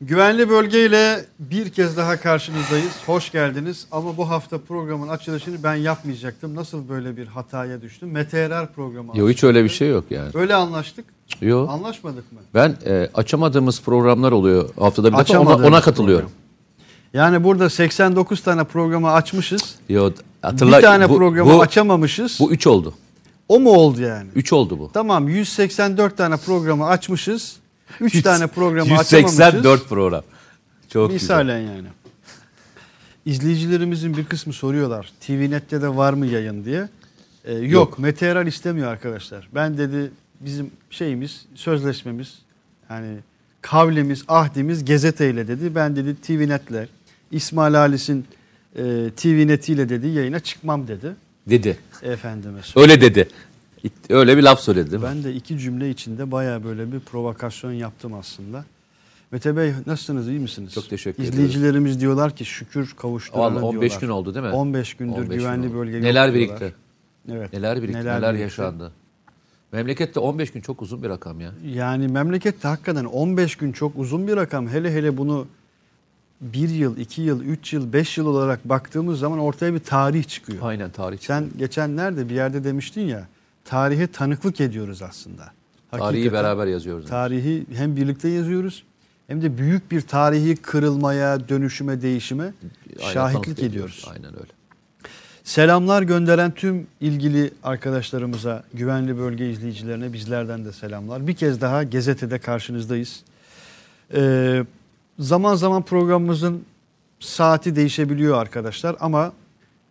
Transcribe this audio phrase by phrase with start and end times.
[0.00, 2.92] Güvenli bölgeyle bir kez daha karşınızdayız.
[3.06, 3.86] Hoş geldiniz.
[3.92, 6.54] Ama bu hafta programın açılışını ben yapmayacaktım.
[6.54, 8.10] Nasıl böyle bir hataya düştüm?
[8.10, 9.18] Meteorar programı.
[9.18, 10.30] Yok hiç öyle bir şey yok yani.
[10.34, 11.04] Öyle anlaştık.
[11.40, 11.70] Yok.
[11.70, 12.38] Anlaşmadık mı?
[12.54, 16.30] Ben e, açamadığımız programlar oluyor haftada bir defa ona, ona katılıyorum.
[17.14, 19.74] Yani burada 89 tane programı açmışız.
[19.88, 20.10] Yo,
[20.42, 22.38] hatırla, bir tane bu, programı bu, açamamışız.
[22.40, 22.94] Bu 3 oldu.
[23.48, 24.28] o mu oldu yani?
[24.34, 24.90] 3 oldu bu.
[24.94, 27.56] Tamam 184 tane programı açmışız.
[28.00, 29.38] 3 tane programı açamamışız.
[29.38, 30.22] 184 program.
[30.88, 31.22] Çok güzel.
[31.22, 31.88] Misalen yani.
[33.26, 35.12] İzleyicilerimizin bir kısmı soruyorlar.
[35.20, 36.88] TVNet'te de var mı yayın diye.
[37.44, 37.98] Ee, yok, Yok.
[37.98, 39.48] Meteoral istemiyor arkadaşlar.
[39.54, 40.10] Ben dedi
[40.40, 42.38] bizim şeyimiz, sözleşmemiz,
[42.90, 43.16] yani
[43.62, 45.74] kavlimiz, ahdimiz gazeteyle dedi.
[45.74, 46.88] Ben dedi TVNet'le,
[47.30, 48.24] İsmail Halis'in
[48.76, 48.82] e,
[49.16, 51.12] TVNet'iyle dedi yayına çıkmam dedi.
[51.46, 51.78] Dedi.
[52.02, 53.00] Efendime söyleyeyim.
[53.00, 53.28] Öyle dedi.
[54.10, 55.08] Öyle bir laf söyledi değil mi?
[55.08, 58.64] Ben de iki cümle içinde baya böyle bir provokasyon yaptım aslında.
[59.32, 60.72] Mete Bey nasılsınız iyi misiniz?
[60.74, 64.00] Çok teşekkür İzleyicilerimiz diyorlar ki şükür kavuşturana Vallahi 15 diyorlar.
[64.00, 64.52] gün oldu değil mi?
[64.52, 65.74] 15 gündür 15 gün güvenli oldu.
[65.76, 66.34] bölge Neler diyorlar.
[66.34, 66.74] birikti?
[67.32, 67.52] Evet.
[67.52, 67.98] Neler birikti?
[68.00, 68.42] Neler, birikti.
[68.42, 68.92] yaşandı?
[69.72, 71.52] Memlekette 15 gün çok uzun bir rakam ya.
[71.74, 74.68] Yani memlekette hakikaten 15 gün çok uzun bir rakam.
[74.68, 75.46] Hele hele bunu
[76.40, 80.58] bir yıl, iki yıl, üç yıl, beş yıl olarak baktığımız zaman ortaya bir tarih çıkıyor.
[80.62, 81.18] Aynen tarih.
[81.20, 83.26] Sen geçen nerede bir yerde demiştin ya
[83.66, 85.52] tarihe tanıklık ediyoruz aslında.
[85.90, 86.32] Tarihi Hakikaten.
[86.32, 87.08] beraber yazıyoruz.
[87.08, 88.84] Tarihi hem birlikte yazıyoruz
[89.26, 92.52] hem de büyük bir tarihi kırılmaya, dönüşüme, değişime
[93.00, 94.06] Aynen şahitlik ediyoruz.
[94.10, 94.52] Aynen öyle.
[95.44, 101.26] Selamlar gönderen tüm ilgili arkadaşlarımıza, güvenli bölge izleyicilerine bizlerden de selamlar.
[101.26, 103.22] Bir kez daha Gezete'de karşınızdayız.
[104.14, 104.64] Ee,
[105.18, 106.64] zaman zaman programımızın
[107.20, 109.32] saati değişebiliyor arkadaşlar ama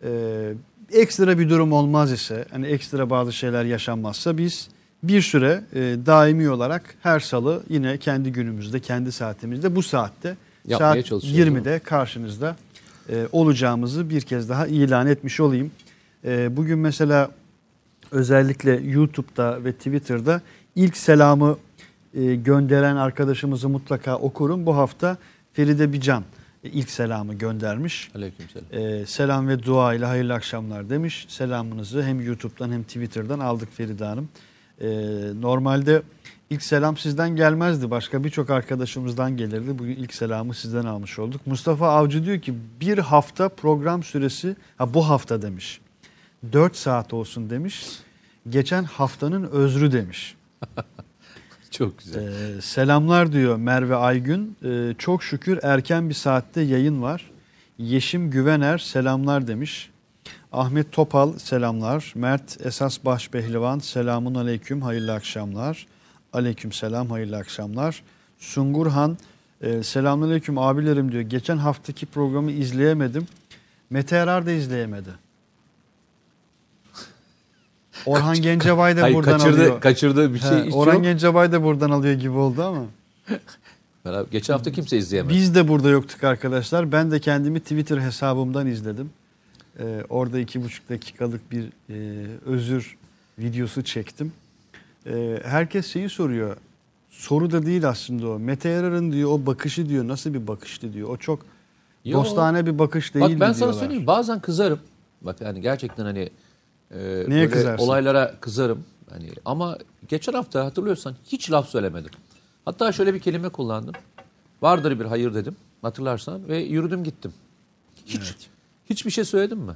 [0.02, 0.52] e,
[0.92, 4.68] ekstra bir durum olmaz ise, hani ekstra bazı şeyler yaşanmazsa biz
[5.02, 10.94] bir süre e, daimi olarak her salı yine kendi günümüzde, kendi saatimizde bu saatte Yapmaya
[10.94, 12.56] saat çalışıyoruz, 20'de karşınızda
[13.08, 15.70] e, olacağımızı bir kez daha ilan etmiş olayım.
[16.24, 17.30] E, bugün mesela
[18.10, 20.40] özellikle YouTube'da ve Twitter'da
[20.76, 21.58] ilk selamı
[22.14, 24.66] e, gönderen arkadaşımızı mutlaka okurum.
[24.66, 25.16] Bu hafta
[25.52, 26.24] Feride Bican
[26.68, 28.10] ilk selamı göndermiş.
[28.14, 28.66] Aleykümselam.
[28.72, 31.26] E, selam ve dua ile hayırlı akşamlar demiş.
[31.28, 34.28] Selamınızı hem YouTube'dan hem Twitter'dan aldık Feride Hanım.
[34.80, 34.88] E,
[35.40, 36.02] normalde
[36.50, 37.90] ilk selam sizden gelmezdi.
[37.90, 39.78] Başka birçok arkadaşımızdan gelirdi.
[39.78, 41.46] Bugün ilk selamı sizden almış olduk.
[41.46, 45.80] Mustafa Avcı diyor ki bir hafta program süresi, ha bu hafta demiş.
[46.52, 47.86] 4 saat olsun demiş.
[48.48, 50.36] Geçen haftanın özrü demiş.
[51.78, 52.22] Çok güzel.
[52.22, 54.56] Ee, selamlar diyor Merve Aygün.
[54.64, 57.30] Ee, çok şükür erken bir saatte yayın var.
[57.78, 59.90] Yeşim Güvener selamlar demiş.
[60.52, 62.12] Ahmet Topal selamlar.
[62.14, 65.86] Mert Esas Başpehlivan selamun aleyküm hayırlı akşamlar.
[66.32, 68.02] Aleyküm selam hayırlı akşamlar.
[68.38, 69.18] Sungurhan
[69.60, 71.22] e, selamun aleyküm abilerim diyor.
[71.22, 73.26] Geçen haftaki programı izleyemedim.
[73.90, 75.25] Mete Erar da izleyemedi.
[78.06, 79.80] Orhan Gencebay da Hayır, buradan kaçırdı, alıyor.
[79.80, 81.02] kaçırdığı bir şey He, hiç Orhan yok.
[81.02, 82.82] Gencebay da buradan alıyor gibi oldu ama.
[84.04, 85.34] Beraber- Geçen hafta kimse izleyemedi.
[85.34, 86.92] Biz de burada yoktuk arkadaşlar.
[86.92, 89.10] Ben de kendimi Twitter hesabımdan izledim.
[89.80, 92.96] Ee, orada iki buçuk dakikalık bir e, özür
[93.38, 94.32] videosu çektim.
[95.06, 96.56] Ee, herkes şeyi soruyor.
[97.10, 98.38] Soru da değil aslında o.
[98.38, 101.08] Mete Yarar'ın diyor o bakışı diyor nasıl bir bakıştı diyor.
[101.08, 101.38] O çok
[102.04, 102.18] Yo.
[102.18, 103.80] dostane bir bakış değil Bak ben sana diyorlar.
[103.80, 104.78] söyleyeyim bazen kızarım.
[105.22, 106.30] Bak yani gerçekten hani
[106.90, 107.84] e, Neye kızarsın?
[107.84, 108.84] olaylara kızarım.
[109.10, 112.10] Hani ama geçen hafta hatırlıyorsan hiç laf söylemedim.
[112.64, 113.94] Hatta şöyle bir kelime kullandım.
[114.62, 115.56] Vardır bir hayır dedim.
[115.82, 117.32] Hatırlarsan ve yürüdüm gittim.
[118.06, 118.50] Hiç Evet.
[118.90, 119.74] hiçbir şey söyledim mi?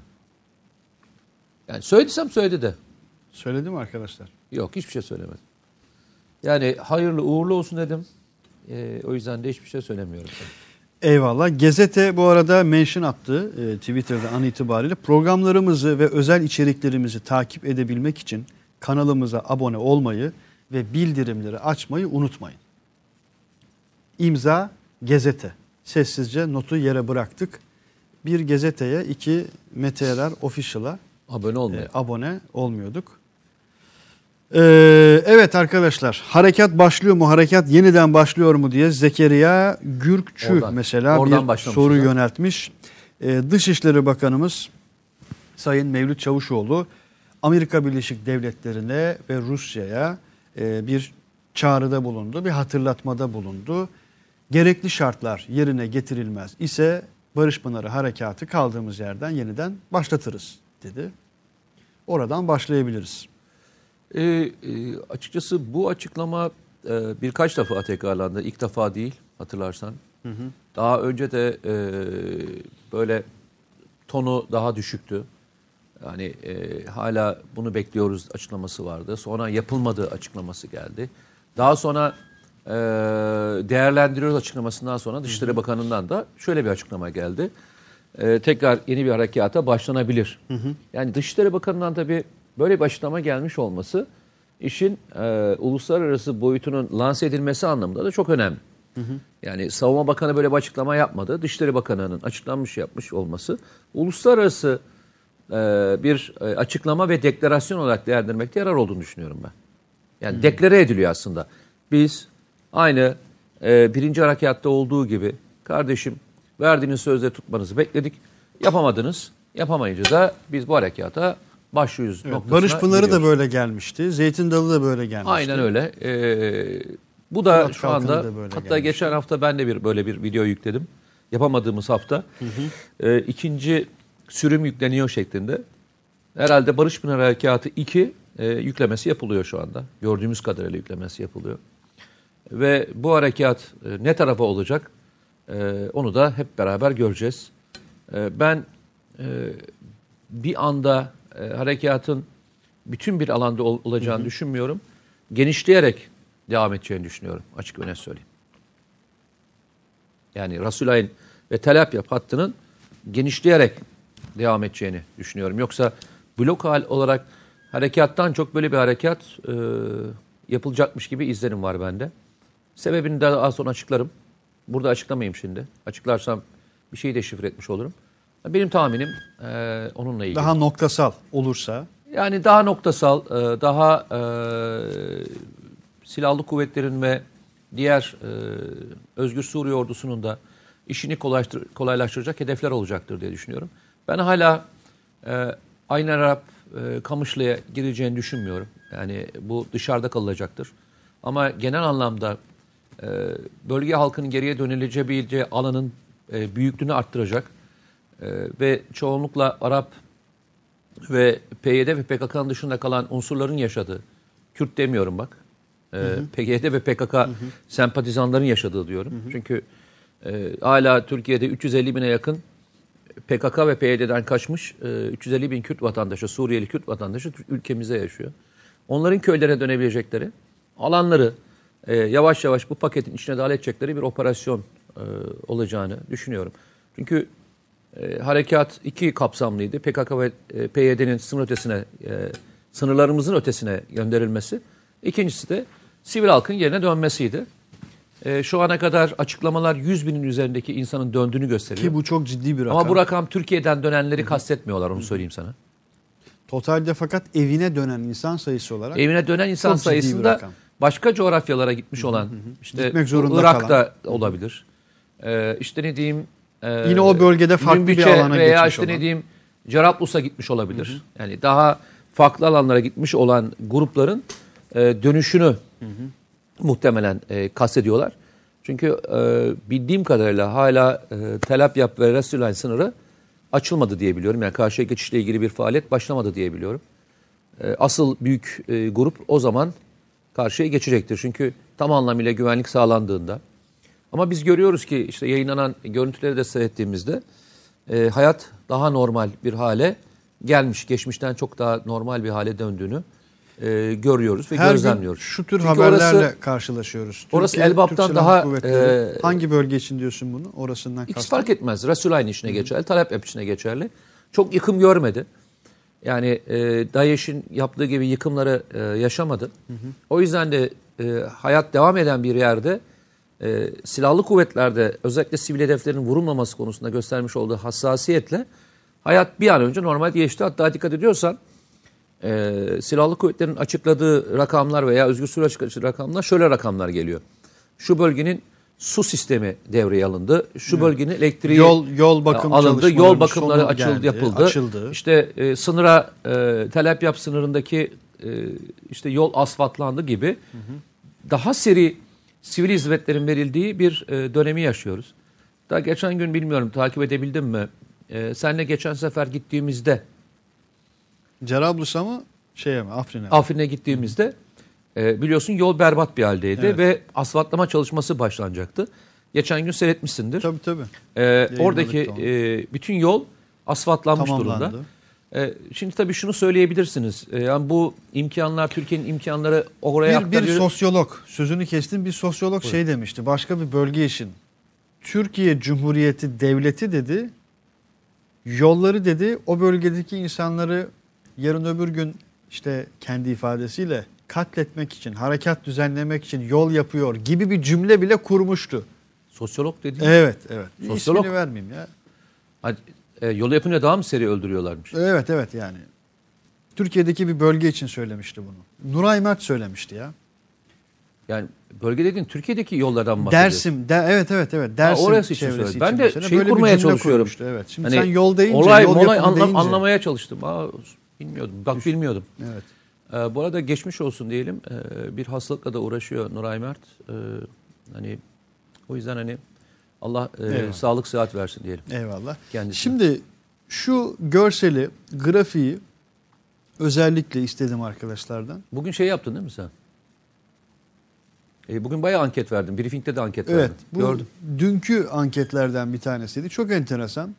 [1.69, 2.75] Yani söylediysem söyledi de.
[3.33, 4.29] Söyledim arkadaşlar.
[4.53, 5.41] Yok hiçbir şey söylemedim.
[6.43, 8.07] Yani hayırlı uğurlu olsun dedim.
[8.69, 10.31] E, o yüzden de hiçbir şey söylemiyorum.
[11.03, 11.59] Eyvallah.
[11.59, 14.95] Gezete bu arada mention attı e, Twitter'da an itibariyle.
[14.95, 18.47] Programlarımızı ve özel içeriklerimizi takip edebilmek için
[18.81, 20.33] kanalımıza abone olmayı
[20.73, 22.59] ve bildirimleri açmayı unutmayın.
[24.19, 24.71] İmza
[25.05, 25.53] Gezete.
[25.85, 27.61] Sessizce notu yere bıraktık.
[28.25, 30.99] Bir Gezete'ye, iki Mete Erer Official'a
[31.29, 33.20] Abone e, abone olmuyorduk.
[34.55, 41.19] Ee, evet arkadaşlar harekat başlıyor mu harekat yeniden başlıyor mu diye Zekeriya Gürkçü Oradan- mesela
[41.19, 41.97] oradan bir soru ha.
[41.97, 42.73] yöneltmiş.
[43.21, 44.69] Ee, Dışişleri Bakanımız
[45.57, 46.87] Sayın Mevlüt Çavuşoğlu
[47.43, 50.19] Amerika Birleşik Devletleri'ne ve Rusya'ya
[50.59, 51.13] e, bir
[51.55, 53.89] çağrıda bulundu, bir hatırlatmada bulundu.
[54.51, 57.03] Gerekli şartlar yerine getirilmez ise
[57.37, 61.11] Barış Pınarı Harekatı kaldığımız yerden yeniden başlatırız dedi.
[62.07, 63.27] Oradan başlayabiliriz.
[64.15, 64.53] E, e,
[65.11, 66.51] açıkçası bu açıklama
[66.89, 68.43] e, birkaç defa tekrarlandı.
[68.43, 69.95] İlk defa değil hatırlarsan.
[70.77, 71.73] Daha önce de e,
[72.93, 73.23] böyle
[74.09, 75.25] tonu daha düşüktü.
[76.05, 79.17] Yani e, hala bunu bekliyoruz açıklaması vardı.
[79.17, 81.11] Sonra yapılmadığı açıklaması geldi.
[81.57, 82.15] Daha sonra
[82.67, 82.71] e,
[83.69, 87.51] değerlendiriyoruz açıklamasından sonra Dışişleri Bakanı'ndan da şöyle bir açıklama geldi.
[88.19, 90.39] E, tekrar yeni bir harekata başlanabilir.
[90.93, 92.25] Yani Dışişleri Bakanı'ndan tabii
[92.61, 94.07] böyle bir açıklama gelmiş olması
[94.61, 98.57] işin e, uluslararası boyutunun lanse edilmesi anlamında da çok önemli.
[99.43, 101.43] Yani Savunma Bakanı böyle bir açıklama yapmadı.
[101.43, 103.59] Dışişleri Bakanı'nın açıklanmış yapmış olması
[103.95, 104.81] uluslararası
[105.51, 105.55] e,
[106.03, 109.53] bir e, açıklama ve deklarasyon olarak değerlendirmekte yarar olduğunu düşünüyorum ben.
[110.21, 111.47] Yani deklare ediliyor aslında.
[111.93, 112.29] Biz
[112.73, 113.15] aynı
[113.63, 116.17] e, birinci harekatta olduğu gibi kardeşim
[116.61, 118.15] verdiğiniz sözleri tutmanızı bekledik.
[118.65, 119.33] Yapamadınız.
[119.55, 121.37] Yapamayınca da biz bu harekata
[121.73, 123.27] başlıyoruz noktasına Barış Pınarı da gidiyoruz.
[123.27, 124.13] böyle gelmişti.
[124.13, 125.31] Zeytin Dalı da böyle gelmişti.
[125.31, 125.93] Aynen öyle.
[126.03, 126.83] Ee,
[127.31, 128.83] bu da Murat şu anda da hatta gelmiş.
[128.83, 130.89] geçen hafta ben de bir böyle bir video yükledim.
[131.33, 132.25] Yapamadığımız hafta.
[133.01, 133.87] Ee, ikinci
[134.29, 135.63] sürüm yükleniyor şeklinde.
[136.37, 139.85] Herhalde Barış Pınar Harekatı 2 e, yüklemesi yapılıyor şu anda.
[140.03, 141.59] Gördüğümüz kadarıyla yüklemesi yapılıyor.
[142.53, 144.91] Ve bu harekat e, ne tarafa olacak?
[145.49, 147.51] E, onu da hep beraber göreceğiz.
[148.15, 148.65] E, ben
[149.19, 149.25] e,
[150.31, 152.25] bir anda e, harekatın
[152.87, 154.81] bütün bir alanda ol- olacağını düşünmüyorum.
[155.33, 156.09] Genişleyerek
[156.51, 157.43] devam edeceğini düşünüyorum.
[157.57, 158.29] Açık net söyleyeyim.
[160.35, 161.11] Yani Rasulayn
[161.53, 162.55] ve Tel Abyad hattının
[163.11, 163.73] genişleyerek
[164.39, 165.59] devam edeceğini düşünüyorum.
[165.59, 165.93] Yoksa
[166.39, 167.27] blok hal olarak
[167.73, 169.19] harekattan çok böyle bir harekat
[169.49, 169.53] e,
[170.49, 172.11] yapılacakmış gibi izlenim var bende.
[172.75, 174.11] Sebebini az sonra açıklarım.
[174.69, 175.69] Burada açıklamayayım şimdi.
[175.87, 176.43] Açıklarsam
[176.93, 177.95] bir şeyi de şifre etmiş olurum.
[178.49, 179.09] Benim tahminim
[179.45, 180.37] e, onunla ilgili.
[180.37, 184.21] Daha noktasal olursa Yani daha noktasal, e, daha e,
[186.05, 187.23] silahlı kuvvetlerin ve
[187.77, 188.29] diğer e,
[189.17, 190.39] Özgür Suriye ordusunun da
[190.89, 193.71] işini kolaylaştır, kolaylaştıracak hedefler olacaktır diye düşünüyorum.
[194.09, 194.65] Ben hala
[195.27, 195.55] e,
[195.89, 196.43] Aynı Arap
[196.77, 198.69] e, Kamışlı'ya gireceğini düşünmüyorum.
[198.93, 200.73] Yani bu dışarıda kalacaktır.
[201.23, 202.37] Ama genel anlamda
[203.03, 203.07] e,
[203.69, 205.93] bölge halkının geriye dönüleceği alanın
[206.33, 207.51] e, büyüklüğünü arttıracak
[208.23, 208.27] e,
[208.61, 209.93] ve çoğunlukla Arap
[211.11, 214.03] ve PYD ve PKK'nın dışında kalan unsurların yaşadığı,
[214.55, 215.37] Kürt demiyorum bak,
[215.95, 215.99] e,
[216.33, 217.15] PYD ve PKK
[217.69, 219.13] sempatizanların yaşadığı diyorum.
[219.33, 219.63] Çünkü
[220.27, 222.39] e, hala Türkiye'de 350 bine yakın
[223.29, 228.33] PKK ve PYD'den kaçmış e, 350 bin Kürt vatandaşı, Suriyeli Kürt vatandaşı ülkemizde yaşıyor.
[228.89, 230.31] Onların köylerine dönebilecekleri,
[230.79, 231.33] alanları
[231.87, 234.65] e, yavaş yavaş bu paketin içine dahil edecekleri bir operasyon
[234.97, 235.03] e,
[235.47, 236.53] olacağını düşünüyorum.
[236.97, 237.29] Çünkü
[237.97, 239.79] e, harekat iki kapsamlıydı.
[239.79, 242.33] PKK ve e, PYD'nin sınır ötesine, e,
[242.73, 244.61] sınırlarımızın ötesine gönderilmesi.
[245.03, 245.65] İkincisi de
[246.03, 247.47] sivil halkın yerine dönmesiydi.
[248.25, 251.89] E, şu ana kadar açıklamalar 100 binin üzerindeki insanın döndüğünü gösteriyor.
[251.89, 252.77] ki bu çok ciddi bir rakam.
[252.77, 255.55] Ama bu rakam Türkiye'den dönenleri kastetmiyorlar onu söyleyeyim sana.
[256.49, 260.41] Totalde fakat evine dönen insan sayısı olarak Evine dönen insan sayısında
[260.81, 262.31] başka coğrafyalara gitmiş olan
[262.63, 264.67] işte Gitmek zorunda Irak'ta olabilir.
[265.23, 266.27] Ee, işte ne diyeyim
[266.63, 269.01] e, Yine o bölgede farklı bir alana veya geçmiş işte ne olan.
[269.01, 269.23] diyeyim
[269.69, 271.03] Cerablus'a gitmiş olabilir.
[271.19, 271.79] Yani daha
[272.15, 274.23] farklı alanlara gitmiş olan grupların
[274.75, 275.57] e, dönüşünü
[276.59, 278.13] muhtemelen e, kastediyorlar.
[278.63, 282.93] Çünkü e, bildiğim kadarıyla hala e, Tel Abyad ve Resulayn sınırı
[283.53, 284.43] açılmadı diye biliyorum.
[284.43, 286.81] Yani karşıya geçişle ilgili bir faaliyet başlamadı diye biliyorum.
[287.61, 289.73] E, asıl büyük e, grup o zaman
[290.35, 291.19] karşıya geçecektir.
[291.23, 293.41] Çünkü tam anlamıyla güvenlik sağlandığında.
[294.13, 297.23] Ama biz görüyoruz ki işte yayınlanan görüntüleri de seyrettiğimizde
[297.91, 299.97] e, hayat daha normal bir hale
[300.45, 300.87] gelmiş.
[300.87, 303.03] Geçmişten çok daha normal bir hale döndüğünü
[303.63, 305.23] e, görüyoruz ve her gözlemliyoruz.
[305.23, 307.27] şu tür Çünkü haberlerle orası- karşılaşıyoruz.
[307.33, 310.53] orası Türkiye, Elbap'tan Türk Silahlı daha, e, hangi bölge için diyorsun bunu?
[310.57, 311.31] Orasından kastın?
[311.31, 311.87] fark etmez.
[311.87, 313.91] Resulay'ın içine geçerli, Talep içine geçerli.
[314.33, 315.27] Çok yıkım görmedi.
[316.05, 316.59] Yani e,
[316.95, 319.51] DAEŞ'in yaptığı gibi yıkımları e, yaşamadı.
[320.11, 322.81] O yüzden de e, hayat devam eden bir yerde
[323.43, 328.47] e, silahlı kuvvetlerde özellikle sivil hedeflerin vurulmaması konusunda göstermiş olduğu hassasiyetle
[329.05, 330.45] hayat bir an önce normal geçti.
[330.45, 331.39] Hatta dikkat ediyorsan
[332.25, 337.21] e, silahlı kuvvetlerin açıkladığı rakamlar veya özgür sürü açıkladığı rakamlar şöyle rakamlar geliyor.
[337.79, 338.43] Şu bölgenin
[338.79, 340.47] su sistemi devreye alındı.
[340.59, 342.93] Şu bölgenin elektriği Yol- yol bakım alındı.
[342.93, 344.45] Yol bakımları açıldı, geldi, yapıldı.
[344.45, 344.91] açıldı.
[344.91, 346.31] İşte e, sınıra e,
[346.73, 347.93] Tel Abyad sınırındaki
[348.25, 348.29] e,
[348.91, 350.37] işte yol asfaltlandı gibi
[351.31, 351.97] daha seri
[352.43, 355.15] sivil hizmetlerin verildiği bir e, dönemi yaşıyoruz.
[355.71, 357.69] Daha geçen gün bilmiyorum takip edebildim mi?
[358.11, 360.03] E, senle geçen sefer gittiğimizde
[361.45, 362.23] Cerablus'a mı
[362.55, 363.29] şeye mi Afrin'e mi?
[363.31, 364.33] Afrin'e gittiğimizde
[364.97, 366.79] e, biliyorsun yol berbat bir haldeydi Evet.
[366.79, 368.89] ve asfaltlama çalışması başlanacaktı.
[369.35, 370.41] Geçen gün seyretmişsindir.
[370.41, 370.83] Tabii tabii.
[371.17, 373.25] Ee, oradaki e, bütün yol
[373.67, 374.65] asfaltlanmış Tamamlandı.
[374.65, 374.85] durumda.
[375.35, 377.27] Ee, şimdi tabii şunu söyleyebilirsiniz.
[377.33, 380.59] Ee, yani bu imkanlar, Türkiye'nin imkanları oraya Bir, bir aktarıyor.
[380.59, 383.27] sosyolog, sözünü kestim bir sosyolog şey demişti.
[383.27, 384.33] Başka bir bölge için.
[385.01, 387.31] Türkiye Cumhuriyeti Devleti dedi.
[388.45, 390.89] Yolları dedi o bölgedeki insanları
[391.39, 392.15] yarın öbür gün
[392.51, 398.85] işte kendi ifadesiyle katletmek için, harekat düzenlemek için yol yapıyor gibi bir cümle bile kurmuştu.
[399.29, 400.67] Sosyolog dediğin Evet, evet.
[400.87, 401.25] Sosyolog.
[401.25, 401.89] İsmini vermeyeyim ya.
[402.63, 402.77] Hadi,
[403.23, 404.95] e, yolu yapınca daha mı seri öldürüyorlarmış?
[404.95, 405.79] Evet, evet yani.
[406.77, 408.93] Türkiye'deki bir bölge için söylemişti bunu.
[408.95, 410.13] Nuray Mert söylemişti ya.
[411.29, 411.47] Yani
[411.83, 413.89] bölge dediğin Türkiye'deki yollardan bahsediyorsun?
[413.89, 414.79] Dersim, de, evet evet evet.
[414.79, 415.81] Dersim orası için çevresi söyledim.
[415.81, 417.29] Ben de mesela şeyi böyle bir kurmaya çalışıyorum.
[417.41, 417.69] Evet.
[417.69, 419.59] Şimdi Hani sen yol deyince, olay, yol molay yapımı anlam- deyince.
[419.59, 420.39] anlamaya çalıştım.
[420.43, 420.67] Aa,
[421.21, 421.55] bilmiyordum.
[421.67, 422.25] Bak bilmiyordum.
[422.53, 422.63] Evet.
[423.13, 424.61] Ee, bu arada geçmiş olsun diyelim.
[424.71, 426.79] Ee, bir hastalıkla da uğraşıyor Nuray Mert.
[427.09, 427.13] Ee,
[427.93, 428.19] hani
[428.89, 429.37] o yüzden hani
[430.03, 430.73] Allah e, Eyvallah.
[430.73, 431.85] sağlık sıhhat versin diyelim.
[431.91, 432.37] Eyvallah.
[432.53, 432.75] Kendisine.
[432.83, 433.21] Şimdi
[433.69, 435.79] şu görseli, grafiği
[436.79, 438.63] özellikle istedim arkadaşlardan.
[438.73, 439.69] Bugün şey yaptın değil mi sen?
[441.69, 442.79] E, bugün bayağı anket verdin.
[442.79, 443.61] Briefing'de de anket Evet.
[443.71, 443.77] verdin.
[443.93, 444.27] Bu Gördüm.
[444.59, 446.51] dünkü anketlerden bir tanesiydi.
[446.51, 447.35] Çok enteresan.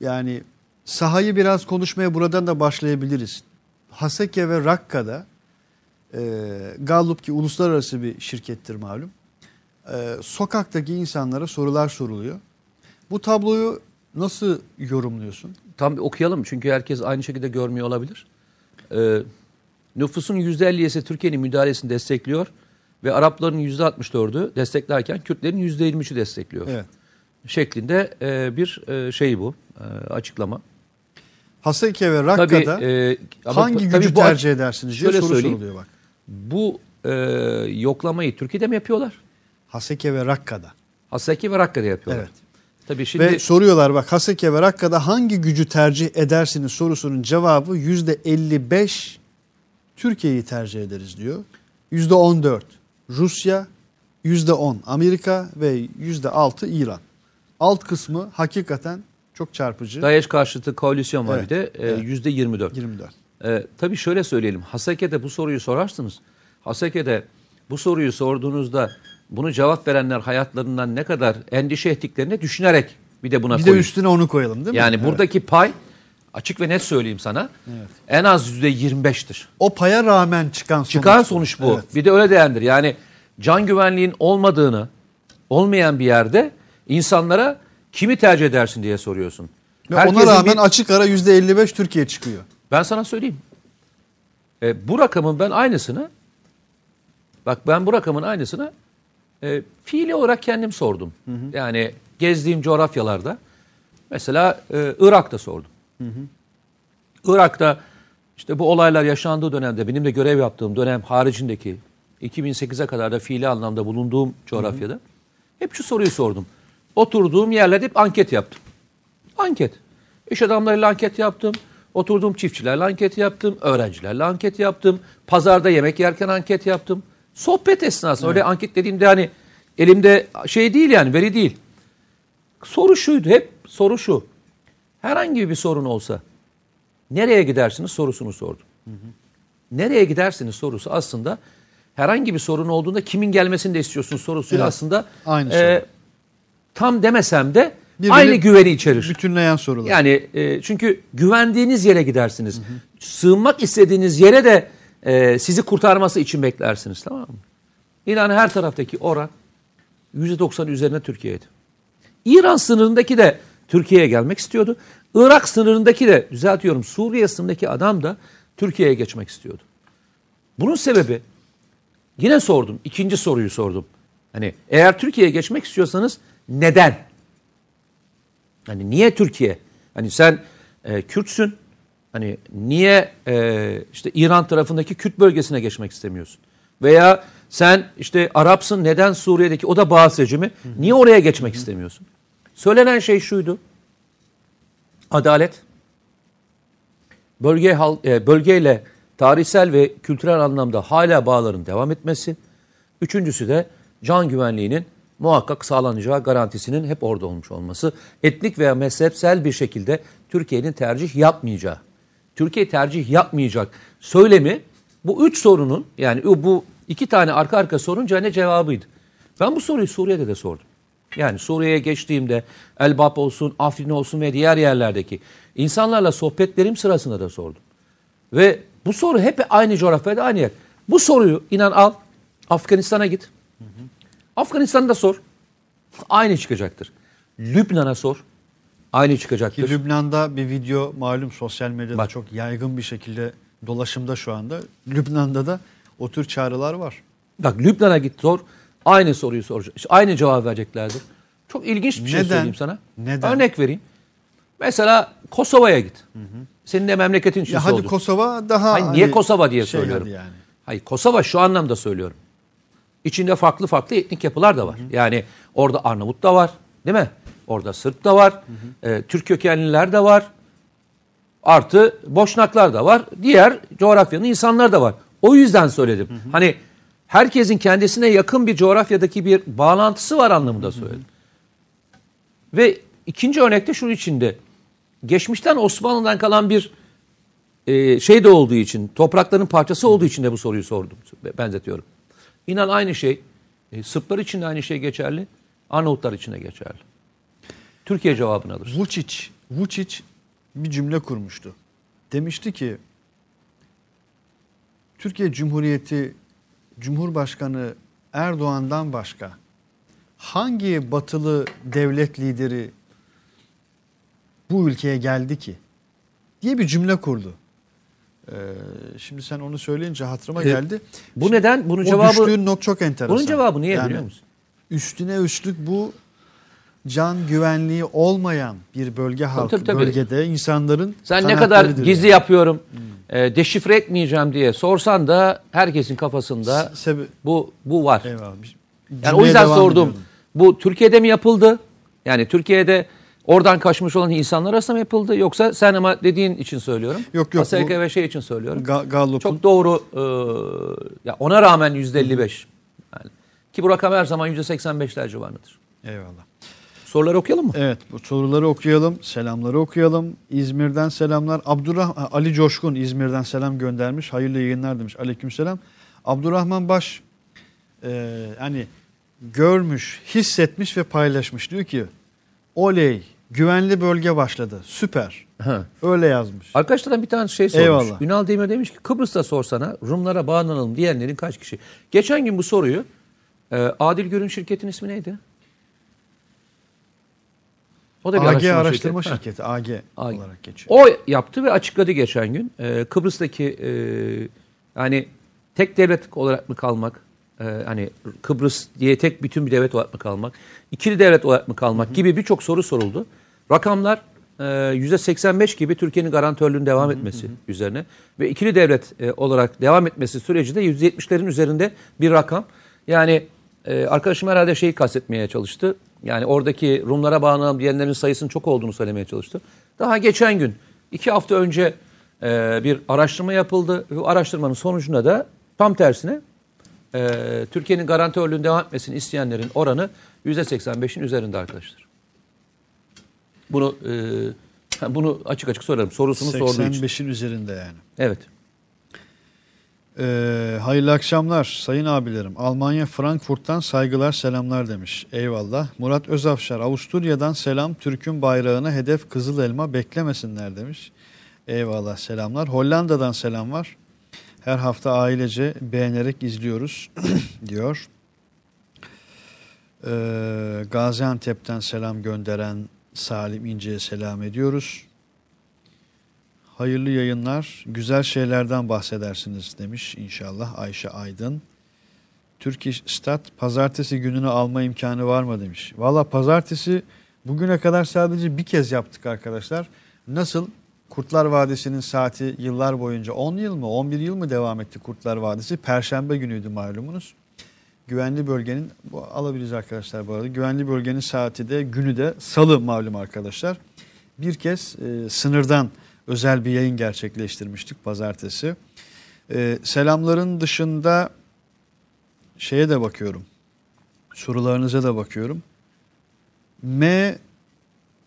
[0.00, 0.42] Yani
[0.84, 3.42] sahayı biraz konuşmaya buradan da başlayabiliriz.
[3.90, 5.26] Haseke ve Rakka'da
[6.14, 6.20] e,
[6.78, 9.10] Gallup ki uluslararası bir şirkettir malum.
[9.92, 12.38] E, sokaktaki insanlara sorular soruluyor.
[13.10, 13.80] Bu tabloyu
[14.14, 15.56] nasıl yorumluyorsun?
[15.76, 18.26] Tam okuyalım çünkü herkes aynı şekilde görmüyor olabilir.
[18.92, 19.18] Ee,
[19.96, 22.46] nüfusun %50'si Türkiye'nin müdahalesini destekliyor
[23.04, 26.66] ve Arapların %64'ü desteklerken Kürtlerin %23'ü destekliyor.
[26.68, 26.84] Evet.
[27.46, 30.60] Şeklinde e, bir e, şey bu e, açıklama.
[31.60, 35.86] Haseke ve Rakka'da e, ama hangi tabii gücü bu- tercih edersiniz diye soru soruluyor bak.
[36.28, 37.10] Bu e,
[37.68, 39.12] yoklamayı Türkiye'de mi yapıyorlar?
[39.68, 40.72] Haseke ve Rakka'da.
[41.10, 42.24] Haseki ve Rakka'da yapıyorlar.
[42.24, 42.34] Evet.
[42.88, 49.16] Tabii şimdi Ve soruyorlar bak Haseke ve Rakka'da hangi gücü tercih edersiniz sorusunun cevabı %55
[49.96, 51.44] Türkiye'yi tercih ederiz diyor.
[51.92, 52.60] %14
[53.10, 53.66] Rusya,
[54.24, 57.00] %10 Amerika ve %6 İran.
[57.60, 59.02] Alt kısmı hakikaten
[59.34, 60.02] çok çarpıcı.
[60.02, 62.04] DAEŞ karşıtı koalisyon var Evet, bir de e, evet.
[62.04, 62.76] yüzde 24.
[62.76, 63.10] 24.
[63.44, 64.60] Ee, tabii şöyle söyleyelim.
[64.60, 66.20] Haseke'de bu soruyu sorarsınız.
[66.60, 67.24] Haseke'de
[67.70, 68.90] bu soruyu sorduğunuzda
[69.30, 73.80] bunu cevap verenler hayatlarından ne kadar endişe ettiklerini düşünerek bir de buna Bir de koyun.
[73.80, 74.76] üstüne onu koyalım değil mi?
[74.76, 75.06] Yani Evet.
[75.06, 75.72] buradaki pay
[76.34, 77.88] açık ve net söyleyeyim sana Evet.
[78.08, 79.44] en az yüzde 25'tir.
[79.58, 80.90] o paya rağmen çıkan sonuç.
[80.92, 81.74] Çıkan sonuç bu.
[81.74, 81.94] Evet.
[81.94, 82.62] Bir de öyle değerlendir.
[82.62, 82.96] Yani
[83.40, 84.88] can güvenliğin olmadığını,
[85.50, 86.50] olmayan bir yerde
[86.88, 87.58] insanlara
[87.92, 89.48] kimi tercih edersin diye soruyorsun.
[89.90, 92.42] Ve ona rağmen bir- açık ara %55 Türkiye çıkıyor.
[92.70, 93.38] Ben sana söyleyeyim.
[94.62, 96.10] E, bu rakamın ben aynısını
[97.46, 98.72] bak ben bu rakamın aynısını
[99.42, 101.12] e, fiili olarak kendim sordum.
[101.52, 103.38] Yani gezdiğim coğrafyalarda
[104.10, 105.70] mesela e, Irak'ta sordum.
[107.24, 107.80] Irak'ta
[108.36, 111.76] işte bu olaylar yaşandığı dönemde benim de görev yaptığım dönem haricindeki
[112.22, 115.00] 2008'e kadar da fiili anlamda bulunduğum coğrafyada
[115.58, 116.46] hep şu soruyu sordum.
[116.96, 118.62] Oturduğum yerlerde hep anket yaptım.
[119.38, 119.72] Anket.
[120.30, 121.52] İş adamlarıyla anket yaptım.
[121.94, 123.58] Oturduğum çiftçilerle anket yaptım.
[123.60, 125.00] Öğrencilerle anket yaptım.
[125.26, 127.02] Pazarda yemek yerken anket yaptım.
[127.38, 129.30] Sohbet esnasında öyle anket dediğimde hani
[129.78, 131.56] elimde şey değil yani veri değil.
[132.64, 134.26] Soru şuydu hep soru şu.
[135.02, 136.20] Herhangi bir sorun olsa
[137.10, 138.66] nereye gidersiniz sorusunu sordum.
[139.72, 141.38] Nereye gidersiniz sorusu aslında
[141.94, 145.84] herhangi bir sorun olduğunda kimin gelmesini de istiyorsunuz sorusuyla Evet, aslında aynı e,
[146.74, 149.08] tam demesem de Birbirini aynı güveni içerir.
[149.10, 149.90] Bütünleyen sorular.
[149.90, 152.60] Yani e, çünkü güvendiğiniz yere gidersiniz.
[153.00, 154.68] Sığınmak istediğiniz yere de
[155.02, 157.36] e, sizi kurtarması için beklersiniz tamam mı?
[158.06, 159.30] İnan her taraftaki oran
[160.16, 161.44] %90 üzerine Türkiye'ydi.
[162.24, 163.38] İran sınırındaki de
[163.68, 164.76] Türkiye'ye gelmek istiyordu.
[165.14, 168.16] Irak sınırındaki de düzeltiyorum Suriye sınırındaki adam da
[168.56, 169.62] Türkiye'ye geçmek istiyordu.
[170.58, 171.20] Bunun sebebi
[172.18, 172.80] yine sordum.
[172.84, 173.86] ikinci soruyu sordum.
[174.32, 176.98] Hani eğer Türkiye'ye geçmek istiyorsanız neden?
[178.66, 179.58] Hani niye Türkiye?
[179.94, 180.38] Hani sen
[180.84, 181.54] e, Kürtsün.
[182.12, 186.40] Hani niye e, işte İran tarafındaki Kürt bölgesine geçmek istemiyorsun?
[186.82, 192.06] Veya sen işte Arapsın neden Suriye'deki o da Bağız rejimi niye oraya geçmek istemiyorsun?
[192.54, 193.58] Söylenen şey şuydu.
[195.10, 195.62] Adalet.
[197.40, 198.84] Bölge e, bölgeyle
[199.18, 202.36] tarihsel ve kültürel anlamda hala bağların devam etmesi.
[203.02, 203.66] Üçüncüsü de
[204.04, 204.86] can güvenliğinin
[205.18, 207.92] muhakkak sağlanacağı garantisinin hep orada olmuş olması.
[208.22, 211.87] Etnik veya mezhepsel bir şekilde Türkiye'nin tercih yapmayacağı.
[212.38, 213.68] Türkiye tercih yapmayacak
[214.00, 214.60] söylemi
[215.04, 218.84] bu üç sorunun yani bu iki tane arka arka sorun ne cevabıydı.
[219.40, 220.64] Ben bu soruyu Suriye'de de sordum.
[221.16, 222.44] Yani Suriye'ye geçtiğimde
[222.80, 225.20] Elbap olsun, Afrin olsun ve diğer yerlerdeki
[225.56, 227.62] insanlarla sohbetlerim sırasında da sordum.
[228.32, 230.50] Ve bu soru hep aynı coğrafyada aynı yer.
[230.88, 231.92] Bu soruyu inan al
[232.50, 233.30] Afganistan'a git.
[234.36, 235.20] Afganistan'da sor.
[236.08, 236.92] Aynı çıkacaktır.
[237.38, 238.24] Lübnan'a sor.
[238.92, 239.68] Aynı Ki çıkacaktır.
[239.70, 242.10] Lübnan'da bir video malum sosyal medyada Bak.
[242.10, 243.32] çok yaygın bir şekilde
[243.66, 244.60] dolaşımda şu anda.
[244.88, 245.60] Lübnan'da da
[245.98, 247.02] o tür çağrılar var.
[247.38, 248.38] Bak Lübnan'a git sor.
[248.84, 249.76] Aynı soruyu soracak.
[249.76, 251.02] işte Aynı cevap vereceklerdir.
[251.48, 252.28] Çok ilginç bir şey Neden?
[252.28, 252.78] söyleyeyim sana.
[252.98, 253.32] Neden?
[253.34, 253.80] Örnek vereyim.
[254.60, 256.04] Mesela Kosova'ya git.
[256.64, 257.86] Senin de memleketin için Ya hadi sordum.
[257.90, 260.06] Kosova daha Hayır, niye hani Kosova diye şey söylüyorum.
[260.08, 260.30] yani.
[260.66, 262.16] Hayır Kosova şu anlamda söylüyorum.
[263.04, 264.78] İçinde farklı farklı etnik yapılar da var.
[264.90, 266.50] Yani orada Arnavut da var
[266.86, 267.10] değil mi?
[267.48, 268.42] Orada Sırp da var.
[268.82, 270.26] e, Türk kökenliler de var.
[271.42, 273.02] Artı Boşnaklar da var.
[273.22, 274.94] Diğer coğrafyanın insanlar da var.
[275.22, 276.08] O yüzden söyledim.
[276.32, 276.54] Hani
[277.06, 281.04] herkesin kendisine yakın bir coğrafyadaki bir bağlantısı var anlamında söyledim.
[282.54, 284.36] Ve ikinci örnekte şunun içinde.
[285.06, 286.70] Geçmişten Osmanlı'dan kalan bir
[287.66, 290.98] e, şey de olduğu için, toprakların parçası olduğu için de bu soruyu sordum,
[291.38, 291.84] benzetiyorum.
[292.46, 293.20] İnan aynı şey,
[293.72, 295.26] e, Sırplar için de aynı şey geçerli,
[295.70, 296.78] Arnavutlar için de geçerli.
[297.88, 298.74] Türkiye cevabını alır.
[298.76, 299.28] Vučić,
[299.58, 300.00] Vučić
[300.54, 301.54] bir cümle kurmuştu.
[302.12, 302.76] Demişti ki
[304.98, 306.14] Türkiye Cumhuriyeti
[306.80, 307.74] Cumhurbaşkanı
[308.12, 309.32] Erdoğan'dan başka
[310.18, 312.70] hangi batılı devlet lideri
[314.50, 315.56] bu ülkeye geldi ki
[316.42, 317.34] diye bir cümle kurdu.
[318.32, 318.34] Ee,
[318.98, 320.80] şimdi sen onu söyleyince hatırıma E, geldi.
[321.16, 321.68] Bu neden?
[321.70, 323.16] Bunun O cevabı düştüğün nok çok enteresan.
[323.16, 324.22] bunun cevabı niye Yani biliyor musun?
[324.70, 325.92] Üstüne üstlük bu
[326.86, 329.78] can güvenliği olmayan bir bölge halkı tabii, tabii.
[329.80, 332.12] bölgede insanların Sen ne kadar gizli yani.
[332.12, 332.60] yapıyorum,
[333.10, 338.02] e, deşifre etmeyeceğim diye sorsan da herkesin kafasında Sebe- bu bu var.
[338.04, 338.34] Eyvallah.
[339.04, 339.70] Yani o yüzden sordum.
[339.88, 340.02] ediyordum.
[340.34, 341.58] Bu Türkiye'de mi yapıldı?
[342.06, 342.86] Yani Türkiye'de
[343.24, 345.16] oradan kaçmış olan insanlar arasında mı yapıldı?
[345.16, 347.00] Yoksa sen ama dediğin için söylüyorum.
[347.14, 348.62] Yok, yok, ASK ve şey için söylüyorum.
[348.62, 349.82] Ga- Gallup'un Çok doğru.
[349.94, 350.00] e,
[351.08, 352.46] ya ona rağmen yüzde 55.
[352.96, 353.10] Yani,
[353.52, 355.58] ki bu rakam her zaman yüzde 85'ler civarındadır.
[355.84, 356.27] Eyvallah.
[356.88, 357.52] Soruları okuyalım mı?
[357.56, 360.16] Evet bu soruları okuyalım, selamları okuyalım.
[360.30, 361.40] İzmir'den selamlar.
[361.44, 364.12] Abdurrah Ali Coşkun İzmir'den selam göndermiş.
[364.12, 364.96] Hayırlı yayınlar demiş.
[365.00, 365.58] Aleykümselam.
[366.04, 367.02] Abdurrahman Baş
[367.84, 368.66] e, hani
[369.22, 371.50] görmüş, hissetmiş ve paylaşmış.
[371.50, 371.84] Diyor ki
[372.54, 374.60] oley güvenli bölge başladı.
[374.64, 375.26] Süper.
[375.42, 375.66] Ha.
[375.82, 376.50] Öyle yazmış.
[376.54, 377.66] Arkadaşlardan bir tane şey sormuş.
[377.66, 378.02] Eyvallah.
[378.02, 381.58] Ünal Demir demiş ki Kıbrıs'ta sorsana Rumlara bağlanalım diyenlerin kaç kişi?
[381.90, 382.84] Geçen gün bu soruyu
[383.52, 385.18] e, Adil Görün şirketin ismi neydi?
[388.04, 389.24] O da bir AG araştırma, araştırma şirketi.
[389.24, 390.18] şirketi, AG, AG.
[390.18, 390.80] olarak geçiyor.
[390.80, 392.52] O yaptı ve açıkladı geçen gün.
[392.60, 393.70] Ee, Kıbrıs'taki e,
[394.80, 395.08] yani
[395.54, 397.00] tek devlet olarak mı kalmak,
[397.40, 397.90] e, hani
[398.22, 400.32] Kıbrıs diye tek bütün bir devlet olarak mı kalmak,
[400.70, 403.06] ikili devlet olarak mı kalmak gibi birçok soru soruldu.
[403.52, 404.02] Rakamlar
[404.40, 407.84] e, %85 gibi Türkiye'nin garantörlüğünün devam etmesi üzerine
[408.20, 412.44] ve ikili devlet e, olarak devam etmesi süreci de %70'lerin üzerinde bir rakam.
[412.86, 413.26] Yani
[413.64, 415.76] e, arkadaşım herhalde şeyi kastetmeye çalıştı.
[416.02, 419.40] Yani oradaki Rumlara bağlanan diyenlerin sayısının çok olduğunu söylemeye çalıştı.
[419.78, 420.54] Daha geçen gün,
[420.92, 421.74] iki hafta önce
[422.22, 423.84] e, bir araştırma yapıldı.
[423.90, 425.26] Bu araştırmanın sonucunda da
[425.58, 426.20] tam tersine
[426.94, 427.10] e,
[427.50, 429.90] Türkiye'nin garantörlüğünün devam etmesini isteyenlerin oranı
[430.26, 431.88] %85'in üzerinde arkadaşlar.
[433.50, 433.92] Bunu e,
[434.94, 435.90] bunu açık açık sorarım.
[435.90, 436.82] Sorusunu sorduğu için.
[436.82, 437.78] 85'in üzerinde yani.
[437.98, 438.18] Evet.
[440.00, 442.34] Ee, hayırlı akşamlar sayın abilerim.
[442.36, 445.06] Almanya Frankfurt'tan saygılar selamlar demiş.
[445.12, 445.68] Eyvallah.
[445.78, 450.92] Murat Özafşar Avusturya'dan selam Türk'ün bayrağına hedef kızıl elma beklemesinler demiş.
[451.48, 452.48] Eyvallah selamlar.
[452.48, 453.76] Hollanda'dan selam var.
[454.40, 456.90] Her hafta ailece beğenerek izliyoruz
[457.46, 457.88] diyor.
[459.86, 464.87] Ee, Gaziantep'ten selam gönderen Salim İnce'ye selam ediyoruz.
[466.58, 471.42] Hayırlı yayınlar, güzel şeylerden bahsedersiniz demiş inşallah Ayşe Aydın.
[472.40, 475.74] Türk Stat pazartesi gününü alma imkanı var mı demiş.
[475.76, 476.82] Valla pazartesi
[477.24, 479.68] bugüne kadar sadece bir kez yaptık arkadaşlar.
[480.08, 480.48] Nasıl
[480.90, 485.56] Kurtlar Vadisi'nin saati yıllar boyunca 10 yıl mı 11 yıl mı devam etti Kurtlar Vadisi?
[485.56, 487.14] Perşembe günüydü malumunuz.
[487.86, 490.26] Güvenli bölgenin bu alabiliriz arkadaşlar bu arada.
[490.26, 493.56] Güvenli bölgenin saati de günü de salı malum arkadaşlar.
[494.18, 495.70] Bir kez e, sınırdan
[496.08, 498.56] özel bir yayın gerçekleştirmiştik pazartesi.
[499.30, 501.10] E, selamların dışında
[502.38, 503.24] şeye de bakıyorum.
[504.14, 505.42] Sorularınıza da bakıyorum.
[506.62, 507.16] M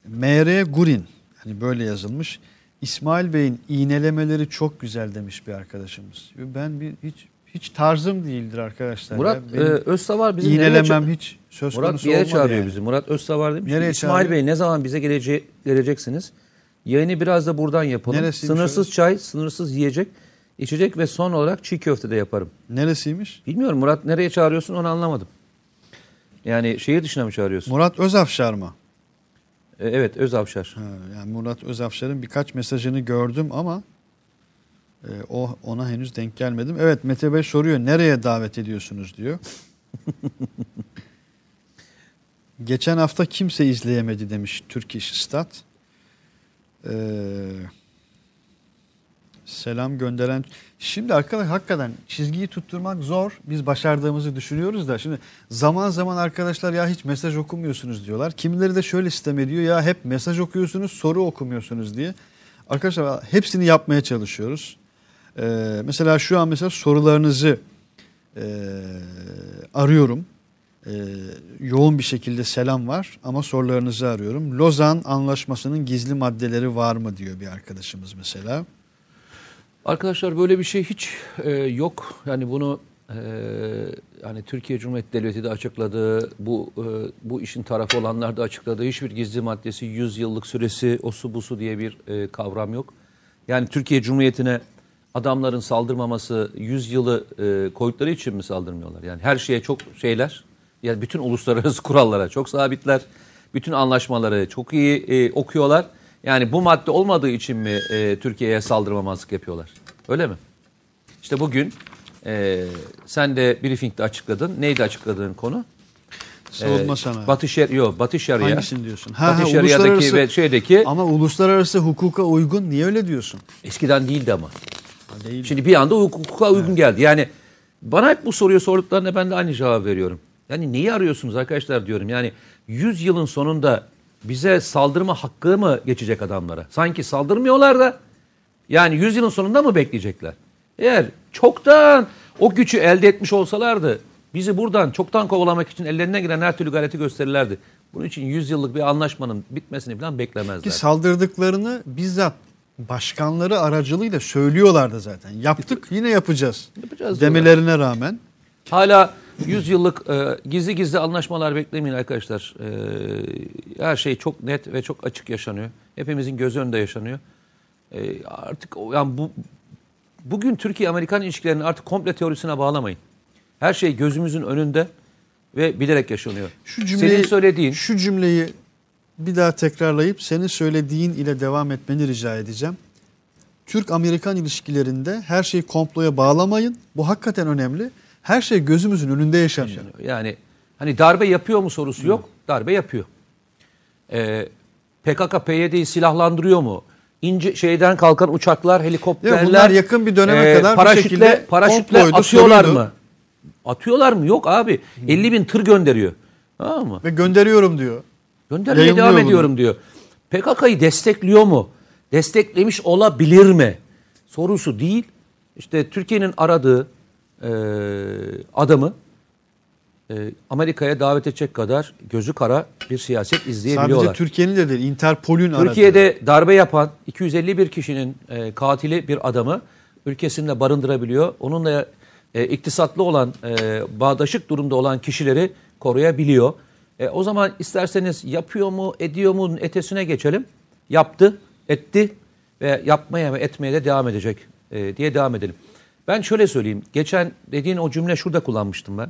[0.07, 1.05] MR Gurin
[1.37, 2.39] hani böyle yazılmış.
[2.81, 6.31] İsmail Bey'in iğnelemeleri çok güzel demiş bir arkadaşımız.
[6.37, 9.17] Ben bir hiç hiç tarzım değildir arkadaşlar.
[9.17, 12.67] Murat e, Özsavar bizi nereye iğnelemem hiç söz Murat konusu bir yere olmadı çağırıyor yani.
[12.67, 12.81] bizi.
[12.81, 14.31] Murat Özsavar demiş Nereye İsmail çağırıyor?
[14.31, 16.31] Bey ne zaman bize gelece geleceksiniz?
[16.85, 18.17] Yayını biraz da buradan yapalım.
[18.17, 18.91] Neresiymiş sınırsız orası?
[18.91, 20.07] çay, sınırsız yiyecek,
[20.57, 22.49] içecek ve son olarak çiğ köfte de yaparım.
[22.69, 23.43] Neresiymiş?
[23.47, 25.27] Bilmiyorum Murat nereye çağırıyorsun onu anlamadım.
[26.45, 27.73] Yani şehir dışına mı çağırıyorsun?
[27.73, 28.73] Murat Özafşar mı?
[29.79, 30.73] E, evet Özavşar.
[30.75, 30.81] Ha,
[31.15, 33.83] yani Murat Özafşar'ın birkaç mesajını gördüm ama
[35.03, 36.77] e, o ona henüz denk gelmedim.
[36.79, 39.39] Evet Mete Bey soruyor nereye davet ediyorsunuz diyor.
[42.63, 45.63] Geçen hafta kimse izleyemedi demiş Türk İş Stat.
[46.89, 46.93] Ee,
[49.45, 50.45] selam gönderen.
[50.79, 53.39] Şimdi arkadaş hakikaten çizgiyi tutturmak zor.
[53.43, 58.31] Biz başardığımızı düşünüyoruz da şimdi zaman zaman arkadaşlar ya hiç mesaj okumuyorsunuz diyorlar.
[58.31, 62.13] Kimileri de şöyle sistem ediyor ya hep mesaj okuyorsunuz soru okumuyorsunuz diye.
[62.69, 64.77] Arkadaşlar hepsini yapmaya çalışıyoruz.
[65.39, 67.59] Ee, mesela şu an mesela sorularınızı
[68.37, 68.43] e,
[69.73, 70.25] arıyorum.
[70.87, 70.91] Ee,
[71.59, 74.57] yoğun bir şekilde selam var ama sorularınızı arıyorum.
[74.57, 78.65] Lozan Anlaşması'nın gizli maddeleri var mı diyor bir arkadaşımız mesela.
[79.85, 81.09] Arkadaşlar böyle bir şey hiç
[81.43, 82.21] e, yok.
[82.25, 83.15] Yani bunu e,
[84.23, 86.31] yani Türkiye Cumhuriyeti Devleti de açıkladı.
[86.39, 86.83] Bu e,
[87.29, 88.83] bu işin tarafı olanlar da açıkladı.
[88.83, 92.93] Hiçbir gizli maddesi, 100 yıllık süresi, osu busu diye bir e, kavram yok.
[93.47, 94.61] Yani Türkiye Cumhuriyeti'ne
[95.13, 99.03] adamların saldırmaması 100 yılı e, koydukları için mi saldırmıyorlar?
[99.03, 100.43] Yani her şeye çok şeyler.
[100.83, 103.01] Yani bütün uluslararası kurallara çok sabitler.
[103.53, 105.85] Bütün anlaşmaları çok iyi e, okuyorlar.
[106.23, 109.69] Yani bu madde olmadığı için mi e, Türkiye'ye saldırmamazlık yapıyorlar?
[110.09, 110.33] Öyle mi?
[111.23, 111.73] İşte bugün
[112.25, 112.63] e,
[113.05, 114.55] sen de briefingde açıkladın.
[114.59, 115.65] Neydi açıkladığın konu?
[116.51, 117.27] Savunma E, sanayi.
[117.27, 118.49] Batı, şer Yo, Batı Şeria.
[118.51, 119.13] Hangisini diyorsun?
[119.21, 123.39] Batı Şeria'daki uluslararası- ve şeydeki Ama uluslararası hukuka uygun niye öyle diyorsun?
[123.63, 124.49] eskiden değildi ama.
[125.23, 125.43] Değil.
[125.43, 127.01] Şimdi bir anda hukuka uygun geldi.
[127.01, 127.29] Yani
[127.81, 130.19] bana hep bu soruyu sorduklarında ben de aynı cevap veriyorum.
[130.51, 132.09] Yani neyi arıyorsunuz arkadaşlar diyorum.
[132.09, 132.31] Yani
[132.67, 133.87] 100 yılın sonunda
[134.23, 136.65] bize saldırma hakkı mı geçecek adamlara?
[136.69, 137.97] Sanki saldırmıyorlar da
[138.69, 140.33] yani 100 yılın sonunda mı bekleyecekler?
[140.79, 142.07] Eğer çoktan
[142.39, 143.99] o gücü elde etmiş olsalardı
[144.33, 147.57] bizi buradan çoktan kovalamak için ellerine giren her türlü gayreti gösterirlerdi.
[147.93, 150.61] Bunun için 100 yıllık bir anlaşmanın bitmesini falan beklemezler.
[150.61, 152.33] Ki saldırdıklarını bizzat
[152.79, 155.31] başkanları aracılığıyla söylüyorlardı zaten.
[155.31, 156.69] Yaptık yine yapacağız.
[156.83, 158.19] Yapacağız demelerine rağmen.
[158.69, 159.13] Hala
[159.47, 162.55] 100 yıllık e, gizli gizli anlaşmalar beklemeyin arkadaşlar.
[162.59, 165.69] E, her şey çok net ve çok açık yaşanıyor.
[165.95, 167.19] Hepimizin göz önünde yaşanıyor.
[167.91, 169.31] E, artık yani bu
[170.25, 172.99] bugün Türkiye-Amerikan ilişkilerini artık komple teorisine bağlamayın.
[173.59, 174.87] Her şey gözümüzün önünde
[175.55, 176.49] ve bilerek yaşanıyor.
[176.65, 178.47] Şu cümleyi, Senin söylediğin şu cümleyi
[179.19, 182.77] bir daha tekrarlayıp senin söylediğin ile devam etmeni rica edeceğim.
[183.65, 186.77] Türk-Amerikan ilişkilerinde her şeyi komploya bağlamayın.
[186.95, 187.89] Bu hakikaten önemli.
[188.21, 189.83] Her şey gözümüzün önünde yaşanıyor.
[190.03, 190.35] Yani
[190.79, 192.29] hani darbe yapıyor mu sorusu yok.
[192.47, 193.05] Darbe yapıyor.
[194.13, 194.49] Ee,
[195.03, 196.83] PKK PYD'yi silahlandırıyor mu?
[197.21, 199.41] İnce şeyden kalkan uçaklar, helikopterler.
[199.41, 202.79] Ya bunlar yakın bir döneme e, kadar bu paraşütle, şekilde paraşütle atıyorlar soruydu.
[202.79, 202.91] mı?
[203.65, 204.27] Atıyorlar mı?
[204.27, 204.81] Yok abi.
[205.07, 206.11] 50 bin tır gönderiyor.
[206.57, 207.01] Tamam mı?
[207.03, 208.03] Ve gönderiyorum diyor.
[208.49, 209.19] Göndermeye devam bunu.
[209.19, 209.75] ediyorum diyor.
[210.29, 211.69] PKK'yı destekliyor mu?
[212.11, 213.77] Desteklemiş olabilir mi?
[214.27, 215.03] Sorusu değil.
[215.57, 216.87] İşte Türkiye'nin aradığı
[217.43, 217.49] e,
[218.53, 218.93] adamı
[220.11, 224.05] e, Amerika'ya davet edecek kadar gözü kara bir siyaset izleyebiliyorlar.
[224.05, 225.67] Sadece Türkiye'nin de değil, Interpol'ün aradığı.
[225.67, 229.61] Türkiye'de darbe yapan 251 kişinin e, katili bir adamı
[230.05, 231.33] ülkesinde barındırabiliyor.
[231.39, 231.85] Onunla
[232.35, 236.53] e, iktisatlı olan, e, bağdaşık durumda olan kişileri koruyabiliyor.
[236.99, 240.45] E, o zaman isterseniz yapıyor mu, ediyor mu etesine geçelim.
[240.89, 241.37] Yaptı,
[241.69, 242.13] etti
[242.61, 244.37] ve yapmaya ve etmeye de devam edecek
[244.71, 245.55] e, diye devam edelim.
[246.07, 246.83] Ben şöyle söyleyeyim.
[246.93, 249.09] Geçen dediğin o cümle şurada kullanmıştım ben.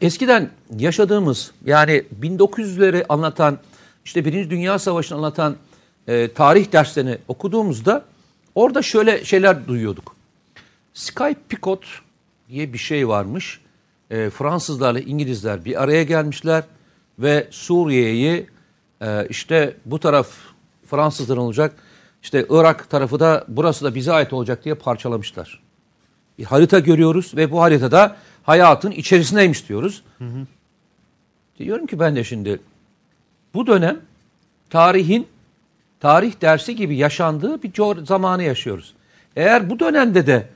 [0.00, 3.58] Eskiden yaşadığımız yani 1900'leri anlatan
[4.04, 5.56] işte Birinci Dünya Savaşı'nı anlatan
[6.08, 8.04] e, tarih derslerini okuduğumuzda
[8.54, 10.16] orada şöyle şeyler duyuyorduk.
[10.94, 11.84] Sky Picot
[12.48, 13.60] diye bir şey varmış.
[14.10, 16.64] E, Fransızlarla İngilizler bir araya gelmişler
[17.18, 18.46] ve Suriye'yi
[19.00, 20.28] e, işte bu taraf
[20.86, 21.74] Fransızların olacak
[22.22, 25.68] işte Irak tarafı da burası da bize ait olacak diye parçalamışlar
[26.38, 30.02] bir harita görüyoruz ve bu haritada hayatın içerisindeymiş diyoruz.
[31.58, 32.60] Diyorum ki ben de şimdi
[33.54, 34.00] bu dönem
[34.70, 35.26] tarihin
[36.00, 38.94] tarih dersi gibi yaşandığı bir zamanı yaşıyoruz.
[39.36, 40.48] Eğer bu dönemde de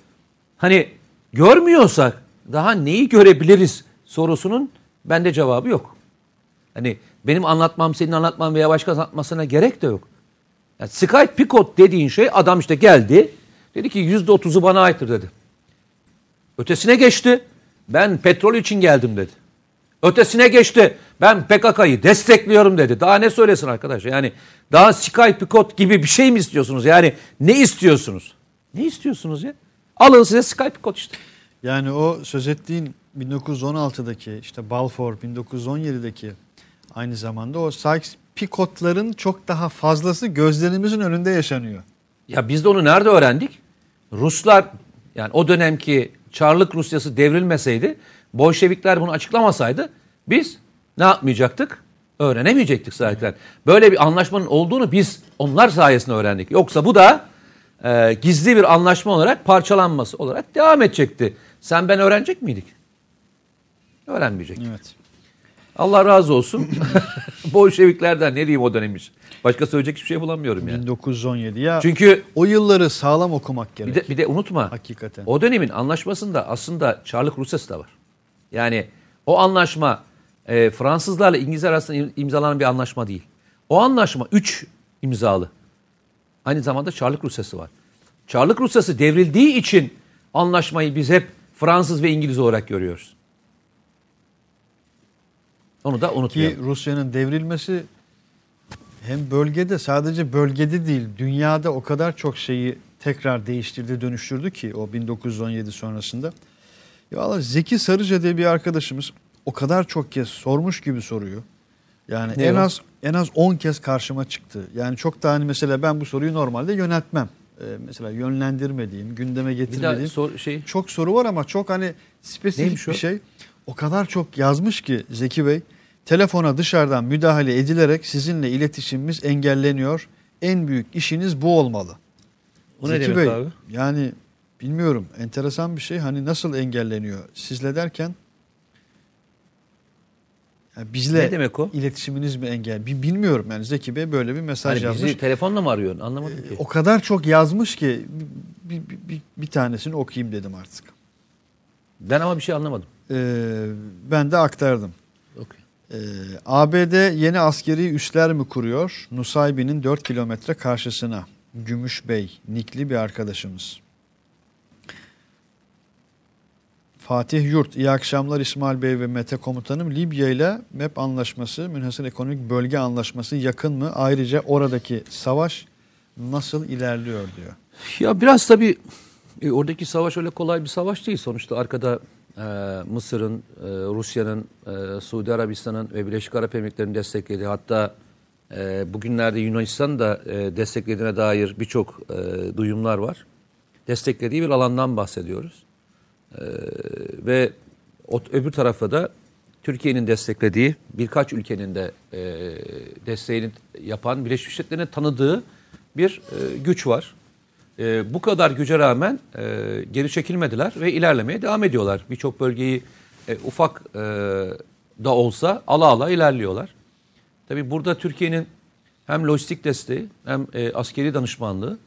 [0.56, 0.88] hani
[1.32, 2.22] görmüyorsak
[2.52, 4.70] daha neyi görebiliriz sorusunun
[5.04, 5.96] bende cevabı yok.
[6.74, 10.08] Hani benim anlatmam, senin anlatman veya başka anlatmasına gerek de yok.
[10.82, 13.30] Yani Sky Picot dediğin şey adam işte geldi.
[13.74, 15.30] Dedi ki yüzde otuzu bana aittir dedi.
[16.58, 17.44] Ötesine geçti.
[17.88, 19.30] Ben petrol için geldim dedi.
[20.02, 20.96] Ötesine geçti.
[21.20, 23.00] Ben PKK'yı destekliyorum dedi.
[23.00, 24.04] Daha ne söylesin arkadaş?
[24.04, 24.32] Yani
[24.72, 26.84] daha Sky Picot gibi bir şey mi istiyorsunuz?
[26.84, 28.34] Yani ne istiyorsunuz?
[28.74, 29.54] Ne istiyorsunuz ya?
[29.96, 31.16] Alın size Sky Picot işte.
[31.62, 36.32] Yani o söz ettiğin 1916'daki işte Balfour 1917'deki
[36.94, 41.82] aynı zamanda o Sykes-Picot'ların çok daha fazlası gözlerimizin önünde yaşanıyor.
[42.28, 43.58] Ya biz de onu nerede öğrendik?
[44.12, 44.64] Ruslar
[45.14, 47.98] yani o dönemki Çarlık Rusyası devrilmeseydi,
[48.34, 49.92] Bolşevikler bunu açıklamasaydı
[50.28, 50.58] biz
[50.98, 51.82] ne yapmayacaktık?
[52.18, 53.34] Öğrenemeyecektik zaten.
[53.66, 56.50] Böyle bir anlaşmanın olduğunu biz onlar sayesinde öğrendik.
[56.50, 57.24] Yoksa bu da
[57.84, 61.36] e, gizli bir anlaşma olarak parçalanması olarak devam edecekti.
[61.60, 62.64] Sen ben öğrenecek miydik?
[64.06, 64.66] Öğrenmeyecektik.
[64.70, 65.01] Evet.
[65.76, 66.68] Allah razı olsun.
[67.52, 69.12] Bolşeviklerden ne diyeyim o dönem için.
[69.44, 70.82] Başka söyleyecek hiçbir şey bulamıyorum yani.
[70.82, 73.94] 1917 ya Çünkü o yılları sağlam okumak bir gerek.
[73.94, 74.72] de, bir de unutma.
[74.72, 75.22] Hakikaten.
[75.26, 77.88] O dönemin anlaşmasında aslında Çarlık Rusyası da var.
[78.52, 78.86] Yani
[79.26, 80.02] o anlaşma
[80.46, 83.22] e, Fransızlarla İngilizler arasında im- imzalanan bir anlaşma değil.
[83.68, 84.66] O anlaşma 3
[85.02, 85.48] imzalı.
[86.44, 87.70] Aynı zamanda Çarlık Rusyası var.
[88.26, 89.92] Çarlık Rusyası devrildiği için
[90.34, 93.14] anlaşmayı biz hep Fransız ve İngiliz olarak görüyoruz.
[95.84, 96.64] Onu da Ki unutmayalım.
[96.66, 97.82] Rusya'nın devrilmesi
[99.02, 104.92] hem bölgede sadece bölgede değil dünyada o kadar çok şeyi tekrar değiştirdi dönüştürdü ki o
[104.92, 106.32] 1917 sonrasında.
[107.10, 109.12] Ya valla Zeki Sarıca diye bir arkadaşımız
[109.46, 111.42] o kadar çok kez sormuş gibi soruyor.
[112.08, 112.58] Yani Ne en o?
[112.58, 114.60] az en az 10 kez karşıma çıktı.
[114.76, 117.28] Yani çok da hani mesela ben bu soruyu normalde yöneltmem.
[117.60, 121.92] Ee, mesela yönlendirmediğim, gündeme Bir daha getirmediğim sor, şey çok soru var ama çok hani
[122.22, 123.18] spesifik bir şey.
[123.66, 125.60] O kadar çok yazmış ki Zeki Bey.
[126.06, 130.08] Telefona dışarıdan müdahale edilerek sizinle iletişimimiz engelleniyor.
[130.42, 131.96] En büyük işiniz bu olmalı.
[132.80, 133.48] O ne Zeki demek Bey, abi?
[133.70, 134.12] yani
[134.60, 135.98] bilmiyorum enteresan bir şey.
[135.98, 137.18] Hani nasıl engelleniyor?
[137.34, 138.14] Sizle derken
[140.76, 141.70] yani bizle Ne demek o?
[141.72, 142.86] iletişiminiz mi engel?
[142.86, 145.04] Bi- Bilmiyorum yani Zeki Bey böyle bir mesaj hani yazmış.
[145.04, 146.00] bizi telefonla mı arıyorsun?
[146.00, 146.54] Anlamadım ki.
[146.58, 148.06] O kadar çok yazmış ki
[148.64, 150.84] bir, bir, bir, bir tanesini okuyayım dedim artık.
[152.10, 152.86] Ben ama bir şey anlamadım.
[153.10, 153.66] Ee,
[154.10, 154.92] ben de aktardım.
[155.36, 155.60] Okey.
[155.90, 155.98] Ee,
[156.46, 159.08] ABD yeni askeri üsler mi kuruyor?
[159.10, 161.26] Nusaybin'in 4 kilometre karşısına.
[161.54, 163.80] Gümüşbey, Nikli bir arkadaşımız.
[166.98, 169.94] Fatih Yurt, iyi akşamlar İsmail Bey ve Mete Komutanım.
[169.94, 173.92] Libya ile MEP anlaşması, Münhasır Ekonomik Bölge Anlaşması yakın mı?
[173.94, 175.66] Ayrıca oradaki savaş
[176.16, 177.52] nasıl ilerliyor diyor.
[178.00, 178.78] Ya biraz tabii
[179.42, 181.18] e, oradaki savaş öyle kolay bir savaş değil.
[181.18, 182.00] Sonuçta arkada
[182.38, 182.42] e,
[182.90, 187.94] Mısır'ın, e, Rusya'nın, e, Suudi Arabistan'ın ve Birleşik Arap Emirlikleri'nin desteklediği hatta
[188.56, 193.26] e, bugünlerde Yunanistan'ın da e, desteklediğine dair birçok e, duyumlar var.
[193.88, 195.62] Desteklediği bir alandan bahsediyoruz.
[196.34, 196.44] E,
[197.26, 197.52] ve
[198.08, 199.08] o, öbür tarafa da
[199.62, 202.20] Türkiye'nin desteklediği birkaç ülkenin de e,
[203.06, 203.50] desteğini
[203.82, 205.42] yapan Birleşmiş Milletler'in tanıdığı
[205.96, 207.14] bir e, güç var.
[207.82, 209.42] E, bu kadar güce rağmen e,
[209.92, 212.04] geri çekilmediler ve ilerlemeye devam ediyorlar.
[212.10, 212.82] Birçok bölgeyi
[213.28, 213.98] e, ufak e,
[215.04, 216.74] da olsa ala ala ilerliyorlar.
[217.48, 218.46] Tabii burada Türkiye'nin
[219.06, 221.78] hem lojistik desteği hem e, askeri danışmanlığı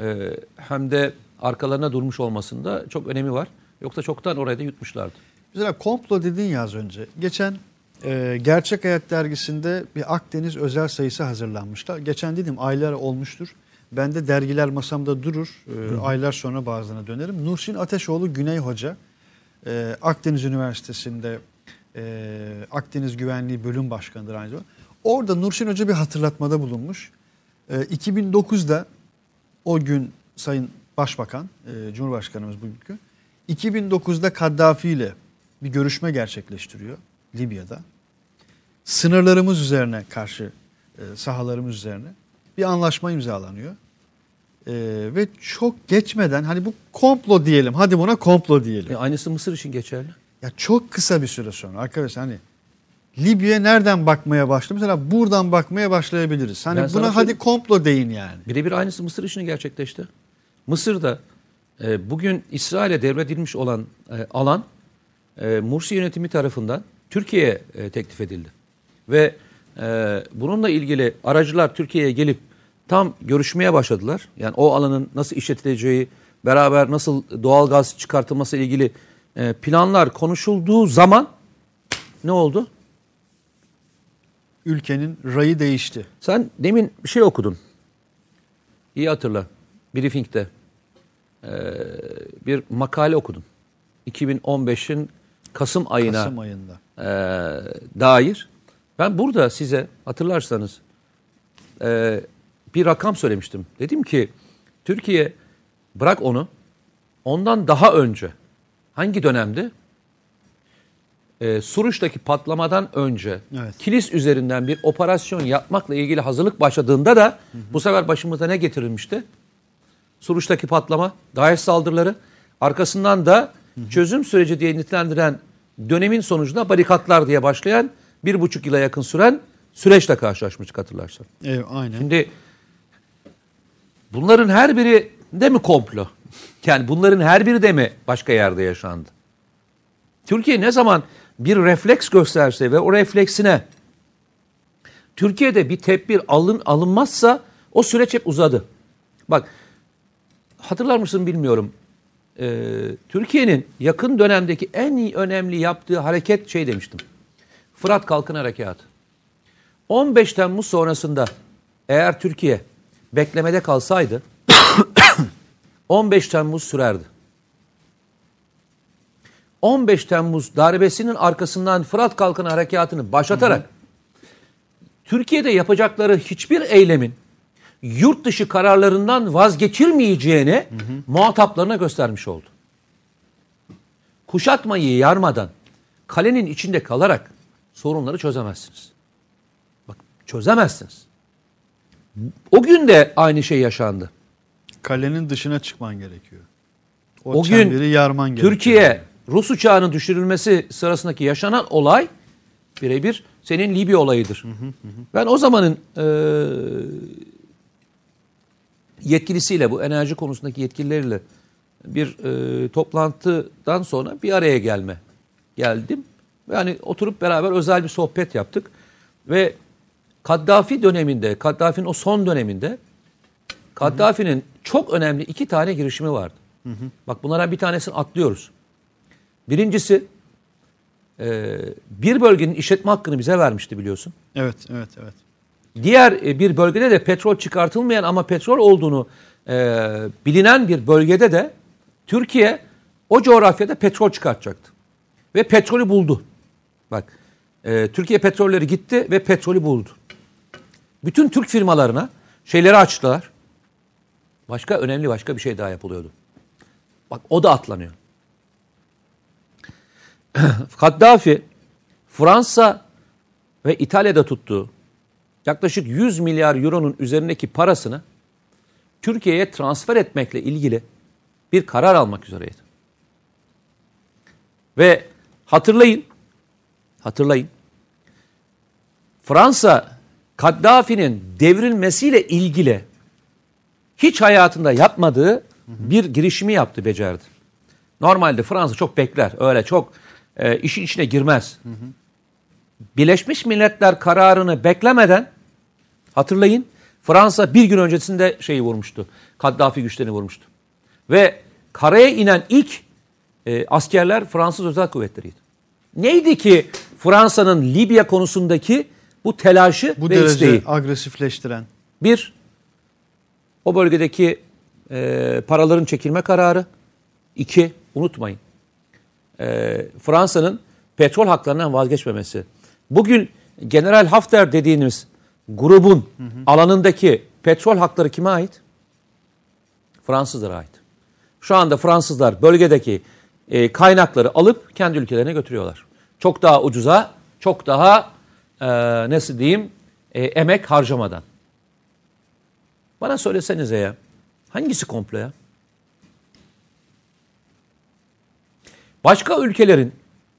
[0.00, 0.16] e,
[0.56, 1.12] hem de
[1.42, 3.48] arkalarına durmuş olmasında çok önemi var.
[3.80, 5.14] Yoksa çoktan orayı da yutmuşlardı.
[5.54, 7.06] Mesela komplo dedin ya az önce.
[7.18, 7.54] Geçen
[8.04, 11.98] e, Gerçek Hayat dergisinde bir Akdeniz özel sayısı hazırlanmışlar.
[11.98, 13.54] Geçen dedim aylar olmuştur.
[13.92, 15.48] Ben de dergiler masamda durur.
[15.68, 17.44] E, aylar sonra bazılarına dönerim.
[17.44, 18.96] Nurşin Ateşoğlu Güney Hoca
[19.66, 21.38] e, Akdeniz Üniversitesi'nde
[21.96, 24.68] e, Akdeniz Güvenliği Bölüm Başkanı'dır aynı zamanda.
[25.04, 27.10] Orada Nurşin Hoca bir hatırlatmada bulunmuş.
[27.68, 28.86] E, 2009'da
[29.64, 32.98] o gün Sayın Başbakan, e, Cumhurbaşkanımız bugünkü,
[33.48, 35.12] 2009'da Kaddafi ile
[35.62, 36.98] bir görüşme gerçekleştiriyor
[37.34, 37.80] Libya'da.
[38.84, 40.52] Sınırlarımız üzerine karşı,
[40.98, 42.08] e, sahalarımız üzerine
[42.58, 43.72] bir anlaşma imzalanıyor.
[44.66, 44.74] E,
[45.14, 48.92] ve çok geçmeden hani bu komplo diyelim, hadi buna komplo diyelim.
[48.92, 50.08] E, aynısı Mısır için geçerli.
[50.42, 52.38] Ya çok kısa bir süre sonra arkadaşlar hani
[53.18, 54.74] Libya'ya nereden bakmaya başladı?
[54.74, 56.66] Mesela buradan bakmaya başlayabiliriz.
[56.66, 58.38] Hani Ben buna hadi komplo deyin yani.
[58.48, 60.08] Birebir aynısı Mısır için gerçekleşti.
[60.66, 61.18] Mısır'da
[61.84, 64.64] e, bugün İsrail'e devredilmiş olan e, alan
[65.40, 68.48] e, Mursi yönetimi tarafından Türkiye'ye e, teklif edildi.
[69.08, 69.34] Ve
[69.80, 72.47] e, bununla ilgili aracılar Türkiye'ye gelip
[72.88, 74.28] tam görüşmeye başladılar.
[74.36, 76.08] Yani o alanın nasıl işletileceği,
[76.44, 78.92] beraber nasıl doğal gaz çıkartılması ile ilgili
[79.36, 81.28] e, planlar konuşulduğu zaman
[82.24, 82.66] ne oldu?
[84.66, 86.06] Ülkenin rayı değişti.
[86.20, 87.58] Sen demin bir şey okudun.
[88.96, 89.46] İyi hatırla.
[89.94, 90.46] Briefing'de.
[91.44, 91.50] e,
[92.46, 93.44] bir makale okudum.
[94.10, 95.08] 2015'in
[95.52, 96.72] Kasım ayına Kasım ayında.
[96.98, 97.06] e,
[98.00, 98.48] dair.
[98.98, 100.78] Ben burada size hatırlarsanız
[101.82, 102.20] e,
[102.74, 103.66] bir rakam söylemiştim.
[103.78, 104.28] Dedim ki
[104.84, 105.32] Türkiye
[105.94, 106.48] bırak onu
[107.24, 108.30] ondan daha önce
[108.92, 109.70] hangi dönemde?
[111.40, 113.78] E, Suruç'taki patlamadan önce Evet.
[113.78, 117.38] Kilis üzerinden bir operasyon yapmakla ilgili hazırlık başladığında da
[117.72, 119.24] bu sefer başımıza ne getirilmişti?
[120.20, 122.14] Suruç'taki patlama, DAEŞ saldırıları,
[122.60, 123.52] arkasından da
[123.90, 125.38] çözüm süreci diye nitelendiren
[125.88, 127.90] dönemin sonucunda barikatlar diye başlayan
[128.24, 129.40] bir buçuk yıla yakın süren
[129.72, 131.26] süreçle karşılaşmıştık hatırlarsan.
[131.44, 131.98] Evet, aynen.
[131.98, 132.30] Şimdi
[134.12, 136.06] bunların her biri de mi komplo?
[136.66, 139.08] Yani bunların her biri de mi başka yerde yaşandı?
[140.26, 141.02] Türkiye ne zaman
[141.38, 143.64] bir refleks gösterse ve o refleksine
[145.16, 147.42] Türkiye'de bir tedbir alın, alınmazsa
[147.72, 148.64] o süreç hep uzadı.
[149.28, 149.48] Bak
[150.58, 151.72] hatırlar mısın bilmiyorum.
[152.40, 152.70] Ee,
[153.08, 157.00] Türkiye'nin yakın dönemdeki en önemli yaptığı hareket şey demiştim.
[157.74, 158.84] Fırat Kalkın Harekatı.
[159.88, 161.24] 15 Temmuz sonrasında
[161.88, 162.60] eğer Türkiye
[163.12, 164.22] beklemede kalsaydı
[165.88, 167.04] 15 Temmuz sürerdi.
[169.62, 173.70] 15 Temmuz darbesinin arkasından Fırat Kalkını Harekatı'nı başlatarak
[175.04, 177.14] Türkiye'de yapacakları hiçbir eylemin
[177.82, 180.66] yurt dışı kararlarından vazgeçirmeyeceğini
[181.06, 182.46] muhataplarına göstermiş oldu.
[184.26, 185.50] Kuşatmayı yarmadan
[186.06, 187.30] kalenin içinde kalarak
[187.74, 188.92] sorunları çözemezsiniz.
[189.88, 191.07] Bak çözemezsiniz.
[192.50, 194.10] O gün de aynı şey yaşandı.
[194.82, 196.42] Kalenin dışına çıkman gerekiyor.
[197.24, 198.52] O, O gün yarman gerekiyor.
[198.52, 202.08] Türkiye Rus uçağının düşürülmesi sırasındaki yaşanan olay
[202.82, 204.44] birebir senin Libya olayıdır.
[205.14, 206.04] Ben o zamanın e,
[209.02, 211.20] yetkilisiyle bu enerji konusundaki yetkilileriyle
[211.84, 215.00] bir e, toplantıdan sonra bir araya gelme
[215.56, 216.04] geldim.
[216.52, 218.70] Yani oturup beraber özel bir sohbet yaptık
[219.28, 219.54] ve
[220.28, 222.78] Kaddafi döneminde, Kaddafi'nin o son döneminde
[223.74, 226.34] Kaddafi'nin çok önemli iki tane girişimi vardı.
[227.06, 228.50] Bak bunlara bir tanesini atlıyoruz.
[229.48, 230.04] Birincisi
[231.20, 231.58] e,
[231.90, 234.12] bir bölgenin işletme hakkını bize vermişti biliyorsun.
[234.34, 235.14] Evet, evet, evet.
[235.82, 239.08] Diğer e, bir bölgede de petrol çıkartılmayan ama petrol olduğunu
[239.48, 239.54] e,
[240.26, 241.52] bilinen bir bölgede de
[242.06, 242.58] Türkiye
[243.08, 244.72] o coğrafyada petrol çıkartacaktı.
[245.34, 246.22] Ve petrolü buldu.
[246.90, 247.18] Bak
[247.64, 249.90] e, Türkiye petrolleri gitti ve petrolü buldu.
[251.04, 252.08] Bütün Türk firmalarına
[252.44, 253.30] şeyleri açtılar.
[254.48, 256.10] Başka önemli başka bir şey daha yapılıyordu.
[257.10, 257.92] Bak o da atlanıyor.
[260.78, 261.42] Kaddafi
[262.08, 262.84] Fransa
[263.66, 264.70] ve İtalya'da tuttuğu
[265.46, 268.02] yaklaşık 100 milyar euronun üzerindeki parasını
[269.02, 270.84] Türkiye'ye transfer etmekle ilgili
[271.52, 272.56] bir karar almak üzereydi.
[274.78, 275.08] Ve
[275.46, 276.04] hatırlayın,
[277.00, 277.48] hatırlayın.
[279.22, 279.97] Fransa
[280.38, 282.84] Kaddafi'nin devrilmesiyle ilgili
[283.96, 287.22] hiç hayatında yapmadığı bir girişimi yaptı, becerdi.
[288.00, 289.92] Normalde Fransa çok bekler, öyle çok
[290.36, 291.58] e, işin içine girmez.
[292.96, 295.30] Birleşmiş Milletler kararını beklemeden
[296.12, 296.66] hatırlayın
[297.02, 299.06] Fransa bir gün öncesinde şeyi vurmuştu.
[299.38, 300.44] Kaddafi güçlerini vurmuştu.
[301.10, 301.40] Ve
[301.72, 302.80] karaya inen ilk
[303.46, 305.36] e, askerler Fransız özel kuvvetleriydi.
[305.96, 306.66] Neydi ki
[306.98, 308.88] Fransa'nın Libya konusundaki
[309.28, 310.62] bu telaşı Bu ve derece isteği?
[310.66, 311.64] agresifleştiren.
[312.02, 312.32] Bir,
[313.64, 314.40] o bölgedeki
[314.90, 316.64] e, paraların çekilme kararı.
[317.36, 318.38] İki, unutmayın.
[319.40, 320.60] E, Fransa'nın
[320.96, 322.44] petrol haklarından vazgeçmemesi.
[322.90, 323.28] Bugün
[323.68, 325.06] General Hafter dediğimiz
[325.48, 326.08] grubun
[326.46, 328.60] alanındaki petrol hakları kime ait?
[330.06, 330.70] Fransızlara ait.
[331.40, 333.02] Şu anda Fransızlar bölgedeki
[333.48, 335.84] e, kaynakları alıp kendi ülkelerine götürüyorlar.
[336.18, 337.10] Çok daha ucuza,
[337.40, 338.17] çok daha
[338.60, 338.66] e,
[339.10, 339.70] nasıl diyeyim
[340.12, 341.22] e, emek harcamadan.
[343.00, 343.94] Bana söylesenize ya.
[344.48, 345.32] Hangisi komplo ya?
[349.04, 349.92] Başka ülkelerin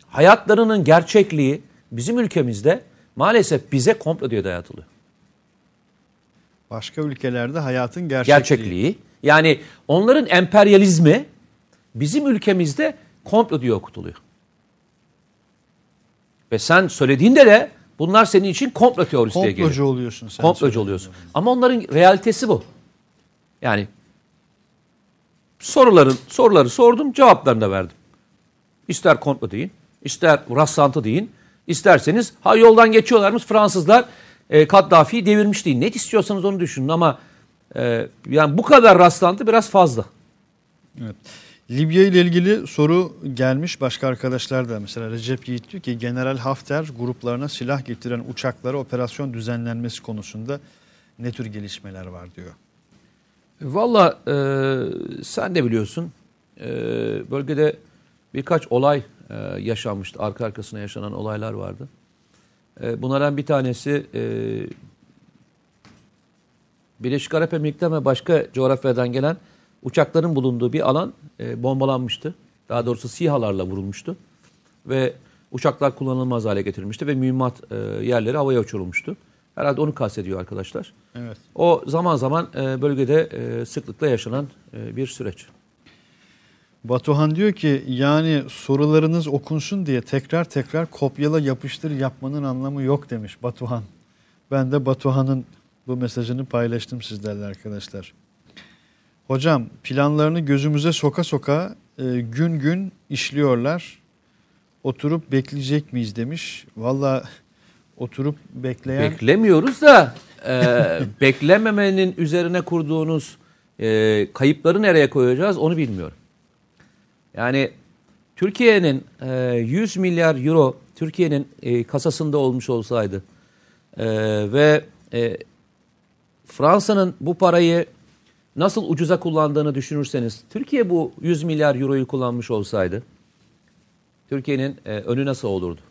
[0.07, 1.61] hayatlarının gerçekliği
[1.91, 2.83] bizim ülkemizde
[3.15, 4.87] maalesef bize komplo diye dayatılıyor.
[6.69, 8.37] Başka ülkelerde hayatın gerçekliği.
[8.37, 8.97] Gerçekliği.
[9.23, 11.25] Yani onların emperyalizmi
[11.95, 14.15] bizim ülkemizde komplo diye okutuluyor.
[16.51, 19.67] Ve sen söylediğinde de bunlar senin için komplo teorisi diye geliyor.
[19.67, 20.43] Komplocu oluyorsun sen.
[20.43, 21.13] Komplocu oluyorsun.
[21.33, 22.63] Ama onların realitesi bu.
[23.61, 23.87] Yani
[25.59, 27.95] soruların soruları sordum, cevaplarını da verdim.
[28.87, 29.71] İster komplo deyin,
[30.03, 31.31] ister rastlantı deyin,
[31.67, 34.05] isterseniz ha yoldan geçiyorlarmış Fransızlar
[34.49, 35.81] e, Kaddafi'yi devirmiş deyin.
[35.81, 37.19] Ne istiyorsanız onu düşünün ama
[37.75, 40.05] e, yani bu kadar rastlantı biraz fazla.
[41.01, 41.15] Evet.
[41.71, 46.85] Libya ile ilgili soru gelmiş başka arkadaşlar da mesela Recep Yiğit diyor ki General Hafter
[46.99, 50.59] gruplarına silah getiren uçaklara operasyon düzenlenmesi konusunda
[51.19, 52.51] ne tür gelişmeler var diyor.
[53.61, 54.33] Valla e,
[55.23, 56.11] sen de biliyorsun
[56.59, 56.67] e,
[57.31, 57.77] bölgede
[58.33, 60.19] birkaç olay e, yaşanmıştı.
[60.19, 61.89] Arka arkasına yaşanan olaylar vardı.
[62.81, 64.21] E, bunlardan bir tanesi e,
[66.99, 69.37] Birleşik Arap Emirlikleri ve başka coğrafyadan gelen
[69.83, 72.35] uçakların bulunduğu bir alan e, bombalanmıştı.
[72.69, 74.17] Daha doğrusu SİHA'larla vurulmuştu.
[74.85, 75.13] Ve
[75.51, 77.75] uçaklar kullanılmaz hale getirilmişti ve mühimmat e,
[78.05, 79.15] yerleri havaya uçurulmuştu.
[79.55, 80.93] Herhalde onu kastediyor arkadaşlar.
[81.15, 81.37] Evet.
[81.55, 85.45] O zaman zaman e, bölgede e, sıklıkla yaşanan e, bir süreç.
[86.83, 93.43] Batuhan diyor ki yani sorularınız okunsun diye tekrar tekrar kopyala yapıştır yapmanın anlamı yok demiş
[93.43, 93.83] Batuhan.
[94.51, 95.45] Ben de Batuhan'ın
[95.87, 98.13] bu mesajını paylaştım sizlerle arkadaşlar.
[99.29, 103.99] Hocam planlarını gözümüze soka soka e, gün gün işliyorlar.
[104.83, 106.65] Oturup bekleyecek miyiz demiş.
[106.77, 107.23] Valla
[107.97, 110.15] oturup bekleyen Beklemiyoruz da
[110.47, 110.73] e,
[111.21, 113.37] beklememenin üzerine kurduğunuz
[113.79, 116.17] e, kayıpları nereye koyacağız onu bilmiyorum.
[117.33, 117.71] Yani
[118.35, 123.23] Türkiye'nin e, 100 milyar euro Türkiye'nin e, kasasında olmuş olsaydı
[123.97, 124.05] e,
[124.51, 125.37] ve e,
[126.45, 127.85] Fransa'nın bu parayı
[128.55, 133.03] nasıl ucuza kullandığını düşünürseniz Türkiye bu 100 milyar euroyu kullanmış olsaydı
[134.29, 135.81] Türkiye'nin e, önü nasıl olurdu?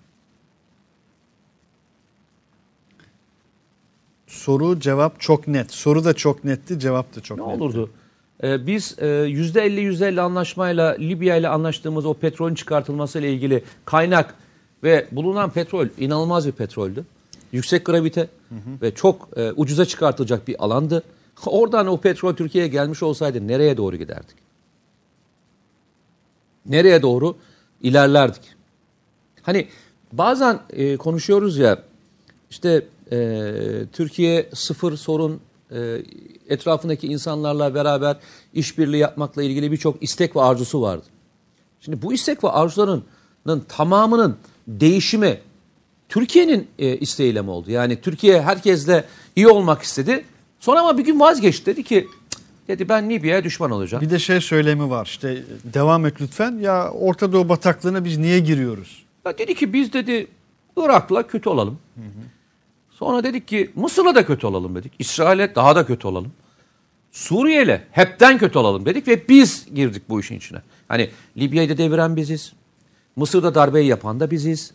[4.27, 5.71] soru cevap çok net.
[5.73, 7.63] Soru da çok netti cevap da çok Ne netti.
[7.63, 7.91] olurdu?
[8.43, 14.35] Ee, biz e, %50 %50 anlaşmayla Libya ile anlaştığımız o petrolün çıkartılması ile ilgili kaynak
[14.83, 17.05] ve bulunan petrol inanılmaz bir petroldü.
[17.53, 18.29] Yüksek gravite
[18.83, 21.03] ve çok e, ucuza çıkartılacak bir alandı.
[21.47, 24.37] Oradan o petrol Türkiye'ye gelmiş olsaydı nereye doğru giderdik?
[26.67, 27.37] Nereye doğru
[27.83, 28.43] ilerlerdik?
[29.43, 29.69] Hani
[30.13, 31.83] bazen e, konuşuyoruz ya
[32.51, 33.51] işte e,
[33.93, 36.03] Türkiye sıfır sorun e,
[36.49, 38.17] etrafındaki insanlarla beraber
[38.55, 41.07] işbirliği yapmakla ilgili birçok istek ve arzusu vardı.
[41.81, 44.37] Şimdi bu istek ve arzularının tamamının
[44.69, 45.41] değişimi
[46.09, 47.71] Türkiye'nin e, isteğiyle mi oldu?
[47.71, 49.05] Yani Türkiye herkesle
[49.37, 50.25] iyi olmak istedi.
[50.61, 52.09] Sonra ama bir gün vazgeçti dedi ki
[52.69, 54.05] dedi ben Libya'ya düşman olacağım.
[54.05, 58.39] Bir de şey söylemi var işte devam et lütfen ya Orta Doğu bataklığına biz niye
[58.39, 59.03] giriyoruz?
[59.25, 60.27] Ya dedi ki biz dedi
[60.77, 61.79] Irak'la kötü olalım.
[62.91, 64.93] Sonra dedik ki Mısır'la da kötü olalım dedik.
[64.99, 66.33] İsrail'e daha da kötü olalım.
[67.13, 70.59] Suriye'yle hepten kötü olalım dedik ve biz girdik bu işin içine.
[70.89, 72.53] Hani Libya'yı da deviren biziz.
[73.17, 74.73] Mısır'da darbeyi yapan da biziz.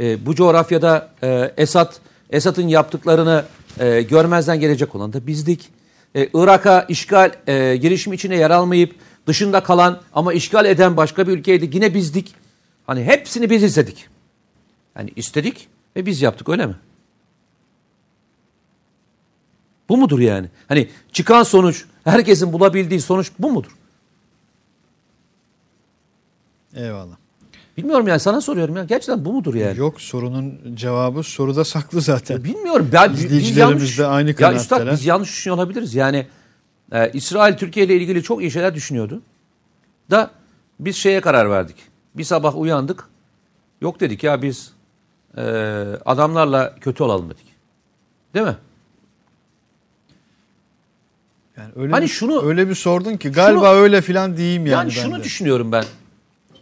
[0.00, 1.94] Ee, bu coğrafyada e, Esad
[2.30, 3.44] Esad'ın yaptıklarını
[3.78, 5.70] e, görmezden gelecek olan da bizdik.
[6.14, 8.94] Ee, Irak'a işgal e, girişimi içine yer almayıp
[9.26, 12.34] dışında kalan ama işgal eden başka bir ülkeydi yine bizdik.
[12.86, 14.08] Hani hepsini biz istedik.
[14.96, 16.74] Yani istedik ve biz yaptık öyle mi?
[19.88, 20.48] Bu mudur yani?
[20.68, 23.76] Hani çıkan sonuç, herkesin bulabildiği sonuç bu mudur?
[26.74, 27.16] Eyvallah.
[27.78, 28.84] Bilmiyorum yani sana soruyorum ya.
[28.84, 29.78] Gerçekten bu mudur yani?
[29.78, 32.44] Yok sorunun cevabı soruda saklı zaten.
[32.44, 32.88] Bilmiyorum.
[32.92, 34.60] Ben, biz İzleyicilerimiz yanlış- de aynı Ya kanaatteler.
[34.80, 35.94] üstad biz yanlış düşünüyor olabiliriz.
[35.94, 36.26] Yani
[36.92, 39.22] e, İsrail Türkiye ile ilgili çok iyi şeyler düşünüyordu.
[40.10, 40.30] Da
[40.80, 41.76] biz şeye karar verdik.
[42.14, 43.04] Bir sabah uyandık.
[43.80, 44.72] Yok dedik ya biz
[45.36, 45.40] e,
[46.06, 47.46] adamlarla kötü olalım dedik.
[48.34, 48.56] Değil mi?
[51.56, 54.90] Yani öyle Hani bir, şunu- öyle bir sordun ki galiba öyle filan diyeyim yani, Yani
[54.92, 55.24] şunu de.
[55.24, 55.84] düşünüyorum ben.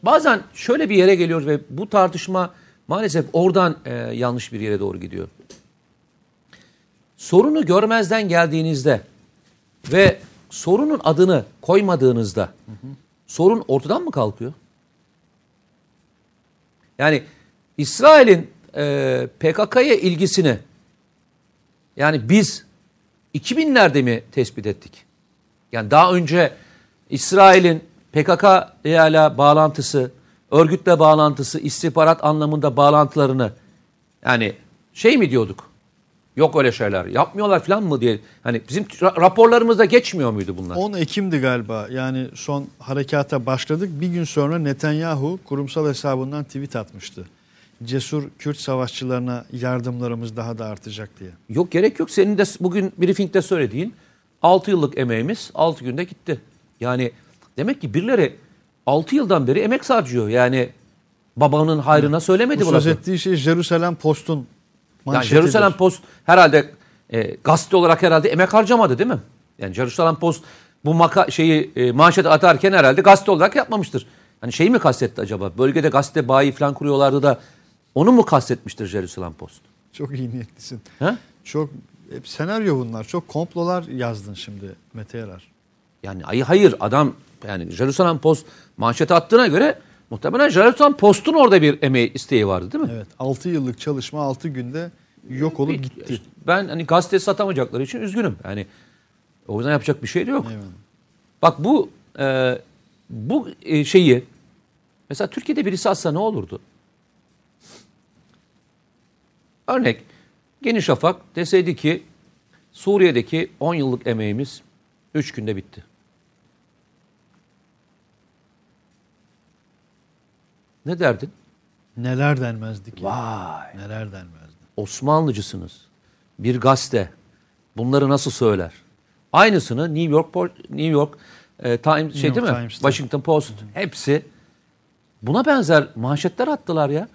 [0.03, 2.55] Bazen şöyle bir yere geliyoruz ve bu tartışma
[2.88, 5.28] maalesef oradan e, yanlış bir yere doğru gidiyor.
[7.16, 9.01] Sorunu görmezden geldiğinizde
[9.92, 10.18] ve
[10.51, 12.53] sorunun adını koymadığınızda
[13.26, 14.53] sorun ortadan mı kalkıyor?
[16.99, 17.22] Yani
[17.78, 20.59] İsrail'in e, PKK'ya ilgisini
[21.97, 22.64] yani biz
[23.34, 25.05] 2000'lerde mi tespit ettik?
[25.72, 26.53] Yani daha önce
[27.11, 27.84] İsrail'in
[28.17, 28.45] PKK
[28.85, 30.11] ile bağlantısı,
[30.51, 33.53] örgütle bağlantısı, istihbarat anlamında bağlantılarını
[34.25, 34.53] yani
[34.95, 35.71] şey mi diyorduk?
[36.37, 37.05] Yok öyle şeyler.
[37.05, 38.21] Yapmıyorlar falan mı diye.
[38.43, 40.77] Hani bizim ra- raporlarımızda geçmiyor muydu bunlar?
[40.77, 43.91] 10 Ekim'di galiba yani son harekata başladık.
[43.93, 47.25] Bir gün sonra Netanyahu kurumsal hesabından tweet atmıştı.
[47.85, 51.31] Cesur Kürt savaşçılarına yardımlarımız daha da artacak diye.
[51.49, 52.11] Yok gerek yok.
[52.11, 53.95] Senin de bugün briefingde söylediğin
[54.43, 56.41] 6 yıllık emeğimiz 6 günde gitti.
[56.81, 57.12] Yani
[57.57, 58.37] demek ki birileri
[58.87, 60.29] 6 yıldan beri emek harcıyor.
[60.29, 60.69] Yani
[61.37, 62.99] babanın hayrına söylemedi Bu bu söz lafı.
[62.99, 64.47] ettiği şey Jerusalem Post'un Yani
[65.05, 65.41] manşetidir.
[65.41, 66.71] Jerusalem Post herhalde
[67.11, 69.19] e, gazete olarak herhalde emek harcamadı değil mi?
[69.59, 70.45] Yani Jerusalem Post
[70.85, 74.07] bu maka şeyi e, manşet atarken herhalde gazete olarak yapmamıştır.
[74.41, 75.51] Hani şeyi mi kastetti acaba?
[75.59, 77.41] Bölgede gazete bayi falan kuruyorlardı da
[77.95, 79.61] onu mu kastetmiştir Jerusalem Post?
[79.93, 80.81] Çok iyi niyetlisin.
[80.99, 81.19] Ha?
[81.45, 81.71] Çok
[82.13, 83.05] hep senaryo bunlar.
[83.05, 85.56] Çok komplolar yazdın şimdi Mete Yarar.
[86.07, 87.15] Yani ay hayır adam
[87.49, 88.47] yani Jerusalem Post
[88.77, 89.79] manşet attığına göre
[90.11, 92.91] muhtemelen Jerusalem Post'un orada bir emeği isteği vardı değil mi?
[92.95, 94.91] Evet 6 yıllık çalışma 6 günde
[95.29, 96.21] yok olup gitti.
[96.47, 98.37] Ben hani gazete satamayacakları için üzgünüm.
[98.45, 98.67] Yani
[99.49, 100.47] o yüzden yapacak bir şey de yok.
[100.51, 100.67] Eyvallah.
[101.43, 102.59] Bak bu e,
[103.11, 104.25] bu e, şeyi
[105.11, 106.61] mesela Türkiye'de birisi atsa ne olurdu?
[109.67, 110.03] Örnek
[110.63, 112.03] Geniş Şafak deseydi ki
[112.73, 114.63] Suriye'deki 10 yıllık emeğimiz
[115.15, 115.85] 3 günde bitti.
[120.87, 121.30] Ne derdin?
[121.97, 123.05] Neler denmezdi ki?
[123.05, 123.76] Vay.
[123.76, 124.57] Neler denmezdi.
[124.76, 125.80] Osmanlıcısınız.
[126.39, 127.11] Bir gazete
[127.76, 128.72] bunları nasıl söyler?
[129.32, 130.34] Aynısını New York
[130.70, 131.14] New York
[131.62, 132.55] e, Times şey York değil mi?
[132.55, 132.91] Times'ta.
[132.91, 134.22] Washington Post hepsi
[135.22, 137.09] buna benzer manşetler attılar ya.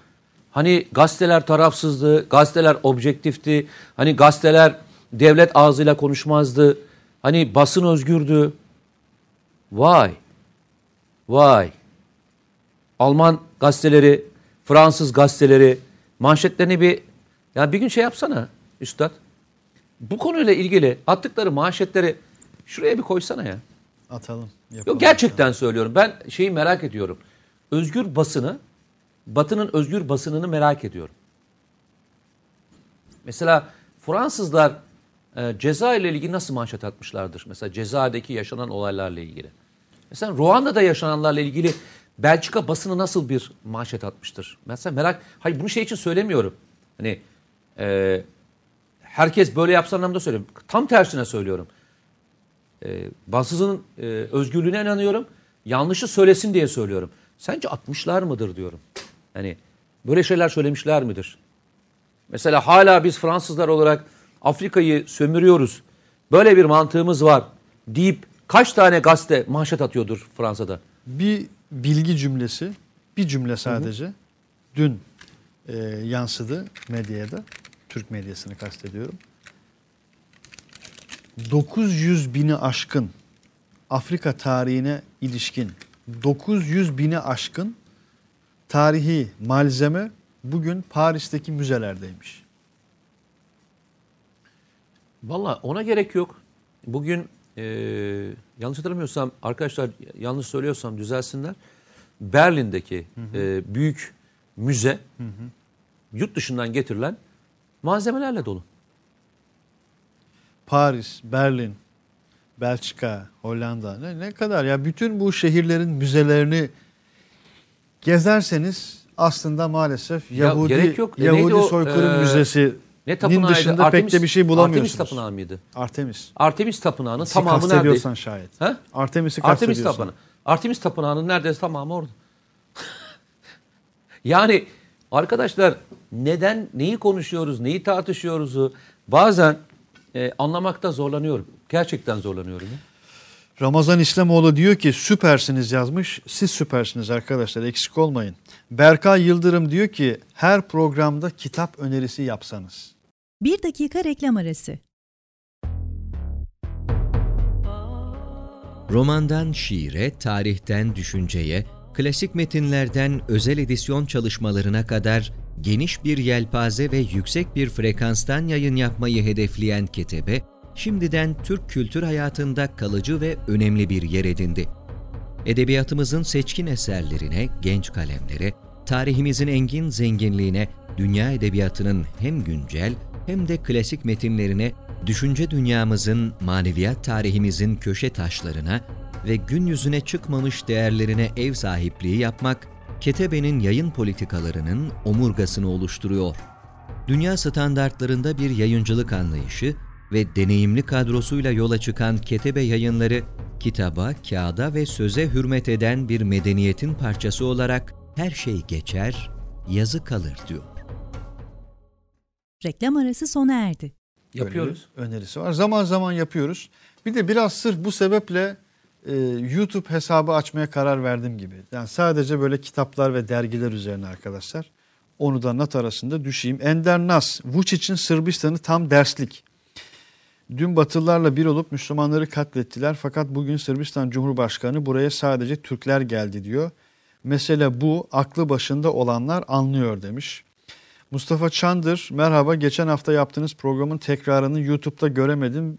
[0.52, 3.68] Hani gazeteler tarafsızdı, gazeteler objektifti.
[3.98, 4.76] Hani gazeteler
[5.14, 6.78] devlet ağzıyla konuşmazdı.
[7.22, 8.54] Hani basın özgürdü.
[9.72, 10.12] Vay.
[11.30, 11.72] Vay.
[13.00, 14.26] Alman gazeteleri,
[14.66, 15.80] Fransız gazeteleri
[16.20, 17.00] manşetlerini bir
[17.56, 18.48] ya bir gün şey yapsana
[18.82, 19.12] üstad.
[20.00, 22.16] Bu konuyla ilgili attıkları manşetleri
[22.66, 23.58] şuraya bir koysana ya.
[24.10, 24.50] Atalım.
[24.86, 25.96] Yok gerçekten söylüyorum.
[25.96, 27.18] Ben şeyi merak ediyorum.
[27.72, 28.60] Özgür basını,
[29.28, 31.16] Batı'nın özgür basınını merak ediyorum.
[33.26, 33.68] Mesela
[34.06, 34.74] Fransızlar
[35.36, 37.44] e, ceza ile ilgili nasıl manşet atmışlardır?
[37.48, 39.52] Mesela cezadaki yaşanan olaylarla ilgili.
[40.10, 41.74] Mesela Ruanda'da yaşananlarla ilgili
[42.18, 44.58] Belçika basını nasıl bir manşet atmıştır?
[44.66, 46.56] Mesela merak, hayır bunu şey için söylemiyorum.
[46.98, 47.22] Hani
[47.80, 48.22] e,
[49.02, 50.48] herkes böyle yapsa anlamda söylüyorum.
[50.68, 51.68] Tam tersine söylüyorum.
[52.86, 55.28] E, bağımsızlığın e, özgürlüğüne inanıyorum.
[55.66, 57.10] Yanlışı söylesin diye söylüyorum.
[57.38, 58.80] Sence atmışlar mıdır diyorum.
[59.34, 59.58] Hani
[60.06, 61.38] böyle şeyler söylemişler midir?
[62.30, 64.06] Mesela hala biz Fransızlar olarak
[64.42, 65.82] Afrika'yı sömürüyoruz.
[66.32, 67.44] Böyle bir mantığımız var
[67.88, 70.80] deyip kaç tane gazete manşet atıyordur Fransa'da?
[71.08, 72.74] Bir bilgi cümlesi,
[73.18, 74.14] bir cümle sadece
[74.76, 75.00] dün
[75.68, 77.44] e, yansıdı medyaya da.
[77.90, 79.16] Türk medyasını kastediyorum.
[81.52, 83.10] 900 bini aşkın
[83.90, 85.72] Afrika tarihine ilişkin
[86.24, 87.76] 900 bini aşkın
[88.70, 90.12] tarihi malzeme
[90.44, 92.44] bugün Paris'teki müzelerdeymiş.
[95.24, 96.42] Valla ona gerek yok.
[96.88, 97.64] Bugün e,
[98.60, 99.90] yanlış hatırlamıyorsam arkadaşlar
[100.20, 101.56] yanlış söylüyorsam düzelsinler.
[102.22, 104.14] Berlin'deki e, büyük
[104.58, 105.00] müze
[106.14, 107.18] yurt dışından getirilen
[107.84, 108.64] malzemelerle dolu.
[110.66, 111.76] Paris, Berlin,
[112.58, 116.70] Belçika, Hollanda ne, ne kadar ya bütün bu şehirlerin müzelerini
[118.02, 121.20] gezerseniz aslında maalesef Ya Yahudi gerek yok.
[121.20, 122.76] E, neydi Yahudi o, soykırım e, müzesi
[123.08, 123.60] Ne tapınağıydı?
[123.60, 124.92] dışında pek de bir şey bulamıyorsunuz.
[124.92, 125.60] Artemis tapınağı mıydı?
[125.76, 126.30] Artemis.
[126.36, 127.68] Artemis tapınağının Siz tamamı nerede?
[127.68, 128.62] kastediyorsan şayet.
[128.62, 128.78] Ha?
[128.94, 130.14] Artemis'i Artemis tapınağı.
[130.46, 132.10] Artemis tapınağının neredeyse tamamı orada.
[134.24, 134.68] yani
[135.12, 135.74] arkadaşlar
[136.12, 138.74] neden neyi konuşuyoruz, neyi tartışıyoruzu
[139.08, 139.58] bazen
[140.16, 141.48] e, anlamakta zorlanıyorum.
[141.70, 142.68] Gerçekten zorlanıyorum.
[142.68, 142.78] ya.
[143.62, 146.22] Ramazan İslamoğlu diyor ki süpersiniz yazmış.
[146.28, 148.36] Siz süpersiniz arkadaşlar eksik olmayın.
[148.72, 152.92] Berkay Yıldırım diyor ki her programda kitap önerisi yapsanız.
[153.42, 154.78] Bir dakika reklam arası.
[158.92, 167.56] Romandan şiire, tarihten düşünceye, klasik metinlerden özel edisyon çalışmalarına kadar geniş bir yelpaze ve yüksek
[167.56, 170.42] bir frekanstan yayın yapmayı hedefleyen Ketebe,
[170.82, 174.70] şimdiden Türk kültür hayatında kalıcı ve önemli bir yer edindi.
[175.46, 178.54] Edebiyatımızın seçkin eserlerine, genç kalemlere,
[178.86, 180.68] tarihimizin engin zenginliğine,
[180.98, 182.94] dünya edebiyatının hem güncel
[183.26, 184.72] hem de klasik metinlerine,
[185.06, 188.82] düşünce dünyamızın, maneviyat tarihimizin köşe taşlarına
[189.26, 192.68] ve gün yüzüne çıkmamış değerlerine ev sahipliği yapmak,
[193.02, 196.36] Ketebe'nin yayın politikalarının omurgasını oluşturuyor.
[197.08, 199.76] Dünya standartlarında bir yayıncılık anlayışı
[200.12, 203.24] ve deneyimli kadrosuyla yola çıkan Ketebe yayınları,
[203.60, 209.30] kitaba, kağıda ve söze hürmet eden bir medeniyetin parçası olarak her şey geçer,
[209.70, 210.64] yazı kalır diyor.
[212.66, 213.92] Reklam arası sona erdi.
[214.34, 214.86] Yapıyoruz.
[214.96, 215.52] Önerisi var.
[215.52, 216.70] Zaman zaman yapıyoruz.
[217.06, 218.58] Bir de biraz sırf bu sebeple
[219.06, 219.16] e,
[219.56, 221.56] YouTube hesabı açmaya karar verdim gibi.
[221.72, 224.72] Yani sadece böyle kitaplar ve dergiler üzerine arkadaşlar.
[225.20, 226.60] Onu da not arasında düşeyim.
[226.62, 229.44] Ender Nas, Vučić'in Sırbistan'ı tam derslik.
[230.58, 236.72] Dün Batılılarla bir olup Müslümanları katlettiler fakat bugün Sırbistan Cumhurbaşkanı buraya sadece Türkler geldi diyor.
[237.24, 240.44] Mesele bu, aklı başında olanlar anlıyor demiş.
[241.12, 245.78] Mustafa Çandır, merhaba geçen hafta yaptığınız programın tekrarını YouTube'da göremedim.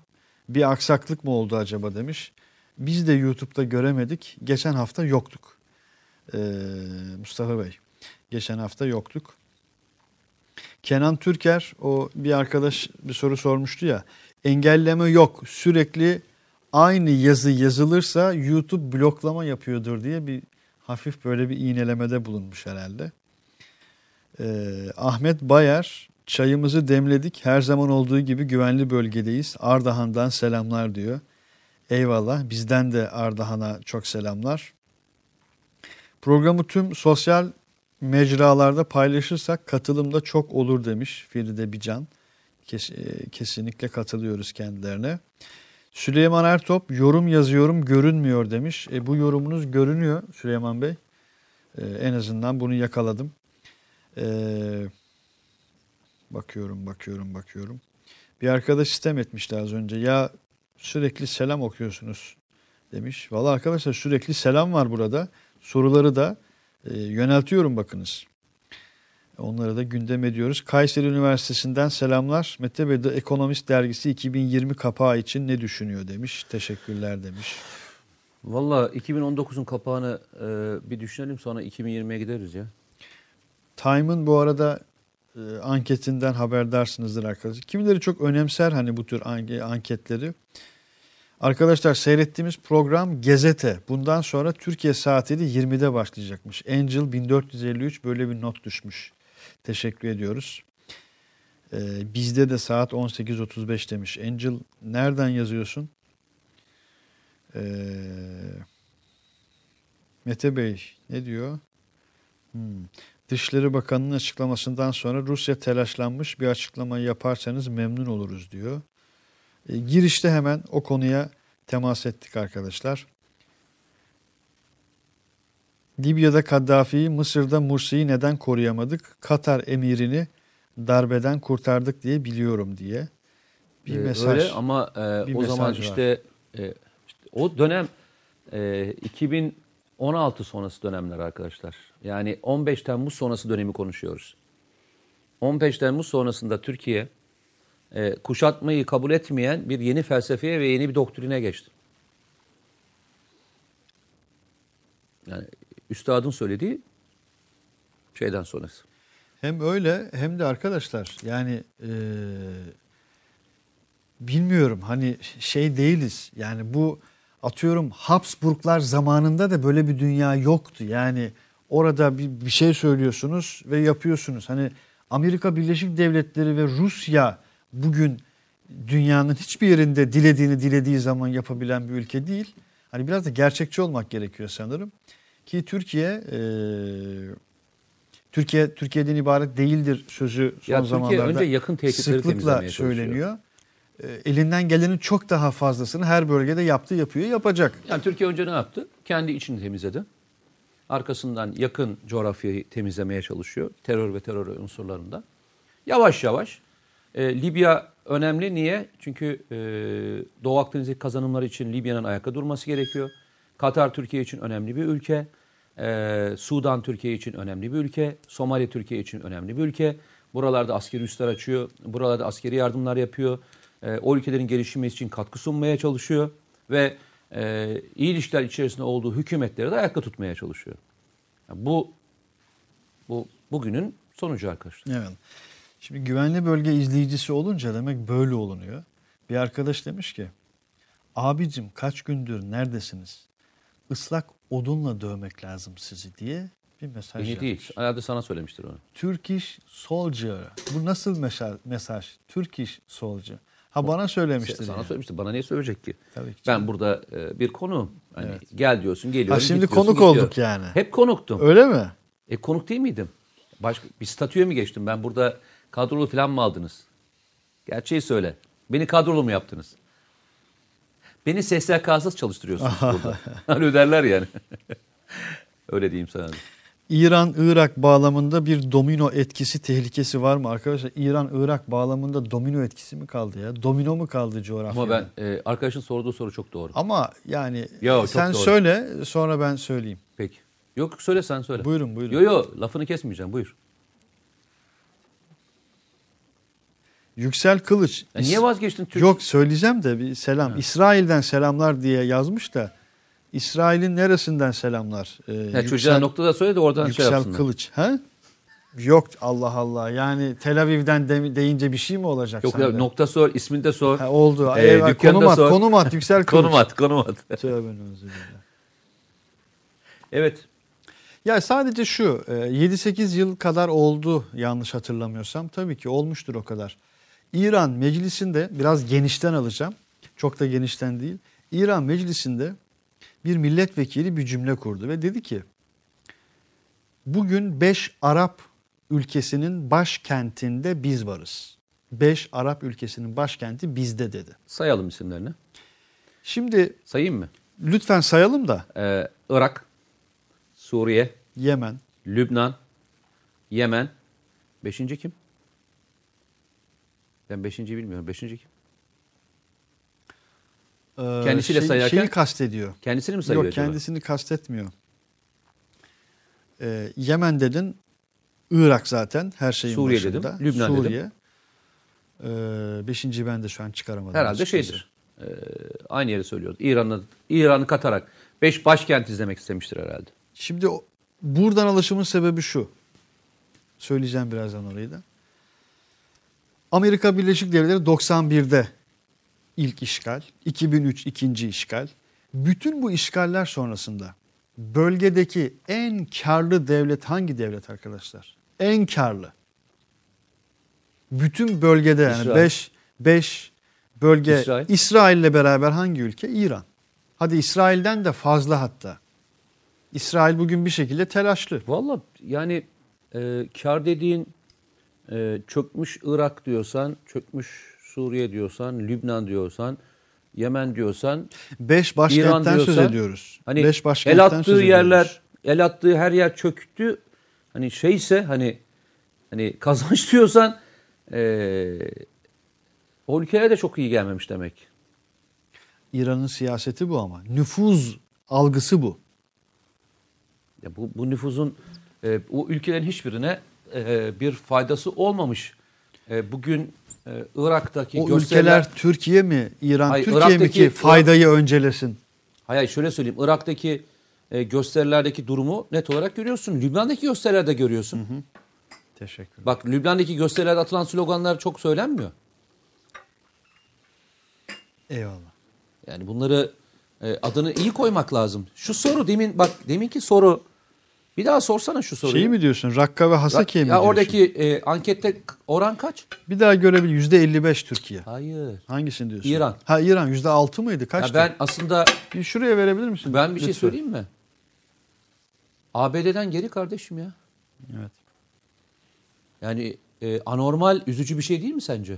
[0.48, 2.32] Bir aksaklık mı oldu acaba demiş.
[2.78, 4.36] Biz de YouTube'da göremedik.
[4.44, 5.58] Geçen hafta yoktuk.
[6.34, 6.38] Ee,
[7.18, 7.76] Mustafa Bey,
[8.30, 9.34] geçen hafta yoktuk.
[10.82, 14.04] Kenan Türker, o bir arkadaş bir soru sormuştu ya.
[14.44, 15.42] Engelleme yok.
[15.48, 16.22] Sürekli
[16.72, 20.42] aynı yazı yazılırsa YouTube bloklama yapıyordur diye bir
[20.78, 23.12] hafif böyle bir iğnelemede bulunmuş herhalde.
[24.40, 27.40] Ee, Ahmet Bayar çayımızı demledik.
[27.44, 29.56] Her zaman olduğu gibi güvenli bölgedeyiz.
[29.60, 31.20] Ardahan'dan selamlar diyor.
[31.90, 32.50] Eyvallah.
[32.50, 34.72] Bizden de Ardahan'a çok selamlar.
[36.22, 37.52] Programı tüm sosyal
[38.00, 42.06] mecralarda paylaşırsak katılım da çok olur demiş Feride Bican.
[42.72, 45.18] E, kesinlikle katılıyoruz kendilerine.
[45.92, 48.88] Süleyman Ertop yorum yazıyorum görünmüyor demiş.
[48.92, 50.94] E, bu yorumunuz görünüyor Süleyman Bey.
[51.78, 53.32] E, en azından bunu yakaladım.
[54.16, 54.24] E,
[56.30, 57.80] bakıyorum bakıyorum bakıyorum.
[58.40, 59.96] Bir arkadaş sistem etmişti az önce.
[59.96, 60.30] Ya
[60.76, 62.36] sürekli selam okuyorsunuz
[62.92, 63.32] demiş.
[63.32, 65.28] Valla arkadaşlar sürekli selam var burada.
[65.60, 66.36] Soruları da
[66.84, 68.24] e, yöneltiyorum bakınız.
[69.38, 70.60] Onları da gündem ediyoruz.
[70.60, 72.56] Kayseri Üniversitesi'nden selamlar.
[72.60, 76.44] Mete Bey de Ekonomist Dergisi 2020 kapağı için ne düşünüyor demiş.
[76.44, 77.56] Teşekkürler demiş.
[78.44, 80.46] Valla 2019'un kapağını e,
[80.90, 82.66] bir düşünelim sonra 2020'ye gideriz ya.
[83.76, 84.80] Time'ın bu arada
[85.36, 87.62] e, anketinden haberdarsınızdır arkadaşlar.
[87.62, 90.34] Kimileri çok önemser hani bu tür an- anketleri.
[91.40, 93.78] Arkadaşlar seyrettiğimiz program Gezete.
[93.88, 96.62] Bundan sonra Türkiye saatiyle 20'de başlayacakmış.
[96.68, 99.12] Angel 1453 böyle bir not düşmüş.
[99.62, 100.62] Teşekkür ediyoruz.
[101.72, 104.18] Ee, bizde de saat 18.35 demiş.
[104.18, 105.90] Angel nereden yazıyorsun?
[107.54, 107.60] Ee,
[110.24, 111.58] Mete Bey ne diyor?
[112.52, 112.84] Hmm.
[113.28, 118.80] Dışişleri Bakanı'nın açıklamasından sonra Rusya telaşlanmış bir açıklama yaparsanız memnun oluruz diyor.
[119.68, 121.30] E, girişte hemen o konuya
[121.66, 123.06] temas ettik arkadaşlar.
[126.00, 129.16] Libya'da Kaddafi'yi, Mısır'da Mursi'yi neden koruyamadık?
[129.20, 130.26] Katar emirini
[130.78, 133.08] darbeden kurtardık diye biliyorum diye
[133.86, 134.38] bir Ee, mesaj.
[134.38, 135.76] Öyle ama e, o zaman var.
[135.76, 136.22] işte,
[136.58, 136.74] e,
[137.06, 137.88] işte o dönem
[138.52, 141.76] e, 2016 sonrası dönemler arkadaşlar.
[142.04, 144.34] Yani 15 Temmuz sonrası dönemi konuşuyoruz.
[145.40, 147.08] 15 Temmuz sonrasında Türkiye
[147.92, 151.70] e, kuşatmayı kabul etmeyen bir yeni felsefeye ve yeni bir doktrine geçti.
[155.26, 155.44] Yani
[155.92, 156.80] üstadın söylediği
[158.14, 158.84] şeyden sonrası.
[159.40, 161.90] Hem öyle hem de arkadaşlar yani e,
[164.20, 166.32] bilmiyorum hani şey değiliz.
[166.36, 167.00] Yani bu
[167.42, 170.84] atıyorum Habsburglar zamanında da böyle bir dünya yoktu.
[170.84, 171.30] Yani
[171.68, 174.48] orada bir, bir şey söylüyorsunuz ve yapıyorsunuz.
[174.48, 174.70] Hani
[175.10, 177.38] Amerika Birleşik Devletleri ve Rusya
[177.72, 178.20] bugün
[178.88, 182.54] dünyanın hiçbir yerinde dilediğini dilediği zaman yapabilen bir ülke değil.
[182.90, 184.92] Hani biraz da gerçekçi olmak gerekiyor sanırım.
[185.46, 186.38] Ki Türkiye e,
[188.32, 193.38] Türkiye Türkiye'den ibaret değildir sözü son Ya Türkiye zamanlarda önce yakın sıklıkla söyleniyor.
[194.02, 197.72] E, elinden gelenin çok daha fazlasını her bölgede yaptı, yapıyor, yapacak.
[197.88, 198.88] Yani Türkiye önce ne yaptı?
[199.04, 200.04] Kendi içini temizledi.
[200.88, 203.70] Arkasından yakın coğrafyayı temizlemeye çalışıyor.
[203.82, 205.24] Terör ve terör unsurlarında.
[205.86, 206.60] Yavaş yavaş.
[207.14, 208.54] E, Libya önemli.
[208.54, 208.88] Niye?
[208.98, 209.56] Çünkü e,
[210.44, 213.10] Doğu Akdeniz'deki kazanımları için Libya'nın ayakta durması gerekiyor.
[213.62, 215.26] Katar Türkiye için önemli bir ülke.
[215.78, 218.16] E, Sudan Türkiye için önemli bir ülke.
[218.28, 219.96] Somali Türkiye için önemli bir ülke.
[220.34, 221.70] Buralarda askeri üsler açıyor.
[221.84, 223.38] Buralarda askeri yardımlar yapıyor.
[223.82, 226.30] E, o ülkelerin gelişimi için katkı sunmaya çalışıyor.
[226.70, 226.96] Ve
[227.34, 230.76] e, iyi ilişkiler içerisinde olduğu hükümetleri de ayakta tutmaya çalışıyor.
[231.48, 231.92] Yani bu
[233.08, 234.96] bu bugünün sonucu arkadaşlar.
[234.96, 235.18] Evet.
[235.80, 238.84] Şimdi güvenli bölge izleyicisi olunca demek böyle olunuyor.
[239.30, 240.28] Bir arkadaş demiş ki,
[241.16, 243.31] abicim kaç gündür neredesiniz?
[243.92, 246.50] Islak odunla dövmek lazım sizi diye
[246.82, 247.40] bir mesaj yapmış.
[247.40, 247.70] değil.
[247.76, 248.78] Herhalde sana söylemiştir onu.
[248.94, 250.38] Turkish Soldier.
[250.74, 251.52] Bu nasıl mesaj?
[251.64, 252.06] mesaj?
[252.28, 253.38] Turkish Soldier.
[253.70, 254.64] Ha bana söylemiştir.
[254.64, 254.86] Sana yani.
[254.86, 255.18] söylemiştir.
[255.18, 255.94] Bana niye söyleyecek ki?
[256.14, 256.68] Tabii ki Ben canım.
[256.68, 257.92] burada e, bir konu.
[258.14, 259.34] Hani gel diyorsun, geliyorum.
[259.34, 260.18] Ha, şimdi konuk gidiyorum.
[260.18, 260.66] olduk yani.
[260.74, 261.40] Hep konuktum.
[261.40, 261.92] Öyle mi?
[262.28, 263.08] E konuk değil miydim?
[263.60, 264.86] Başka bir statüye mi geçtim?
[264.86, 265.36] Ben burada
[265.70, 266.84] kadrolu falan mı aldınız?
[267.66, 268.36] Gerçeği söyle.
[268.70, 269.76] Beni kadrolu mu yaptınız?
[271.26, 273.18] Beni SSK'sız çalıştırıyorsunuz burada.
[273.46, 274.26] Hani öderler yani.
[275.72, 276.26] Öyle diyeyim sana.
[276.88, 280.90] İran-Irak bağlamında bir domino etkisi tehlikesi var mı arkadaşlar?
[280.96, 283.62] İran-Irak bağlamında domino etkisi mi kaldı ya?
[283.62, 284.80] Domino mu kaldı coğrafyada?
[284.94, 286.72] Ama ben e, arkadaşın sorduğu soru çok doğru.
[286.74, 288.42] Ama yani Yo, sen doğru.
[288.42, 289.98] söyle sonra ben söyleyeyim.
[290.16, 290.36] Peki.
[290.76, 291.64] Yok söyle sen söyle.
[291.64, 292.14] Buyurun buyurun.
[292.14, 293.56] Yo yo lafını kesmeyeceğim buyur.
[297.16, 298.04] Yüksel Kılıç.
[298.14, 299.02] Ya niye vazgeçtin Türk?
[299.02, 300.58] Yok söyleyeceğim de bir selam.
[300.58, 302.72] İsrail'den selamlar diye yazmış da
[303.32, 305.18] İsrail'in neresinden selamlar?
[305.28, 307.32] Ee, Ya çocuğa noktada söyle de oradan şey Yüksel.
[307.32, 307.70] Kılıç.
[307.74, 307.98] Ha?
[308.78, 309.90] Yok Allah Allah.
[309.90, 312.78] Yani Tel Aviv'den de- deyince bir şey mi olacak Yok ya sende?
[312.78, 313.98] nokta sor, ismini de sor.
[313.98, 314.52] Ha, oldu.
[314.56, 315.50] Ee, Eyvah, konum at, sor.
[315.50, 316.42] konum at Yüksel Kılıç.
[316.44, 317.28] konum at, konum at.
[317.40, 317.68] Tövbe
[320.12, 320.38] evet.
[321.24, 325.48] Ya sadece şu e, 7-8 yıl kadar oldu yanlış hatırlamıyorsam.
[325.48, 326.76] Tabii ki olmuştur o kadar.
[327.32, 329.74] İran meclisinde biraz genişten alacağım.
[330.16, 331.18] Çok da genişten değil.
[331.52, 332.52] İran meclisinde
[333.24, 335.42] bir milletvekili bir cümle kurdu ve dedi ki
[337.06, 338.42] bugün 5 Arap
[338.90, 341.56] ülkesinin başkentinde biz varız.
[341.92, 344.36] 5 Arap ülkesinin başkenti bizde dedi.
[344.46, 345.30] Sayalım isimlerini.
[346.22, 347.28] Şimdi Sayayım mı?
[347.62, 349.66] lütfen sayalım da Ee, Irak,
[350.54, 352.54] Suriye, Yemen, Lübnan,
[353.50, 353.88] Yemen.
[354.64, 355.12] Beşinci kim?
[357.32, 358.06] Ben beşinciyi bilmiyorum.
[358.06, 358.48] Beşinci kim?
[360.98, 362.74] e, Kendisiyle şey- sayarken- şeyi kastediyor.
[362.82, 363.66] Kendisini mi sayıyor Yok acaba?
[363.66, 364.70] kendisini kastetmiyor.
[366.60, 367.76] Ee, Yemen dedin,
[368.50, 370.32] Irak zaten her şeyin Suriye başında.
[370.38, 370.84] dedim, Lübnan dedim.
[370.84, 371.10] Suriye.
[372.24, 374.14] Ee, beşinciyi ben de şu an çıkaramadım.
[374.14, 374.64] Herhalde açıkçası.
[374.64, 374.90] şeydir.
[375.20, 375.24] Ee,
[375.88, 376.56] aynı yeri söylüyordu.
[376.60, 378.08] İran'ı İran'ı katarak
[378.42, 380.10] beş başkent izlemek istemiştir herhalde.
[380.34, 380.66] Şimdi
[381.22, 382.70] buradan alışımın sebebi şu.
[383.78, 385.02] Söyleyeceğim birazdan orayı da.
[386.72, 388.68] Amerika Birleşik Devletleri 91'de
[389.56, 391.88] ilk işgal, 2003 ikinci işgal.
[392.34, 394.14] Bütün bu işgaller sonrasında
[394.58, 398.36] bölgedeki en karlı devlet hangi devlet arkadaşlar?
[398.60, 399.32] En karlı.
[401.12, 402.36] Bütün bölgede yani İsrail.
[402.36, 402.70] 5
[403.00, 403.52] 5
[404.02, 404.68] bölge İsrail.
[404.68, 406.28] İsrail'le beraber hangi ülke?
[406.28, 406.64] İran.
[407.16, 408.98] Hadi İsrail'den de fazla hatta.
[409.92, 411.62] İsrail bugün bir şekilde telaşlı.
[411.68, 412.66] Valla yani
[413.14, 414.26] e, kar dediğin
[415.10, 419.78] e, çökmüş Irak diyorsan, çökmüş Suriye diyorsan, Lübnan diyorsan,
[420.34, 421.30] Yemen diyorsan,
[421.60, 423.40] Beş İran başkentten söz diyorsan, ediyoruz.
[423.44, 424.68] Hani Beş el başkentten attığı söz ediyoruz.
[424.68, 427.00] yerler, el attığı her yer çöktü.
[427.52, 428.58] Hani şeyse hani
[429.30, 430.58] hani kazanç diyorsan
[431.12, 431.78] e,
[433.06, 434.68] o ülkelere de çok iyi gelmemiş demek.
[435.92, 437.22] İran'ın siyaseti bu ama.
[437.22, 437.98] Nüfuz
[438.28, 439.00] algısı bu.
[440.62, 441.56] Ya bu, bu nüfuzun
[442.04, 443.40] e, o ülkelerin hiçbirine
[443.74, 445.54] e, bir faydası olmamış.
[446.10, 446.74] E, bugün
[447.06, 448.40] e, Irak'taki O gösteriler...
[448.40, 451.98] ülkeler Türkiye mi, İran Hayır, Türkiye mi Irak'taki- ki faydayı öncelesin?
[452.46, 453.18] Hayır şöyle söyleyeyim.
[453.20, 453.82] Irak'taki
[454.30, 456.60] e, gösterilerdeki durumu net olarak görüyorsun.
[456.60, 458.24] Lübnan'daki gösterilerde görüyorsun.
[458.98, 462.10] Teşekkür Bak Lübnan'daki gösterilerde atılan sloganlar çok söylenmiyor.
[464.90, 465.32] Eyvallah.
[465.86, 466.52] Yani bunları
[467.02, 468.46] e, adını iyi koymak lazım.
[468.54, 470.44] Şu soru demin bak deminki soru
[471.16, 472.12] bir daha sorsana şu soruyu.
[472.16, 472.76] Şeyi mi diyorsun?
[472.76, 473.88] Rakka ve Hasaki'ye mi ya diyorsun?
[473.88, 476.04] oradaki e, ankette oran kaç?
[476.28, 478.00] Bir daha görebil yüzde 55 Türkiye.
[478.00, 478.58] Hayır.
[478.66, 479.30] Hangisini diyorsun?
[479.30, 479.56] İran.
[479.64, 480.82] Ha İran yüzde 6 mıydı?
[480.82, 481.14] Ya Kaçtı?
[481.14, 481.84] ben aslında
[482.14, 483.14] Bir şuraya verebilir misin?
[483.14, 483.60] ben bir şey Lütfen.
[483.60, 484.04] söyleyeyim mi?
[485.74, 487.12] ABD'den geri kardeşim ya.
[487.80, 487.90] Evet.
[489.42, 491.96] Yani e, anormal, üzücü bir şey değil mi sence?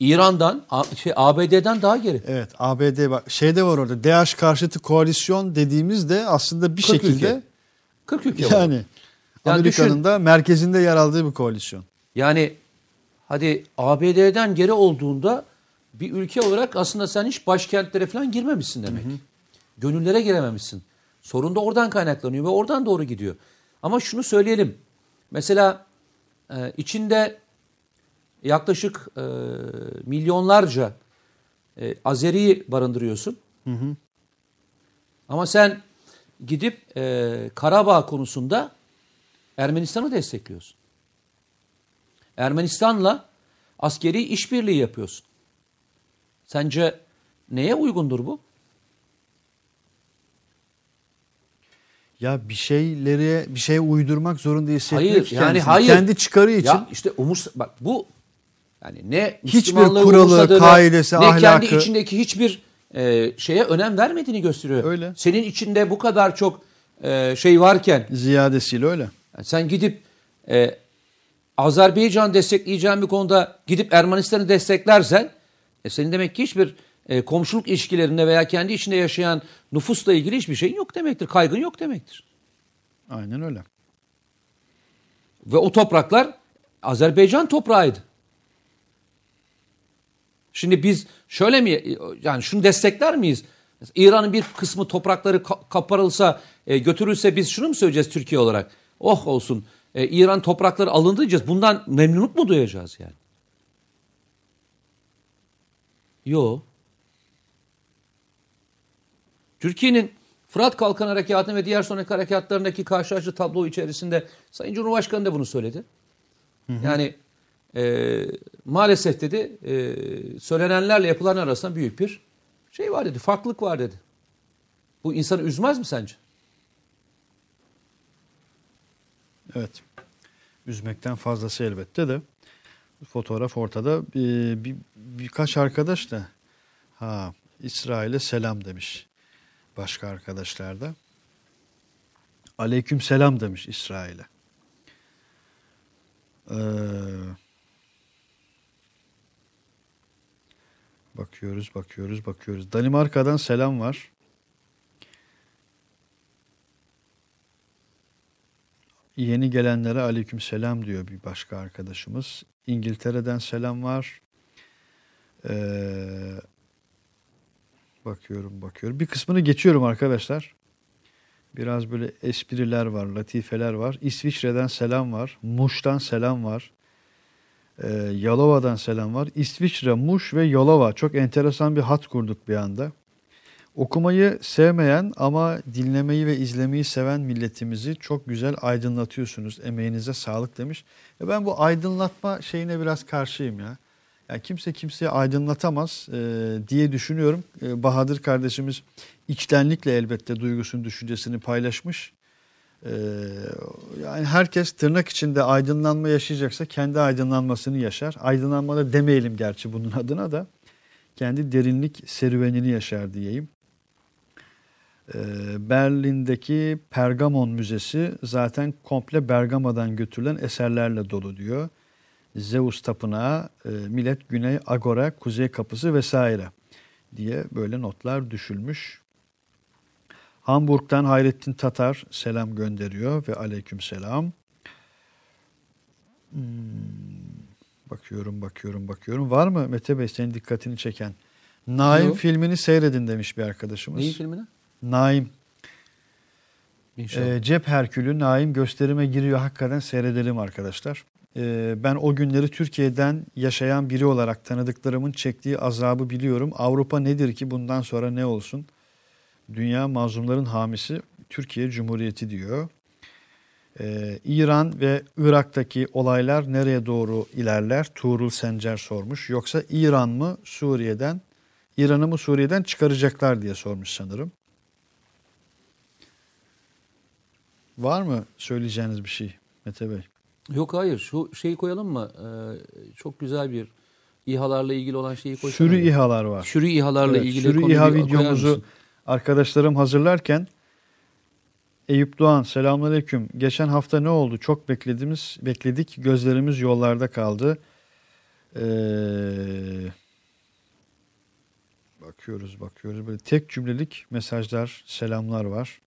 [0.00, 0.62] İran'dan,
[0.96, 2.22] şey ABD'den daha geri.
[2.26, 7.06] Evet ABD bak şeyde var orada DH karşıtı koalisyon dediğimizde aslında bir 40 ülke.
[7.06, 7.42] şekilde
[8.06, 8.50] 40 ülke var.
[8.50, 8.84] yani
[9.44, 11.84] Amerika'nın da merkezinde yer aldığı bir koalisyon.
[12.14, 12.54] Yani
[13.28, 15.44] hadi ABD'den geri olduğunda
[15.94, 19.04] bir ülke olarak aslında sen hiç başkentlere falan girmemişsin demek.
[19.78, 20.82] Gönüllere girememişsin.
[21.22, 23.36] Sorun da oradan kaynaklanıyor ve oradan doğru gidiyor.
[23.82, 24.78] Ama şunu söyleyelim.
[25.30, 25.86] Mesela
[26.50, 27.38] e, içinde
[28.42, 29.20] yaklaşık e,
[30.06, 30.92] milyonlarca
[31.80, 33.38] e, Azeri'yi barındırıyorsun.
[35.28, 35.82] Ama sen
[36.46, 38.72] gidip e, Karabağ konusunda
[39.56, 40.76] Ermenistan'ı destekliyorsun.
[42.36, 43.28] Ermenistan'la
[43.78, 45.26] askeri işbirliği yapıyorsun.
[46.46, 47.00] Sence
[47.50, 48.40] neye uygundur bu?
[52.20, 55.86] Ya bir şeyleri bir şeye uydurmak zorunda hissetmek Hayır, yani hayır.
[55.86, 58.06] Kendi çıkarı için Ya işte umurs bak bu
[58.84, 62.62] yani ne Hiçbir kuralı, kaidesi, ne kendi ahlakı- içindeki hiçbir
[62.94, 64.84] e, şeye önem vermediğini gösteriyor.
[64.84, 65.12] Öyle.
[65.16, 66.60] Senin içinde bu kadar çok
[67.02, 69.08] e, şey varken ziyadesiyle öyle.
[69.36, 70.02] yani sen gidip
[70.50, 70.78] e,
[71.56, 75.30] Azerbaycan destekleyeceğin bir konuda gidip Ermenistan'ı desteklersen
[75.84, 76.74] e, senin demek ki hiçbir
[77.08, 81.26] e, komşuluk ilişkilerinde veya kendi içinde yaşayan nüfusla ilgili hiçbir şeyin yok demektir.
[81.26, 82.24] Kaygın yok demektir.
[83.10, 83.62] Aynen öyle.
[85.46, 86.34] Ve o topraklar
[86.82, 88.07] Azerbaycan toprağıydı.
[90.52, 93.44] Şimdi biz şöyle mi yani şunu destekler miyiz?
[93.94, 98.70] İran'ın bir kısmı toprakları ka- kaparılsa e, götürülse biz şunu mu söyleyeceğiz Türkiye olarak?
[99.00, 101.48] Oh olsun e, İran toprakları alındı diyeceğiz.
[101.48, 103.12] Bundan memnunluk mu duyacağız yani?
[106.26, 106.60] Yo.
[109.60, 110.12] Türkiye'nin
[110.48, 115.84] Fırat Kalkan Harekatı'nın ve diğer sonraki harekatlarındaki karşılaştırıcı tablo içerisinde Sayın Cumhurbaşkanı da bunu söyledi.
[116.68, 117.14] Yani
[117.78, 118.26] e,
[118.64, 122.20] maalesef dedi e, söylenenlerle yapılan arasında büyük bir
[122.72, 123.18] şey var dedi.
[123.18, 123.94] Farklılık var dedi.
[125.04, 126.14] Bu insanı üzmez mi sence?
[129.54, 129.82] Evet.
[130.66, 132.20] Üzmekten fazlası elbette de.
[133.08, 134.02] Fotoğraf ortada.
[134.14, 136.28] Bir, bir, birkaç arkadaş da
[136.94, 139.06] ha İsrail'e selam demiş.
[139.76, 140.94] Başka arkadaşlar da.
[142.58, 144.26] Aleyküm selam demiş İsrail'e.
[146.50, 146.56] Ee,
[151.18, 152.72] bakıyoruz, bakıyoruz, bakıyoruz.
[152.72, 154.10] Danimarka'dan selam var.
[159.16, 162.42] Yeni gelenlere aleyküm selam diyor bir başka arkadaşımız.
[162.66, 164.20] İngiltere'den selam var.
[165.48, 166.40] Ee,
[168.04, 169.00] bakıyorum bakıyorum.
[169.00, 170.54] Bir kısmını geçiyorum arkadaşlar.
[171.56, 173.98] Biraz böyle espriler var, latifeler var.
[174.00, 175.38] İsviçre'den selam var.
[175.42, 176.70] Muş'tan selam var.
[177.82, 179.28] Ee, Yalova'dan selam var.
[179.34, 180.92] İsviçre, Muş ve Yalova.
[180.92, 182.92] Çok enteresan bir hat kurduk bir anda.
[183.76, 189.60] Okumayı sevmeyen ama dinlemeyi ve izlemeyi seven milletimizi çok güzel aydınlatıyorsunuz.
[189.64, 190.84] Emeğinize sağlık demiş.
[191.20, 193.76] Ya ben bu aydınlatma şeyine biraz karşıyım ya.
[194.28, 196.18] Yani kimse kimseye aydınlatamaz e,
[196.68, 197.44] diye düşünüyorum.
[197.62, 198.82] E, Bahadır kardeşimiz
[199.28, 202.12] içtenlikle elbette duygusunu, düşüncesini paylaşmış.
[202.86, 202.92] E,
[204.02, 208.14] yani herkes tırnak içinde aydınlanma yaşayacaksa kendi aydınlanmasını yaşar.
[208.20, 210.46] Aydınlanma da demeyelim gerçi bunun adına da.
[211.16, 213.48] Kendi derinlik serüvenini yaşar diyeyim.
[215.14, 215.18] E,
[215.70, 221.68] Berlin'deki Pergamon Müzesi zaten komple Bergama'dan götürülen eserlerle dolu diyor.
[222.36, 226.48] Zeus Tapınağı, e, Millet Güney Agora, Kuzey Kapısı vesaire
[227.16, 229.02] diye böyle notlar düşülmüş.
[230.48, 234.32] Hamburg'dan Hayrettin Tatar selam gönderiyor ve aleyküm selam.
[236.30, 236.42] Hmm,
[237.90, 239.30] bakıyorum, bakıyorum, bakıyorum.
[239.30, 241.14] Var mı Mete Bey senin dikkatini çeken?
[241.66, 242.16] Naim Yok.
[242.16, 244.00] filmini seyredin demiş bir arkadaşımız.
[244.00, 244.46] Neyin filmine?
[244.82, 245.28] Naim.
[246.96, 247.26] İnşallah.
[247.26, 249.38] Ee, Cep Herkülü Naim gösterime giriyor.
[249.38, 251.04] Hakikaten seyredelim arkadaşlar.
[251.36, 256.50] Ee, ben o günleri Türkiye'den yaşayan biri olarak tanıdıklarımın çektiği azabı biliyorum.
[256.54, 258.66] Avrupa nedir ki bundan sonra ne olsun?
[259.54, 262.68] Dünya mazlumların hamisi Türkiye Cumhuriyeti diyor.
[263.80, 267.86] Ee, İran ve Irak'taki olaylar nereye doğru ilerler?
[267.94, 269.30] Tuğrul Sencer sormuş.
[269.30, 271.20] Yoksa İran mı Suriye'den,
[271.76, 274.32] İran'ı mı Suriye'den çıkaracaklar diye sormuş sanırım.
[277.78, 279.34] Var mı söyleyeceğiniz bir şey
[279.64, 280.00] Mete Bey?
[280.50, 282.10] Yok hayır şu şeyi koyalım mı?
[282.18, 283.68] Ee, çok güzel bir
[284.26, 285.68] İHA'larla ilgili olan şeyi koysana.
[285.68, 286.42] Sürü İHA'lar var.
[286.42, 288.62] Sürü İHA'larla Evet, ilgili sürü İHA videomuzu?
[289.08, 290.48] Arkadaşlarım hazırlarken
[291.88, 293.28] Eyüp Doğan selamünaleyküm.
[293.36, 294.38] Geçen hafta ne oldu?
[294.38, 295.94] Çok beklediğimiz bekledik.
[295.98, 297.58] Gözlerimiz yollarda kaldı.
[298.56, 298.60] Ee,
[302.00, 303.06] bakıyoruz bakıyoruz.
[303.06, 305.80] Böyle tek cümlelik mesajlar, selamlar var.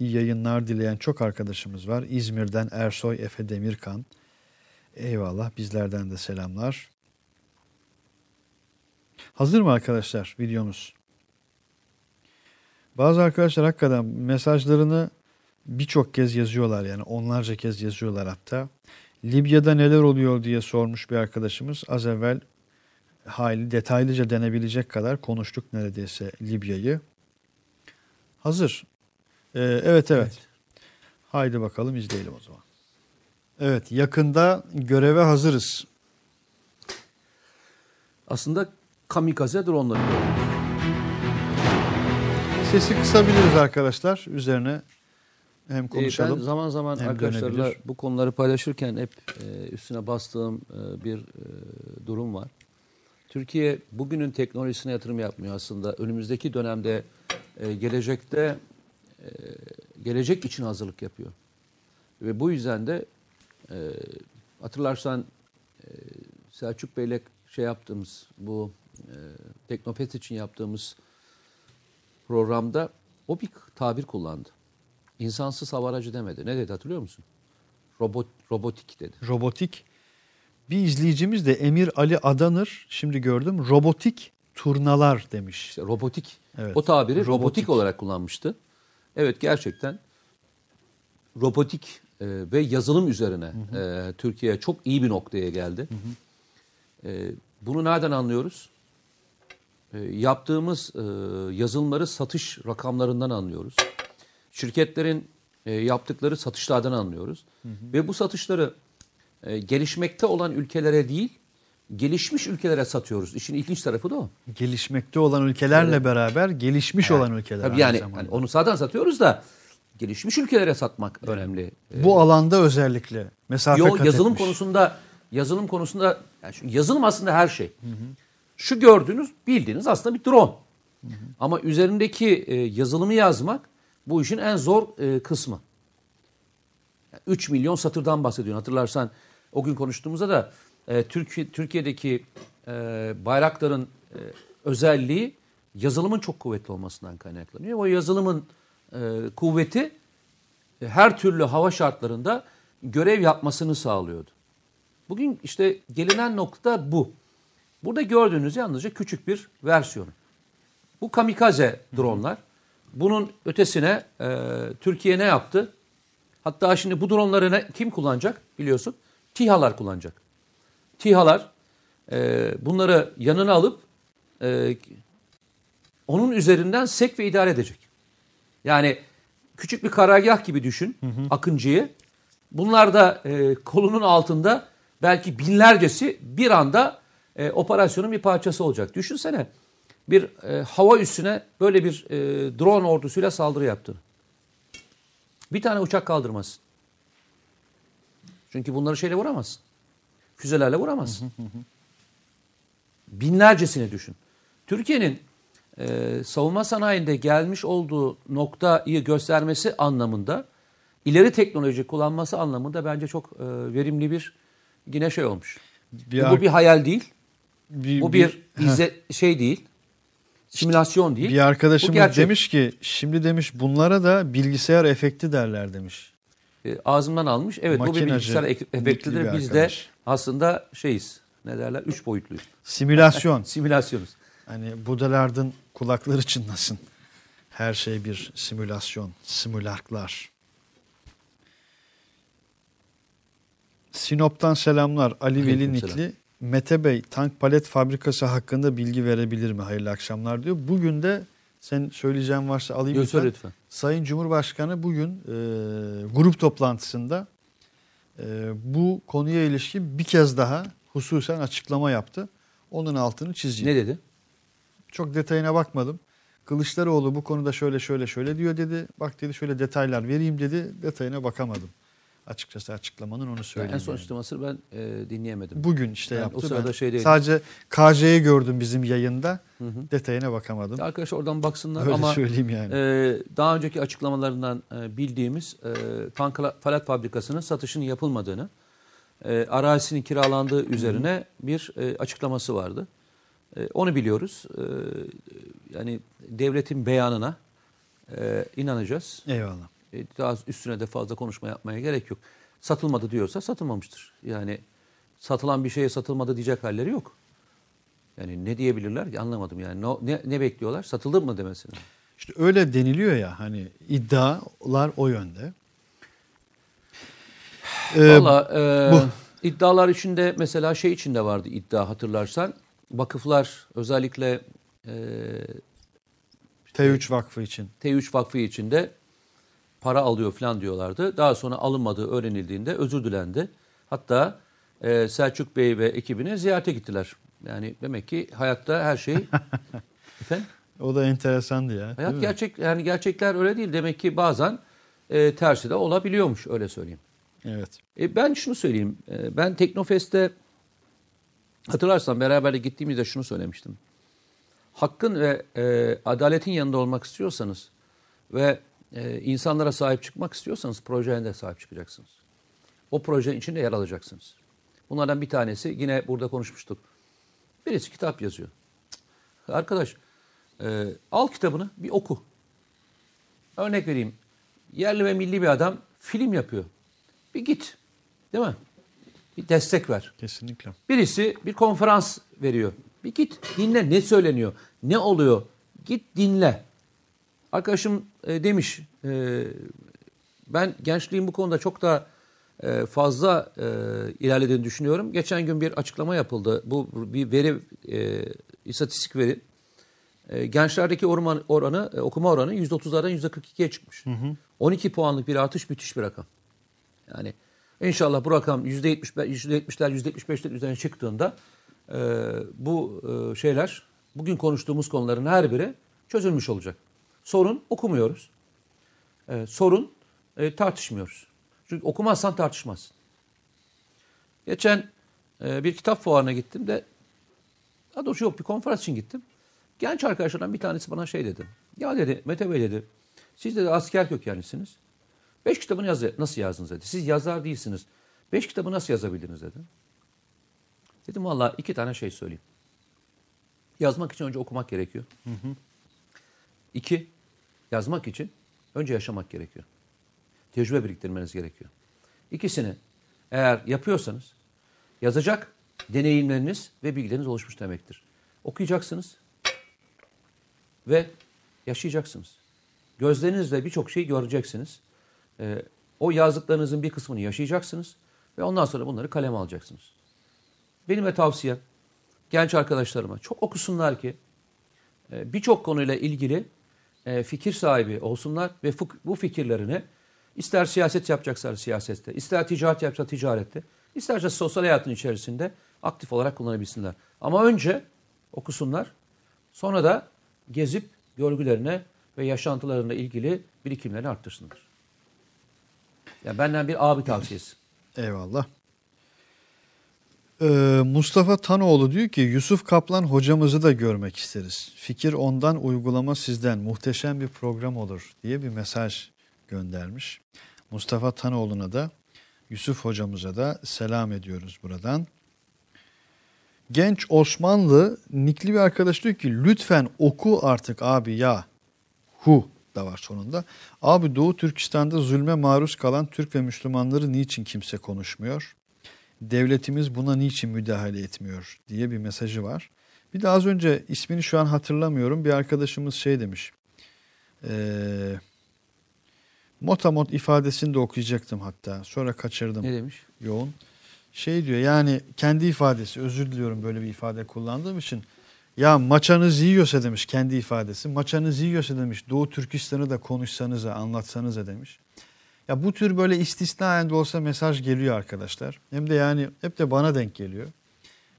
[0.00, 2.04] İyi yayınlar dileyen çok arkadaşımız var.
[2.08, 4.04] İzmir'den Ersoy Efe Demirkan.
[4.96, 6.90] Eyvallah bizlerden de selamlar.
[9.32, 10.94] Hazır mı arkadaşlar videomuz?
[12.94, 15.10] Bazı arkadaşlar hakikaten mesajlarını
[15.66, 18.68] birçok kez yazıyorlar yani onlarca kez yazıyorlar hatta.
[19.24, 21.84] Libya'da neler oluyor diye sormuş bir arkadaşımız.
[21.88, 22.40] Az evvel
[23.26, 27.00] hayli detaylıca denebilecek kadar konuştuk neredeyse Libya'yı.
[28.40, 28.84] Hazır.
[29.54, 30.38] Ee, evet evet.
[31.32, 32.60] Haydi bakalım izleyelim o zaman.
[33.60, 35.84] Evet yakında göreve hazırız.
[38.28, 38.68] Aslında
[39.08, 40.00] kamikaze dronları.
[42.74, 44.26] Sesi kısabiliriz arkadaşlar.
[44.30, 44.82] Üzerine
[45.68, 46.38] hem Ee, konuşalım.
[46.38, 47.78] Ben zaman zaman hem arkadaşlarla dönebilir.
[47.84, 49.10] bu konuları paylaşırken hep
[49.44, 51.26] e, üstüne bastığım e, bir e,
[52.06, 52.48] durum var.
[53.28, 55.92] Türkiye bugünün teknolojisine yatırım yapmıyor aslında.
[55.92, 57.04] Önümüzdeki dönemde
[57.80, 58.58] gelecekte
[60.02, 61.32] gelecek için hazırlık yapıyor.
[62.22, 63.04] Ve bu yüzden de
[64.60, 65.24] hatırlarsan
[66.52, 68.72] Selçuk Bey'le şey yaptığımız bu
[69.68, 70.96] Teknofest için yaptığımız
[72.28, 72.88] programda
[73.28, 74.48] o bir tabir kullandı.
[75.18, 76.46] insansız hava aracı demedi.
[76.46, 77.24] Ne dedi hatırlıyor musun?
[78.00, 79.16] Robot, robotik dedi.
[79.28, 79.84] Robotik.
[80.70, 85.68] Bir izleyicimiz de Emir Ali Adanır şimdi gördüm robotik turnalar demiş.
[85.68, 86.36] İşte robotik.
[86.58, 86.76] Evet.
[86.76, 87.28] O tabiri robotik.
[87.28, 87.68] Robotik.
[87.68, 88.54] olarak kullanmıştı.
[89.16, 89.98] Evet gerçekten
[91.40, 95.88] robotik e, ve yazılım üzerine e, Türkiye çok iyi bir noktaya geldi.
[97.04, 98.70] E, bunu nereden anlıyoruz?
[99.94, 101.00] E, yaptığımız e,
[101.54, 103.76] yazılımları satış rakamlarından anlıyoruz.
[104.52, 105.28] Şirketlerin
[105.66, 107.44] e, yaptıkları satışlardan anlıyoruz.
[107.64, 108.74] Ve bu satışları
[109.42, 111.38] e, gelişmekte olan ülkelere değil,
[111.96, 113.34] gelişmiş ülkelere satıyoruz.
[113.34, 114.28] İşin ilginç tarafı da o.
[114.54, 117.62] Gelişmekte olan ülkelerle beraber gelişmiş olan ülkeler.
[117.62, 118.18] Tabii yani zamanda.
[118.18, 119.42] hani onu zaten satıyoruz da
[119.98, 121.70] gelişmiş ülkelere satmak önemli.
[121.94, 124.44] Ee, Bu alanda özellikle mesafe Yo, kat yazılım etmiş.
[124.44, 124.96] konusunda
[125.32, 127.72] yazılım konusunda yani yazılım aslında her şey.
[128.56, 130.52] Şu gördüğünüz bildiğiniz aslında bir drone.
[131.40, 133.68] Ama üzerindeki e, yazılımı yazmak
[134.06, 135.60] bu işin en zor e, kısmı.
[137.26, 138.58] 3 milyon satırdan bahsediyorsun.
[138.58, 139.10] Hatırlarsan
[139.52, 140.52] o gün konuştuğumuzda da
[140.88, 142.24] e, Türkiye Türkiye'deki
[143.24, 143.88] bayrakların
[144.64, 145.34] özelliği
[145.74, 147.78] yazılımın çok kuvvetli olmasından kaynaklanıyor.
[147.78, 148.44] O yazılımın
[149.36, 149.92] kuvveti
[150.80, 152.44] her türlü hava şartlarında
[152.82, 154.30] görev yapmasını sağlıyordu.
[155.08, 157.12] Bugün işte gelinen nokta bu.
[157.84, 160.10] Burada gördüğünüz yalnızca küçük bir versiyonu.
[161.00, 162.38] Bu kamikaze dronlar.
[162.92, 164.28] Bunun ötesine e,
[164.80, 165.72] Türkiye ne yaptı?
[166.44, 168.94] Hatta şimdi bu dronları ne, kim kullanacak biliyorsun?
[169.34, 170.22] TİHA'lar kullanacak.
[170.98, 171.50] TİHA'lar
[172.12, 173.80] e, bunları yanına alıp
[174.42, 174.76] e,
[176.08, 177.78] onun üzerinden sek ve idare edecek.
[178.64, 178.98] Yani
[179.56, 180.96] küçük bir karargah gibi düşün
[181.30, 181.92] Akıncı'yı.
[182.52, 184.68] Bunlar da e, kolunun altında
[185.02, 187.03] belki binlercesi bir anda
[187.36, 188.94] e, operasyonun bir parçası olacak.
[188.94, 189.46] Düşünsene
[190.08, 192.18] bir e, hava üssüne böyle bir e,
[192.58, 193.96] drone ordusuyla saldırı yaptığını.
[195.52, 196.60] Bir tane uçak kaldırmazsın.
[198.50, 199.62] Çünkü bunları şeyle vuramazsın.
[200.36, 201.32] Füzelerle vuramazsın.
[203.08, 204.16] Binlercesini düşün.
[204.66, 205.18] Türkiye'nin
[205.78, 210.44] e, savunma sanayinde gelmiş olduğu noktayı göstermesi anlamında
[211.04, 214.34] ileri teknoloji kullanması anlamında bence çok e, verimli bir
[214.92, 215.58] yine şey olmuş.
[215.92, 217.13] Bir bu ar- bir hayal değil.
[217.74, 219.64] Bir, Bu bir izle, şey değil.
[220.48, 221.30] Simülasyon değil.
[221.30, 226.12] bir arkadaşımız demiş ki şimdi demiş bunlara da bilgisayar efekti derler demiş.
[226.64, 227.58] E, ağzımdan almış.
[227.62, 229.24] Evet bu bir Makinacı, bilgisayar efektidir.
[229.24, 229.70] bir Biz de
[230.06, 231.20] aslında şeyiz.
[231.44, 231.82] Ne derler?
[231.82, 232.44] Üç boyutluyuz.
[232.64, 233.42] Simülasyon.
[233.54, 234.08] Simülasyonuz.
[234.46, 236.78] hani Budalard'ın kulakları çınlasın.
[237.50, 239.12] Her şey bir simülasyon.
[239.22, 240.30] Simülaklar.
[243.92, 245.14] Sinop'tan selamlar.
[245.20, 245.72] Ali Veli.
[245.72, 246.12] Nikli.
[246.44, 249.62] Mete Bey tank palet fabrikası hakkında bilgi verebilir mi?
[249.62, 250.56] Hayırlı akşamlar diyor.
[250.68, 251.26] Bugün de
[251.60, 253.24] sen söyleyeceğin varsa alayım Yok, lütfen.
[253.24, 253.52] lütfen.
[253.68, 255.34] Sayın Cumhurbaşkanı bugün e,
[256.14, 257.26] grup toplantısında
[258.18, 262.28] e, bu konuya ilişkin bir kez daha hususen açıklama yaptı.
[262.70, 263.70] Onun altını çizeyim.
[263.70, 263.98] Ne dedi?
[264.88, 266.00] Çok detayına bakmadım.
[266.44, 268.88] Kılıçdaroğlu bu konuda şöyle şöyle şöyle diyor dedi.
[269.00, 270.82] Bak dedi şöyle detaylar vereyim dedi.
[270.82, 271.70] Detayına bakamadım.
[272.26, 273.80] Açıkçası açıklamanın onu en söyleyeyim.
[273.80, 273.98] son yani.
[273.98, 275.64] açıklamasını ben e, dinleyemedim.
[275.64, 276.36] Bugün işte Ben yaptı.
[276.36, 277.04] o sırada ben şeydeydim.
[277.04, 279.40] sadece KJ'yi gördüm bizim yayında.
[279.90, 280.82] Detayına bakamadım.
[280.82, 282.74] Arkadaşlar oradan baksınlar Öyle ama söyleyeyim yani.
[282.74, 285.70] e, daha önceki açıklamalarından e, bildiğimiz e,
[286.10, 288.48] tank palet fabrikasının satışının yapılmadığını,
[289.24, 292.88] e, arazisinin kiralandığı üzerine bir e, açıklaması vardı.
[293.56, 294.44] E, onu biliyoruz.
[294.58, 294.62] E,
[295.78, 297.36] yani devletin beyanına
[298.16, 299.22] e, inanacağız.
[299.26, 299.68] Eyvallah.
[299.94, 302.18] E, daha üstüne de fazla konuşma yapmaya gerek yok.
[302.60, 304.12] Satılmadı diyorsa satılmamıştır.
[304.22, 304.58] Yani
[305.20, 307.16] satılan bir şeye satılmadı diyecek halleri yok.
[308.20, 309.82] Yani ne diyebilirler ki anlamadım yani.
[309.82, 310.82] Ne, ne, ne bekliyorlar?
[310.82, 311.72] Satıldı mı demesini.
[312.18, 315.52] İşte öyle deniliyor ya hani iddialar o yönde.
[317.96, 319.00] Ee, Valla e, bu.
[319.48, 322.54] iddialar içinde mesela şey içinde vardı iddia hatırlarsan.
[322.90, 324.40] Vakıflar özellikle
[324.86, 324.92] e,
[326.74, 327.68] T3 Vakfı için.
[327.82, 328.90] T3 Vakfı içinde
[329.84, 331.16] para alıyor falan diyorlardı.
[331.16, 333.50] Daha sonra alınmadığı öğrenildiğinde özür dilendi.
[333.90, 334.38] Hatta
[334.80, 337.12] e, Selçuk Bey ve ekibini ziyarete gittiler.
[337.46, 339.14] Yani demek ki hayatta her şey
[340.20, 340.46] efendim
[340.80, 341.96] O da enteresandı ya.
[341.96, 342.20] hayat mi?
[342.20, 343.72] gerçek yani gerçekler öyle değil.
[343.72, 344.58] Demek ki bazen
[345.10, 347.00] e, tersi de olabiliyormuş öyle söyleyeyim.
[347.44, 347.78] Evet.
[348.00, 348.98] E, ben şunu söyleyeyim.
[349.10, 350.30] E, ben Teknofest'te
[351.68, 353.78] hatırlarsan beraber de gittiğimizde şunu söylemiştim.
[354.72, 357.68] Hakkın ve e, adaletin yanında olmak istiyorsanız
[358.34, 358.60] ve
[358.94, 362.08] e, insanlara sahip çıkmak istiyorsanız projeye de sahip çıkacaksınız.
[362.90, 364.34] O projenin içinde yer alacaksınız.
[364.90, 366.78] Bunlardan bir tanesi yine burada konuşmuştuk.
[367.66, 368.48] Birisi kitap yazıyor.
[369.48, 369.96] Arkadaş
[370.60, 372.22] e, al kitabını bir oku.
[373.56, 374.14] Örnek vereyim.
[374.72, 376.64] yerli ve milli bir adam film yapıyor.
[377.34, 377.76] Bir git.
[378.32, 378.54] Değil mi?
[379.36, 380.12] Bir destek ver.
[380.18, 380.72] Kesinlikle.
[380.88, 382.72] Birisi bir konferans veriyor.
[383.04, 385.42] Bir git dinle ne söyleniyor, ne oluyor.
[385.84, 386.64] Git dinle.
[387.54, 389.44] Arkadaşım e, demiş e,
[390.46, 392.06] ben gençliğin bu konuda çok da
[392.62, 393.64] e, fazla e,
[394.20, 395.12] ilerlediğini düşünüyorum.
[395.12, 396.62] Geçen gün bir açıklama yapıldı.
[396.66, 398.24] Bu bir veri, e,
[398.64, 399.40] istatistik veri.
[400.28, 404.04] E, gençlerdeki orman, oranı, e, okuma oranı %30'lardan %42'ye çıkmış.
[404.60, 406.26] 12 puanlık bir artış müthiş bir rakam.
[407.16, 407.34] Yani
[407.80, 411.36] inşallah bu rakam %70'ler, %70'ler, %75'ler üzerine çıktığında
[411.88, 411.98] e,
[412.54, 413.02] bu
[413.32, 413.82] e, şeyler,
[414.16, 415.74] bugün konuştuğumuz konuların her biri
[416.08, 416.76] çözülmüş olacak.
[417.24, 418.30] Sorun okumuyoruz.
[419.28, 419.92] E, sorun
[420.36, 421.26] e, tartışmıyoruz.
[421.66, 422.96] Çünkü okumazsan tartışmazsın.
[424.46, 424.90] Geçen
[425.44, 426.84] e, bir kitap fuarına gittim de,
[427.94, 429.22] daha doğrusu yok bir konferans için gittim.
[429.78, 431.46] Genç arkadaşlardan bir tanesi bana şey dedi.
[431.78, 432.86] Ya dedi Mete Bey dedi,
[433.36, 434.76] siz dedi asker kökenlisiniz.
[435.46, 436.86] Beş kitabını yaz, nasıl yazdınız dedi.
[436.86, 437.86] Siz yazar değilsiniz.
[438.32, 439.58] Beş kitabı nasıl yazabildiniz dedi.
[441.06, 442.42] Dedim valla iki tane şey söyleyeyim.
[443.80, 445.04] Yazmak için önce okumak gerekiyor.
[446.74, 447.10] İki,
[447.74, 448.32] yazmak için
[448.74, 449.64] önce yaşamak gerekiyor.
[450.52, 451.70] Tecrübe biriktirmeniz gerekiyor.
[452.30, 452.74] İkisini
[453.30, 454.32] eğer yapıyorsanız
[455.02, 455.52] yazacak
[455.88, 458.02] deneyimleriniz ve bilgileriniz oluşmuş demektir.
[458.44, 459.16] Okuyacaksınız
[460.86, 461.10] ve
[461.66, 462.36] yaşayacaksınız.
[462.98, 464.80] Gözlerinizle birçok şeyi göreceksiniz.
[465.40, 465.62] Ee,
[466.00, 467.96] o yazdıklarınızın bir kısmını yaşayacaksınız
[468.38, 469.92] ve ondan sonra bunları kaleme alacaksınız.
[470.88, 471.58] Benim de tavsiyem
[472.30, 474.16] genç arkadaşlarıma çok okusunlar ki
[475.12, 476.48] e, birçok konuyla ilgili
[477.06, 478.72] e, fikir sahibi olsunlar ve
[479.04, 479.82] bu fikirlerini
[480.36, 483.62] ister siyaset yapacaksa siyasette, ister ticaret yapacaksa ticarette,
[483.94, 485.52] isterse sosyal hayatın içerisinde
[485.82, 486.94] aktif olarak kullanabilsinler.
[487.20, 487.84] Ama önce
[488.32, 488.92] okusunlar,
[489.52, 490.08] sonra da
[490.50, 491.82] gezip görgülerine
[492.18, 494.58] ve yaşantılarına ilgili birikimlerini arttırsınlar.
[496.24, 497.56] Yani benden bir abi tavsiyesi.
[497.96, 498.46] Eyvallah.
[500.40, 504.72] Ee, Mustafa Tanoğlu diyor ki Yusuf Kaplan hocamızı da görmek isteriz.
[504.76, 506.58] Fikir ondan, uygulama sizden.
[506.58, 509.10] Muhteşem bir program olur diye bir mesaj
[509.48, 510.20] göndermiş.
[510.70, 511.90] Mustafa Tanoğlu'na da
[512.50, 515.06] Yusuf hocamıza da selam ediyoruz buradan.
[516.72, 521.44] Genç Osmanlı nikli bir arkadaş diyor ki lütfen oku artık abi ya.
[522.18, 523.44] Hu da var sonunda.
[523.82, 528.56] Abi Doğu Türkistan'da zulme maruz kalan Türk ve Müslümanları niçin kimse konuşmuyor?
[529.20, 532.70] Devletimiz buna niçin müdahale etmiyor diye bir mesajı var.
[533.14, 535.24] Bir de az önce ismini şu an hatırlamıyorum.
[535.24, 536.52] Bir arkadaşımız şey demiş.
[537.48, 538.14] Ee,
[539.60, 541.84] motamot ifadesini de okuyacaktım hatta.
[541.84, 543.02] Sonra kaçırdım Ne demiş?
[543.20, 543.54] yoğun.
[544.12, 548.02] Şey diyor yani kendi ifadesi özür diliyorum böyle bir ifade kullandığım için.
[548.56, 550.88] Ya maçanız yiyorsa demiş kendi ifadesi.
[550.88, 554.78] Maçanız yiyorsa demiş Doğu Türkistan'ı da konuşsanıza anlatsanıza demiş.
[555.48, 558.60] Ya bu tür böyle istisnaen de olsa mesaj geliyor arkadaşlar.
[558.70, 560.48] Hem de yani hep de bana denk geliyor.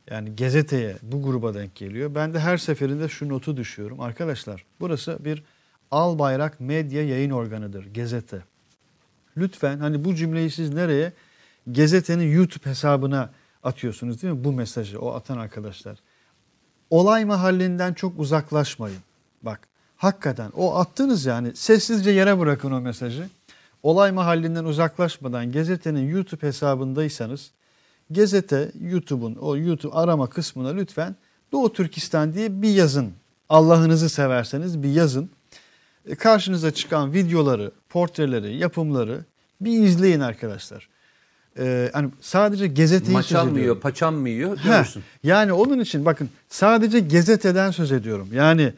[0.09, 2.15] Yani gazeteye bu gruba denk geliyor.
[2.15, 4.01] Ben de her seferinde şu notu düşüyorum.
[4.01, 5.43] Arkadaşlar burası bir
[5.91, 7.93] al bayrak medya yayın organıdır.
[7.93, 8.41] Gazete.
[9.37, 11.13] Lütfen hani bu cümleyi siz nereye?
[11.67, 13.29] Gazetenin YouTube hesabına
[13.63, 14.43] atıyorsunuz değil mi?
[14.43, 15.97] Bu mesajı o atan arkadaşlar.
[16.89, 18.99] Olay mahallinden çok uzaklaşmayın.
[19.41, 19.59] Bak
[19.97, 23.29] hakikaten o attınız yani sessizce yere bırakın o mesajı.
[23.85, 27.51] Olay mahallinden uzaklaşmadan gazetenin YouTube hesabındaysanız
[28.09, 31.15] gazete YouTube'un o YouTube arama kısmına lütfen
[31.51, 33.13] Doğu Türkistan diye bir yazın.
[33.49, 35.29] Allah'ınızı severseniz bir yazın.
[36.07, 39.25] E, Karşınıza çıkan videoları, portreleri, yapımları
[39.61, 40.89] bir izleyin arkadaşlar.
[41.59, 43.61] Ee, hani sadece gazeteyi söz Maçan mı ediyorum.
[43.61, 44.57] yiyor, paçam mı yiyor?
[44.57, 48.29] Heh, yani onun için bakın sadece gazeteden söz ediyorum.
[48.33, 48.73] Yani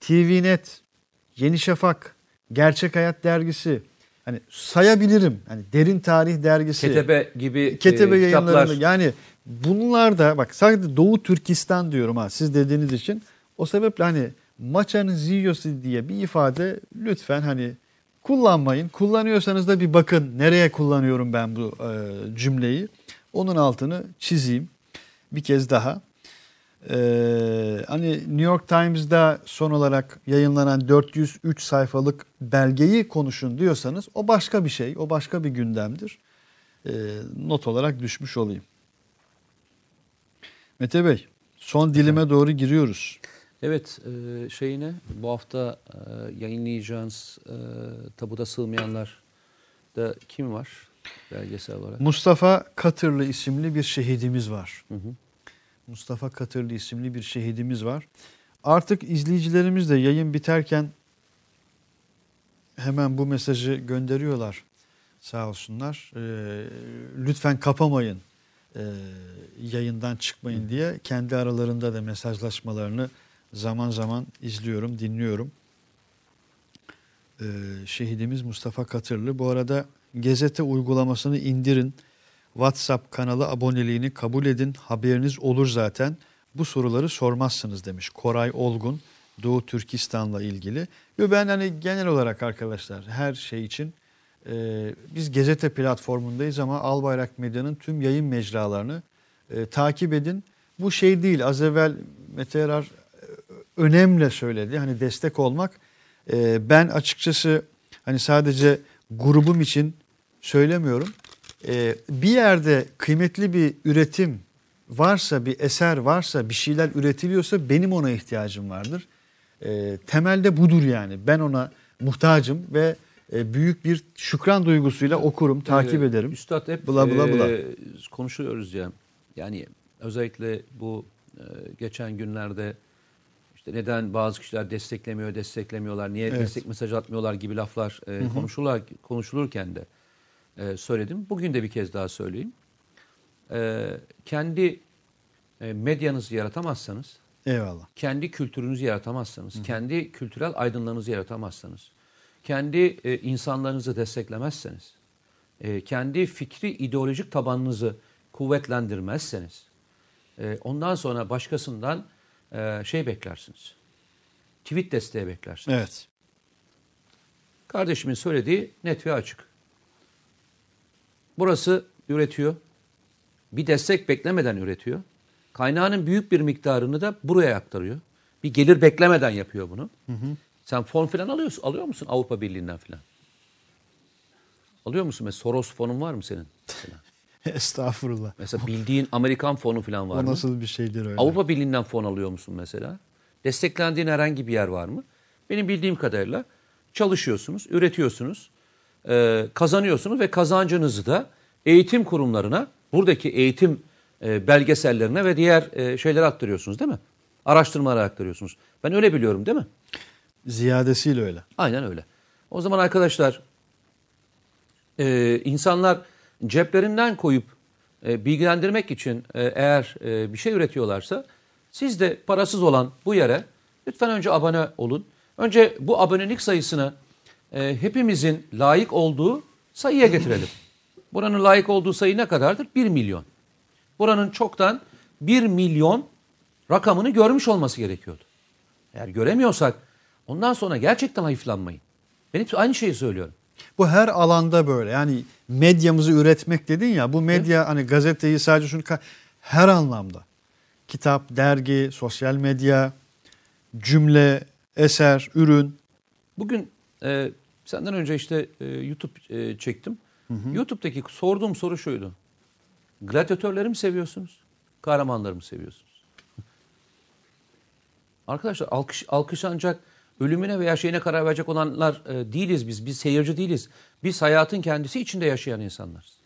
[0.00, 0.80] TVNet,
[1.36, 2.16] Yeni Şafak,
[2.52, 3.82] Gerçek Hayat Dergisi,
[4.24, 5.40] hani sayabilirim.
[5.48, 8.82] Hani Derin Tarih Dergisi, Ketebe gibi Ketebe e, yayınlarında kitaplar.
[8.82, 9.12] yani
[9.46, 13.22] bunlar da bak sadece Doğu Türkistan diyorum ha siz dediğiniz için.
[13.58, 14.28] O sebeple hani
[14.58, 17.72] maçanız yiyorsa diye bir ifade lütfen hani
[18.22, 18.88] kullanmayın.
[18.88, 22.88] Kullanıyorsanız da bir bakın nereye kullanıyorum ben bu e, cümleyi.
[23.32, 24.68] Onun altını çizeyim
[25.32, 26.00] bir kez daha.
[26.90, 34.64] Ee, hani New York Times'da son olarak yayınlanan 403 sayfalık belgeyi konuşun diyorsanız o başka
[34.64, 36.18] bir şey, o başka bir gündemdir.
[36.86, 36.92] Ee,
[37.36, 38.62] not olarak düşmüş olayım.
[40.78, 41.26] Mete Bey,
[41.56, 43.20] son dilime doğru giriyoruz.
[43.62, 45.98] Evet e, şeyine bu hafta e,
[46.44, 47.54] yayınlayacağınız e,
[48.16, 49.22] tabuda sığmayanlar
[49.96, 50.68] da kim var
[51.32, 52.00] belgesel olarak?
[52.00, 54.84] Mustafa Katırlı isimli bir şehidimiz var.
[55.86, 58.08] Mustafa Katırlı isimli bir şehidimiz var.
[58.64, 60.90] Artık izleyicilerimiz de yayın biterken
[62.76, 64.64] hemen bu mesajı gönderiyorlar
[65.20, 66.12] sağ olsunlar.
[66.16, 66.22] E,
[67.18, 68.20] lütfen kapamayın
[68.76, 68.82] e,
[69.60, 73.10] yayından çıkmayın diye kendi aralarında da mesajlaşmalarını
[73.52, 75.52] zaman zaman izliyorum, dinliyorum.
[77.40, 77.46] E,
[77.86, 79.38] şehidimiz Mustafa Katırlı.
[79.38, 79.86] Bu arada
[80.20, 81.94] Gezete uygulamasını indirin.
[82.52, 84.74] WhatsApp kanalı aboneliğini kabul edin.
[84.78, 86.16] Haberiniz olur zaten.
[86.54, 89.00] Bu soruları sormazsınız demiş Koray Olgun
[89.42, 90.86] Doğu Türkistan'la ilgili.
[91.18, 93.94] Ve ben hani genel olarak arkadaşlar her şey için
[94.46, 94.54] e,
[95.14, 99.02] biz Gezete platformundayız ama Albayrak Medya'nın tüm yayın mecralarını
[99.50, 100.44] e, takip edin.
[100.78, 101.92] Bu şey değil az evvel
[102.34, 103.26] Mete Erar e,
[103.76, 105.72] önemli söyledi hani destek olmak.
[106.32, 107.64] E, ben açıkçası
[108.04, 108.80] hani sadece
[109.10, 109.96] grubum için
[110.40, 111.08] söylemiyorum.
[111.68, 114.40] E, bir yerde kıymetli bir üretim
[114.88, 119.08] varsa, bir eser varsa, bir şeyler üretiliyorsa benim ona ihtiyacım vardır.
[119.64, 121.26] E, temelde budur yani.
[121.26, 121.70] Ben ona
[122.00, 122.96] muhtacım ve
[123.32, 126.32] e, büyük bir şükran duygusuyla okurum, takip ederim.
[126.32, 127.50] Üstad hep Bula bula bula.
[127.50, 127.64] e,
[128.10, 128.92] konuşuyoruz ya.
[129.36, 129.66] Yani
[130.00, 131.04] özellikle bu
[131.38, 131.42] e,
[131.78, 132.76] geçen günlerde
[133.56, 136.40] işte neden bazı kişiler desteklemiyor, desteklemiyorlar, niye Evet.
[136.40, 139.84] destek mesajı atmıyorlar gibi laflar e, konuşurlar, konuşulurken de
[140.56, 141.26] e, söyledim.
[141.30, 142.52] Bugün de bir kez daha söyleyeyim.
[143.50, 143.90] E,
[144.24, 144.80] kendi
[145.60, 147.16] e, medyanızı yaratamazsanız,
[147.46, 147.86] Eyvallah.
[147.96, 151.90] kendi kültürünüzü yaratamazsanız, kendi kültürel aydınlarınızı yaratamazsanız,
[152.42, 154.94] kendi e, insanlarınızı desteklemezseniz,
[155.60, 157.96] e, kendi fikri ideolojik tabanınızı
[158.32, 159.66] kuvvetlendirmezseniz,
[160.38, 162.06] e, ondan sonra başkasından
[162.52, 163.74] e, şey beklersiniz.
[164.64, 165.78] Tweet desteği beklersiniz.
[165.78, 166.08] Evet.
[167.68, 169.51] Kardeşimin söylediği net ve açık.
[171.38, 172.54] Burası üretiyor.
[173.52, 175.00] Bir destek beklemeden üretiyor.
[175.52, 178.00] Kaynağının büyük bir miktarını da buraya aktarıyor.
[178.42, 179.90] Bir gelir beklemeden yapıyor bunu.
[180.64, 183.00] Sen fon falan alıyorsun, alıyor musun Avrupa Birliği'nden falan?
[184.86, 185.24] Alıyor musun?
[185.24, 186.46] Mesela Soros fonun var mı senin?
[186.68, 186.96] Mesela,
[187.56, 188.32] Estağfurullah.
[188.38, 190.30] mesela bildiğin Amerikan fonu falan var O mı?
[190.30, 191.20] nasıl bir şeydir öyle?
[191.20, 192.98] Avrupa Birliği'nden fon alıyor musun mesela?
[193.44, 195.04] Desteklendiğin herhangi bir yer var mı?
[195.50, 196.44] Benim bildiğim kadarıyla
[196.92, 198.50] çalışıyorsunuz, üretiyorsunuz,
[199.08, 201.26] e, kazanıyorsunuz ve kazancınızı da
[201.66, 203.82] eğitim kurumlarına, buradaki eğitim
[204.24, 206.98] e, belgesellerine ve diğer e, şeylere aktarıyorsunuz değil mi?
[207.44, 208.56] Araştırmalara aktarıyorsunuz.
[208.84, 209.66] Ben öyle biliyorum değil mi?
[210.46, 211.44] Ziyadesiyle öyle.
[211.58, 212.04] Aynen öyle.
[212.50, 213.42] O zaman arkadaşlar
[214.98, 215.98] e, insanlar
[216.46, 217.44] ceplerinden koyup
[218.06, 221.24] e, bilgilendirmek için e, eğer e, bir şey üretiyorlarsa
[221.70, 223.44] siz de parasız olan bu yere
[223.86, 225.06] lütfen önce abone olun.
[225.38, 226.94] Önce bu abonelik sayısını
[227.52, 229.42] e, hepimizin layık olduğu
[229.72, 230.48] sayıya getirelim.
[231.12, 232.66] Buranın layık olduğu sayı ne kadardır?
[232.74, 233.24] 1 milyon.
[233.98, 234.80] Buranın çoktan
[235.20, 236.06] 1 milyon
[236.70, 238.24] rakamını görmüş olması gerekiyordu.
[238.94, 239.74] Eğer göremiyorsak
[240.26, 241.80] ondan sonra gerçekten hayıflanmayın.
[242.34, 243.34] Ben hep aynı şeyi söylüyorum.
[243.78, 244.90] Bu her alanda böyle.
[244.90, 247.12] Yani medyamızı üretmek dedin ya.
[247.12, 248.82] Bu medya hani gazeteyi sadece şunu
[249.40, 250.24] her anlamda.
[250.88, 252.92] Kitap, dergi, sosyal medya,
[253.78, 254.44] cümle,
[254.76, 255.76] eser, ürün.
[256.38, 256.70] Bugün
[257.02, 257.30] e,
[257.72, 259.98] senden önce işte e, YouTube e, çektim.
[260.52, 262.12] YouTube'daki sorduğum soru şuydu.
[263.02, 264.38] Gladyatörleri mi seviyorsunuz?
[264.82, 266.04] Kahramanları mı seviyorsunuz?
[268.26, 269.80] Arkadaşlar alkış, alkış ancak
[270.20, 272.86] ölümüne veya şeyine karar verecek olanlar e, değiliz biz.
[272.86, 273.68] Biz seyirci değiliz.
[274.04, 276.16] Biz hayatın kendisi içinde yaşayan insanlarız.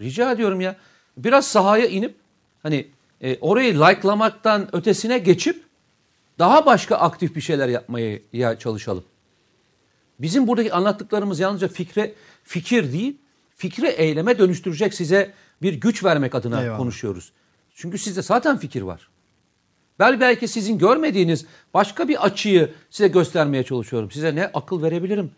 [0.00, 0.76] Rica ediyorum ya
[1.16, 2.14] biraz sahaya inip
[2.62, 2.88] hani
[3.20, 5.64] e, orayı likelamaktan ötesine geçip
[6.38, 9.04] daha başka aktif bir şeyler yapmaya ya çalışalım.
[10.22, 13.16] Bizim buradaki anlattıklarımız yalnızca fikre fikir değil,
[13.56, 15.32] fikri eyleme dönüştürecek size
[15.62, 16.78] bir güç vermek adına Eyvallah.
[16.78, 17.32] konuşuyoruz.
[17.74, 19.08] Çünkü sizde zaten fikir var.
[19.98, 24.10] Bel belki sizin görmediğiniz başka bir açıyı size göstermeye çalışıyorum.
[24.10, 25.30] Size ne akıl verebilirim,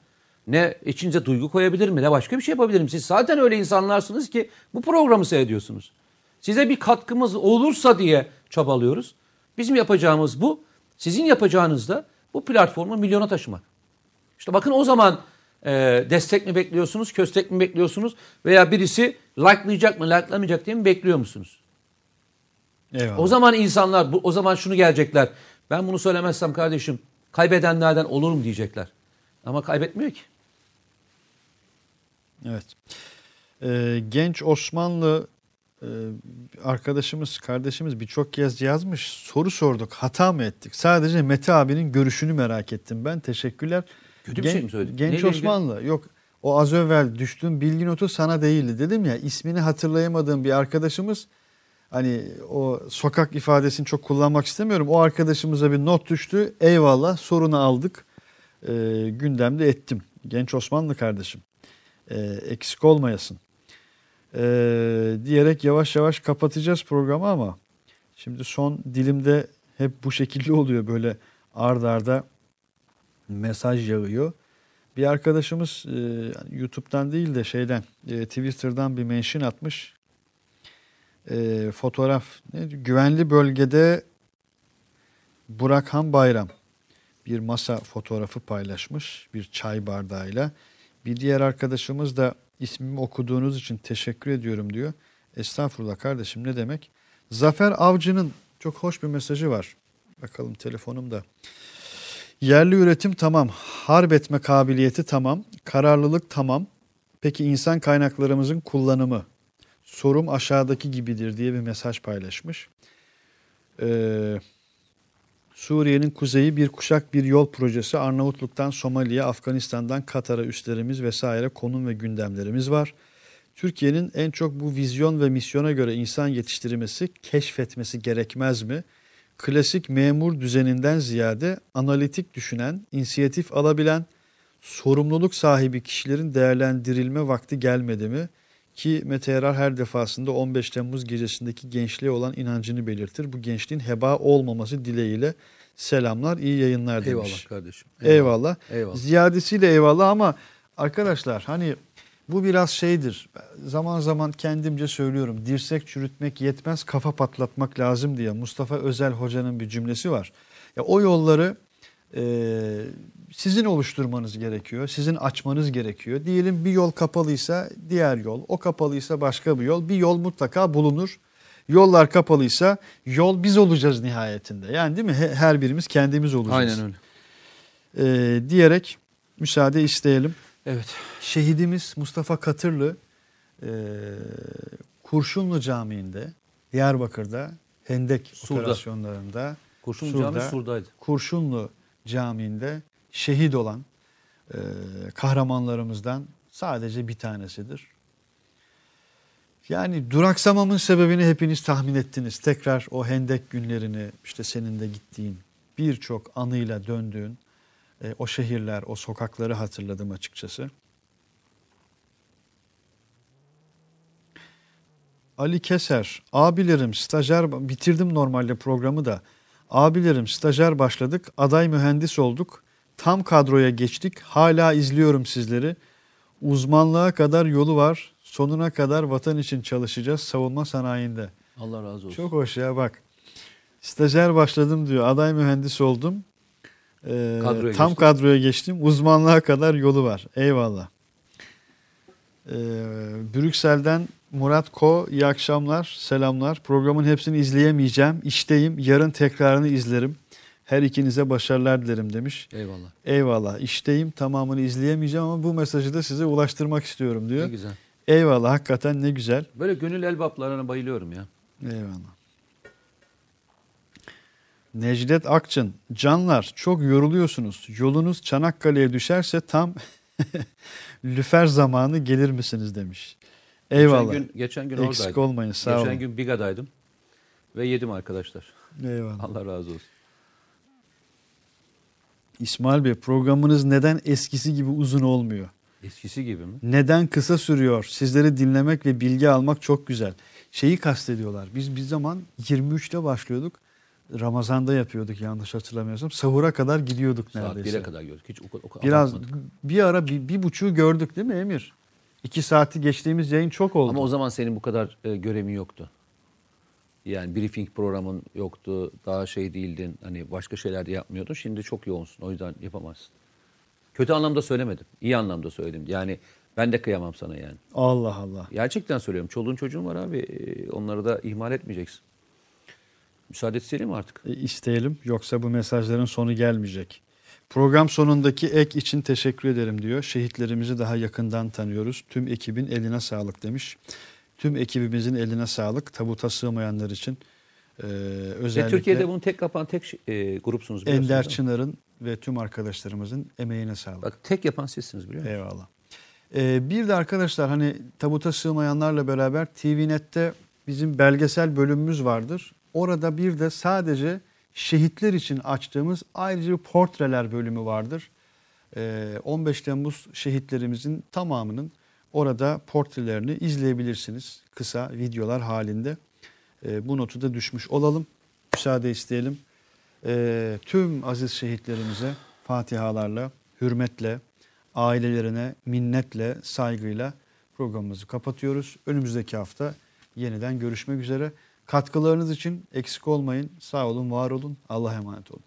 [0.46, 2.88] ne içinize duygu koyabilirim, ne başka bir şey yapabilirim.
[2.88, 5.92] Siz zaten öyle insanlarsınız ki bu programı seyrediyorsunuz.
[6.40, 9.14] Size bir katkımız olursa diye çabalıyoruz.
[9.58, 10.60] Bizim yapacağımız bu.
[10.96, 13.73] Sizin yapacağınız da bu platformu milyona taşımak.
[14.44, 15.20] İşte bakın o zaman
[15.66, 15.72] e,
[16.10, 18.14] destek mi bekliyorsunuz, köstek mi bekliyorsunuz
[18.44, 21.58] veya birisi likelayacak mı, likelamayacak diye mi bekliyor musunuz?
[22.94, 23.18] Eyvallah.
[23.18, 25.28] O zaman insanlar bu, o zaman şunu gelecekler.
[25.70, 26.98] Ben bunu söylemezsem kardeşim
[27.32, 28.88] kaybedenlerden olurum diyecekler.
[29.44, 30.20] Ama kaybetmiyor ki.
[32.44, 32.66] Evet.
[33.62, 35.26] Ee, genç Osmanlı
[35.82, 35.88] e,
[36.64, 39.08] arkadaşımız, kardeşimiz birçok kez yazmış.
[39.08, 39.92] Soru sorduk.
[39.92, 40.74] Hata mı ettik?
[40.74, 43.20] Sadece Mete abinin görüşünü merak ettim ben.
[43.20, 43.84] Teşekkürler.
[44.24, 44.98] Kötü bir şey mi söyledik?
[44.98, 45.48] Genç Neyle ilgili?
[45.48, 45.84] Osmanlı.
[45.84, 46.04] Yok.
[46.42, 49.16] O az evvel düştüğüm bilgi notu sana değildi dedim ya.
[49.16, 51.26] ismini hatırlayamadığım bir arkadaşımız
[51.90, 54.88] hani o sokak ifadesini çok kullanmak istemiyorum.
[54.88, 56.54] O arkadaşımıza bir not düştü.
[56.60, 58.04] Eyvallah sorunu aldık.
[58.62, 58.72] Ee,
[59.10, 60.02] gündemde ettim.
[60.28, 61.40] genç Osmanlı kardeşim.
[62.10, 63.38] Ee, eksik olmayasın.
[64.34, 67.58] Ee, diyerek yavaş yavaş kapatacağız programı ama
[68.16, 69.46] şimdi son dilimde
[69.78, 71.16] hep bu şekilde oluyor böyle
[71.54, 72.24] ard arda
[73.28, 74.32] mesaj yağıyor.
[74.96, 75.98] Bir arkadaşımız e,
[76.56, 79.94] YouTube'dan değil de şeyden e, Twitter'dan bir mention atmış.
[81.30, 84.04] E, fotoğraf ne, güvenli bölgede
[85.48, 86.48] Burakhan Bayram
[87.26, 90.50] bir masa fotoğrafı paylaşmış bir çay bardağıyla.
[91.04, 94.92] Bir diğer arkadaşımız da ismimi okuduğunuz için teşekkür ediyorum diyor.
[95.36, 96.90] Estağfurullah kardeşim ne demek?
[97.30, 99.76] Zafer Avcı'nın çok hoş bir mesajı var.
[100.22, 101.22] Bakalım telefonumda.
[102.44, 103.48] Yerli üretim tamam,
[103.86, 106.66] harp etme kabiliyeti tamam, kararlılık tamam.
[107.20, 109.26] Peki insan kaynaklarımızın kullanımı?
[109.84, 112.68] Sorum aşağıdaki gibidir diye bir mesaj paylaşmış.
[113.82, 114.40] Ee,
[115.54, 121.92] Suriye'nin kuzeyi bir kuşak bir yol projesi Arnavutluk'tan Somali'ye, Afganistan'dan Katar'a üstlerimiz vesaire konum ve
[121.92, 122.94] gündemlerimiz var.
[123.54, 128.84] Türkiye'nin en çok bu vizyon ve misyona göre insan yetiştirmesi, keşfetmesi gerekmez mi?
[129.38, 134.04] Klasik memur düzeninden ziyade analitik düşünen, inisiyatif alabilen,
[134.60, 138.28] sorumluluk sahibi kişilerin değerlendirilme vakti gelmedi mi?
[138.74, 143.32] Ki Mete Yarar her defasında 15 Temmuz gecesindeki gençliğe olan inancını belirtir.
[143.32, 145.34] Bu gençliğin heba olmaması dileğiyle
[145.76, 147.28] selamlar, iyi yayınlar demiş.
[147.28, 147.88] Eyvallah kardeşim.
[148.02, 148.56] Eyvallah.
[148.70, 148.96] Eyvallah.
[148.96, 150.34] Ziyadesiyle eyvallah ama
[150.76, 151.76] arkadaşlar hani
[152.28, 153.28] bu biraz şeydir.
[153.66, 155.46] Zaman zaman kendimce söylüyorum.
[155.46, 160.32] Dirsek çürütmek yetmez, kafa patlatmak lazım diye Mustafa Özel Hoca'nın bir cümlesi var.
[160.76, 161.56] Ya o yolları
[162.16, 162.22] e,
[163.32, 164.88] sizin oluşturmanız gerekiyor.
[164.88, 166.24] Sizin açmanız gerekiyor.
[166.24, 169.88] Diyelim bir yol kapalıysa diğer yol, o kapalıysa başka bir yol.
[169.88, 171.18] Bir yol mutlaka bulunur.
[171.68, 172.76] Yollar kapalıysa
[173.06, 174.72] yol biz olacağız nihayetinde.
[174.72, 175.14] Yani değil mi?
[175.14, 176.78] He- Her birimiz kendimiz olacağız.
[176.78, 176.96] Aynen öyle.
[177.98, 178.98] Ee, diyerek
[179.40, 180.34] müsaade isteyelim.
[180.66, 180.96] Evet.
[181.20, 182.96] Şehidimiz Mustafa Katırlı
[183.62, 183.68] e,
[185.02, 186.32] Kurşunlu Camii'nde
[186.72, 187.52] Diyarbakır'da
[187.84, 188.60] Hendek Sur'da.
[188.60, 190.88] operasyonlarında Kurşun Sur'da, Cami Sur'daydı.
[191.00, 191.70] Kurşunlu
[192.06, 192.82] Camii'nde
[193.12, 193.84] şehit olan
[194.54, 194.58] e,
[195.14, 197.88] kahramanlarımızdan sadece bir tanesidir.
[199.68, 202.38] Yani duraksamamın sebebini hepiniz tahmin ettiniz.
[202.38, 205.38] Tekrar o hendek günlerini işte senin de gittiğin
[205.78, 207.38] birçok anıyla döndüğün
[208.04, 210.70] e, o şehirler, o sokakları hatırladım açıkçası.
[215.38, 219.22] Ali Keser, abilerim stajyer, bitirdim normalde programı da.
[219.70, 222.64] Abilerim stajyer başladık, aday mühendis olduk.
[222.96, 225.76] Tam kadroya geçtik, hala izliyorum sizleri.
[226.42, 231.30] Uzmanlığa kadar yolu var, sonuna kadar vatan için çalışacağız savunma sanayinde.
[231.56, 232.10] Allah razı olsun.
[232.10, 233.02] Çok hoş ya bak.
[233.80, 236.24] Stajyer başladım diyor, aday mühendis oldum.
[237.08, 237.94] Ee, Kadroya tam geçtim.
[237.94, 240.26] kadroya geçtim, uzmanlığa kadar yolu var.
[240.36, 240.88] Eyvallah.
[242.48, 242.52] Ee,
[243.34, 246.60] Brüksel'den Murat Ko, iyi akşamlar, selamlar.
[246.64, 248.20] Programın hepsini izleyemeyeceğim.
[248.24, 250.16] İşteyim, yarın tekrarını izlerim.
[250.64, 252.48] Her ikinize başarılar dilerim demiş.
[252.52, 252.88] Eyvallah.
[253.04, 257.46] Eyvallah, işteyim, tamamını izleyemeyeceğim ama bu mesajı da size ulaştırmak istiyorum Ne diyor.
[257.48, 257.72] güzel.
[258.08, 259.44] Eyvallah, hakikaten ne güzel.
[259.54, 261.24] Böyle gönül elbaplarına bayılıyorum ya.
[261.62, 262.13] Eyvallah.
[264.74, 267.68] Necdet Akçın, canlar çok yoruluyorsunuz.
[267.78, 269.74] Yolunuz Çanakkale'ye düşerse tam
[271.04, 273.16] lüfer zamanı gelir misiniz demiş.
[273.70, 274.12] Eyvallah.
[274.12, 275.22] Geçen gün, geçen gün Eksik oradaydım.
[275.22, 275.98] olmayın sağ geçen olun.
[275.98, 276.68] gün Biga'daydım.
[277.56, 278.44] Ve yedim arkadaşlar.
[278.84, 279.24] Eyvallah.
[279.24, 279.82] Allah razı olsun.
[282.40, 285.48] İsmail Bey programınız neden eskisi gibi uzun olmuyor?
[285.82, 286.58] Eskisi gibi mi?
[286.62, 287.84] Neden kısa sürüyor?
[287.84, 290.14] Sizleri dinlemek ve bilgi almak çok güzel.
[290.52, 291.48] Şeyi kastediyorlar.
[291.54, 293.63] Biz bir zaman 23'te başlıyorduk.
[294.20, 296.10] Ramazan'da yapıyorduk yanlış hatırlamıyorsam.
[296.10, 297.78] Sahura kadar gidiyorduk Saat neredeyse.
[297.78, 298.24] 1'e kadar gördük.
[298.28, 299.44] Hiç o, o, Biraz abartmadık.
[299.64, 301.72] bir ara bir, bir buçuğu gördük değil mi Emir?
[302.24, 303.90] İki saati geçtiğimiz yayın çok oldu.
[303.90, 305.90] Ama o zaman senin bu kadar e, göremin yoktu.
[307.04, 308.92] Yani briefing programın yoktu.
[309.06, 309.98] Daha şey değildin.
[310.02, 311.34] Hani başka şeyler de yapmıyordun.
[311.34, 312.26] Şimdi çok yoğunsun.
[312.26, 313.08] O yüzden yapamazsın.
[313.94, 314.86] Kötü anlamda söylemedim.
[315.00, 315.84] İyi anlamda söyledim.
[315.88, 316.18] Yani
[316.56, 317.56] ben de kıyamam sana yani.
[317.74, 318.48] Allah Allah.
[318.52, 319.28] Gerçekten söylüyorum.
[319.28, 320.18] Çoluğun çocuğun var abi.
[320.18, 322.00] E, Onları da ihmal etmeyeceksin.
[323.34, 324.20] Müsaade etselim mi artık?
[324.26, 327.02] E, isteyelim yoksa bu mesajların sonu gelmeyecek.
[327.50, 330.02] Program sonundaki ek için teşekkür ederim diyor.
[330.02, 332.04] Şehitlerimizi daha yakından tanıyoruz.
[332.08, 333.76] Tüm ekibin eline sağlık demiş.
[334.38, 335.92] Tüm ekibimizin eline sağlık.
[335.92, 337.18] Tabuta sığmayanlar için
[337.82, 337.88] e, Ve
[338.34, 341.10] özellikle Türkiye'de bunu tek yapan tek e, grupsunuz biliyorsunuz.
[341.10, 341.28] Ender?
[341.28, 344.02] Çınar'ın ve tüm arkadaşlarımızın emeğine sağlık.
[344.02, 345.34] Bak tek yapan sizsiniz biliyor musun?
[345.34, 345.66] Eyvallah.
[346.34, 350.32] Ee, bir de arkadaşlar hani tabuta sığmayanlarla beraber TVNet'te
[350.66, 352.52] bizim belgesel bölümümüz vardır.
[352.74, 354.20] Orada bir de sadece
[354.54, 358.10] şehitler için açtığımız ayrıca bir portreler bölümü vardır.
[358.76, 361.72] Ee, 15 Temmuz şehitlerimizin tamamının
[362.12, 364.42] orada portrelerini izleyebilirsiniz.
[364.54, 365.96] Kısa videolar halinde.
[366.66, 368.06] Ee, bu notu da düşmüş olalım.
[368.54, 369.38] Müsaade isteyelim.
[370.06, 372.14] Ee, tüm aziz şehitlerimize
[372.44, 373.30] fatihalarla,
[373.60, 374.20] hürmetle,
[374.74, 377.14] ailelerine minnetle, saygıyla
[377.56, 378.76] programımızı kapatıyoruz.
[378.86, 379.74] Önümüzdeki hafta
[380.16, 381.32] yeniden görüşmek üzere.
[381.66, 383.52] Katkılarınız için eksik olmayın.
[383.60, 384.58] Sağ olun, var olun.
[384.68, 385.42] Allah'a emanet olun.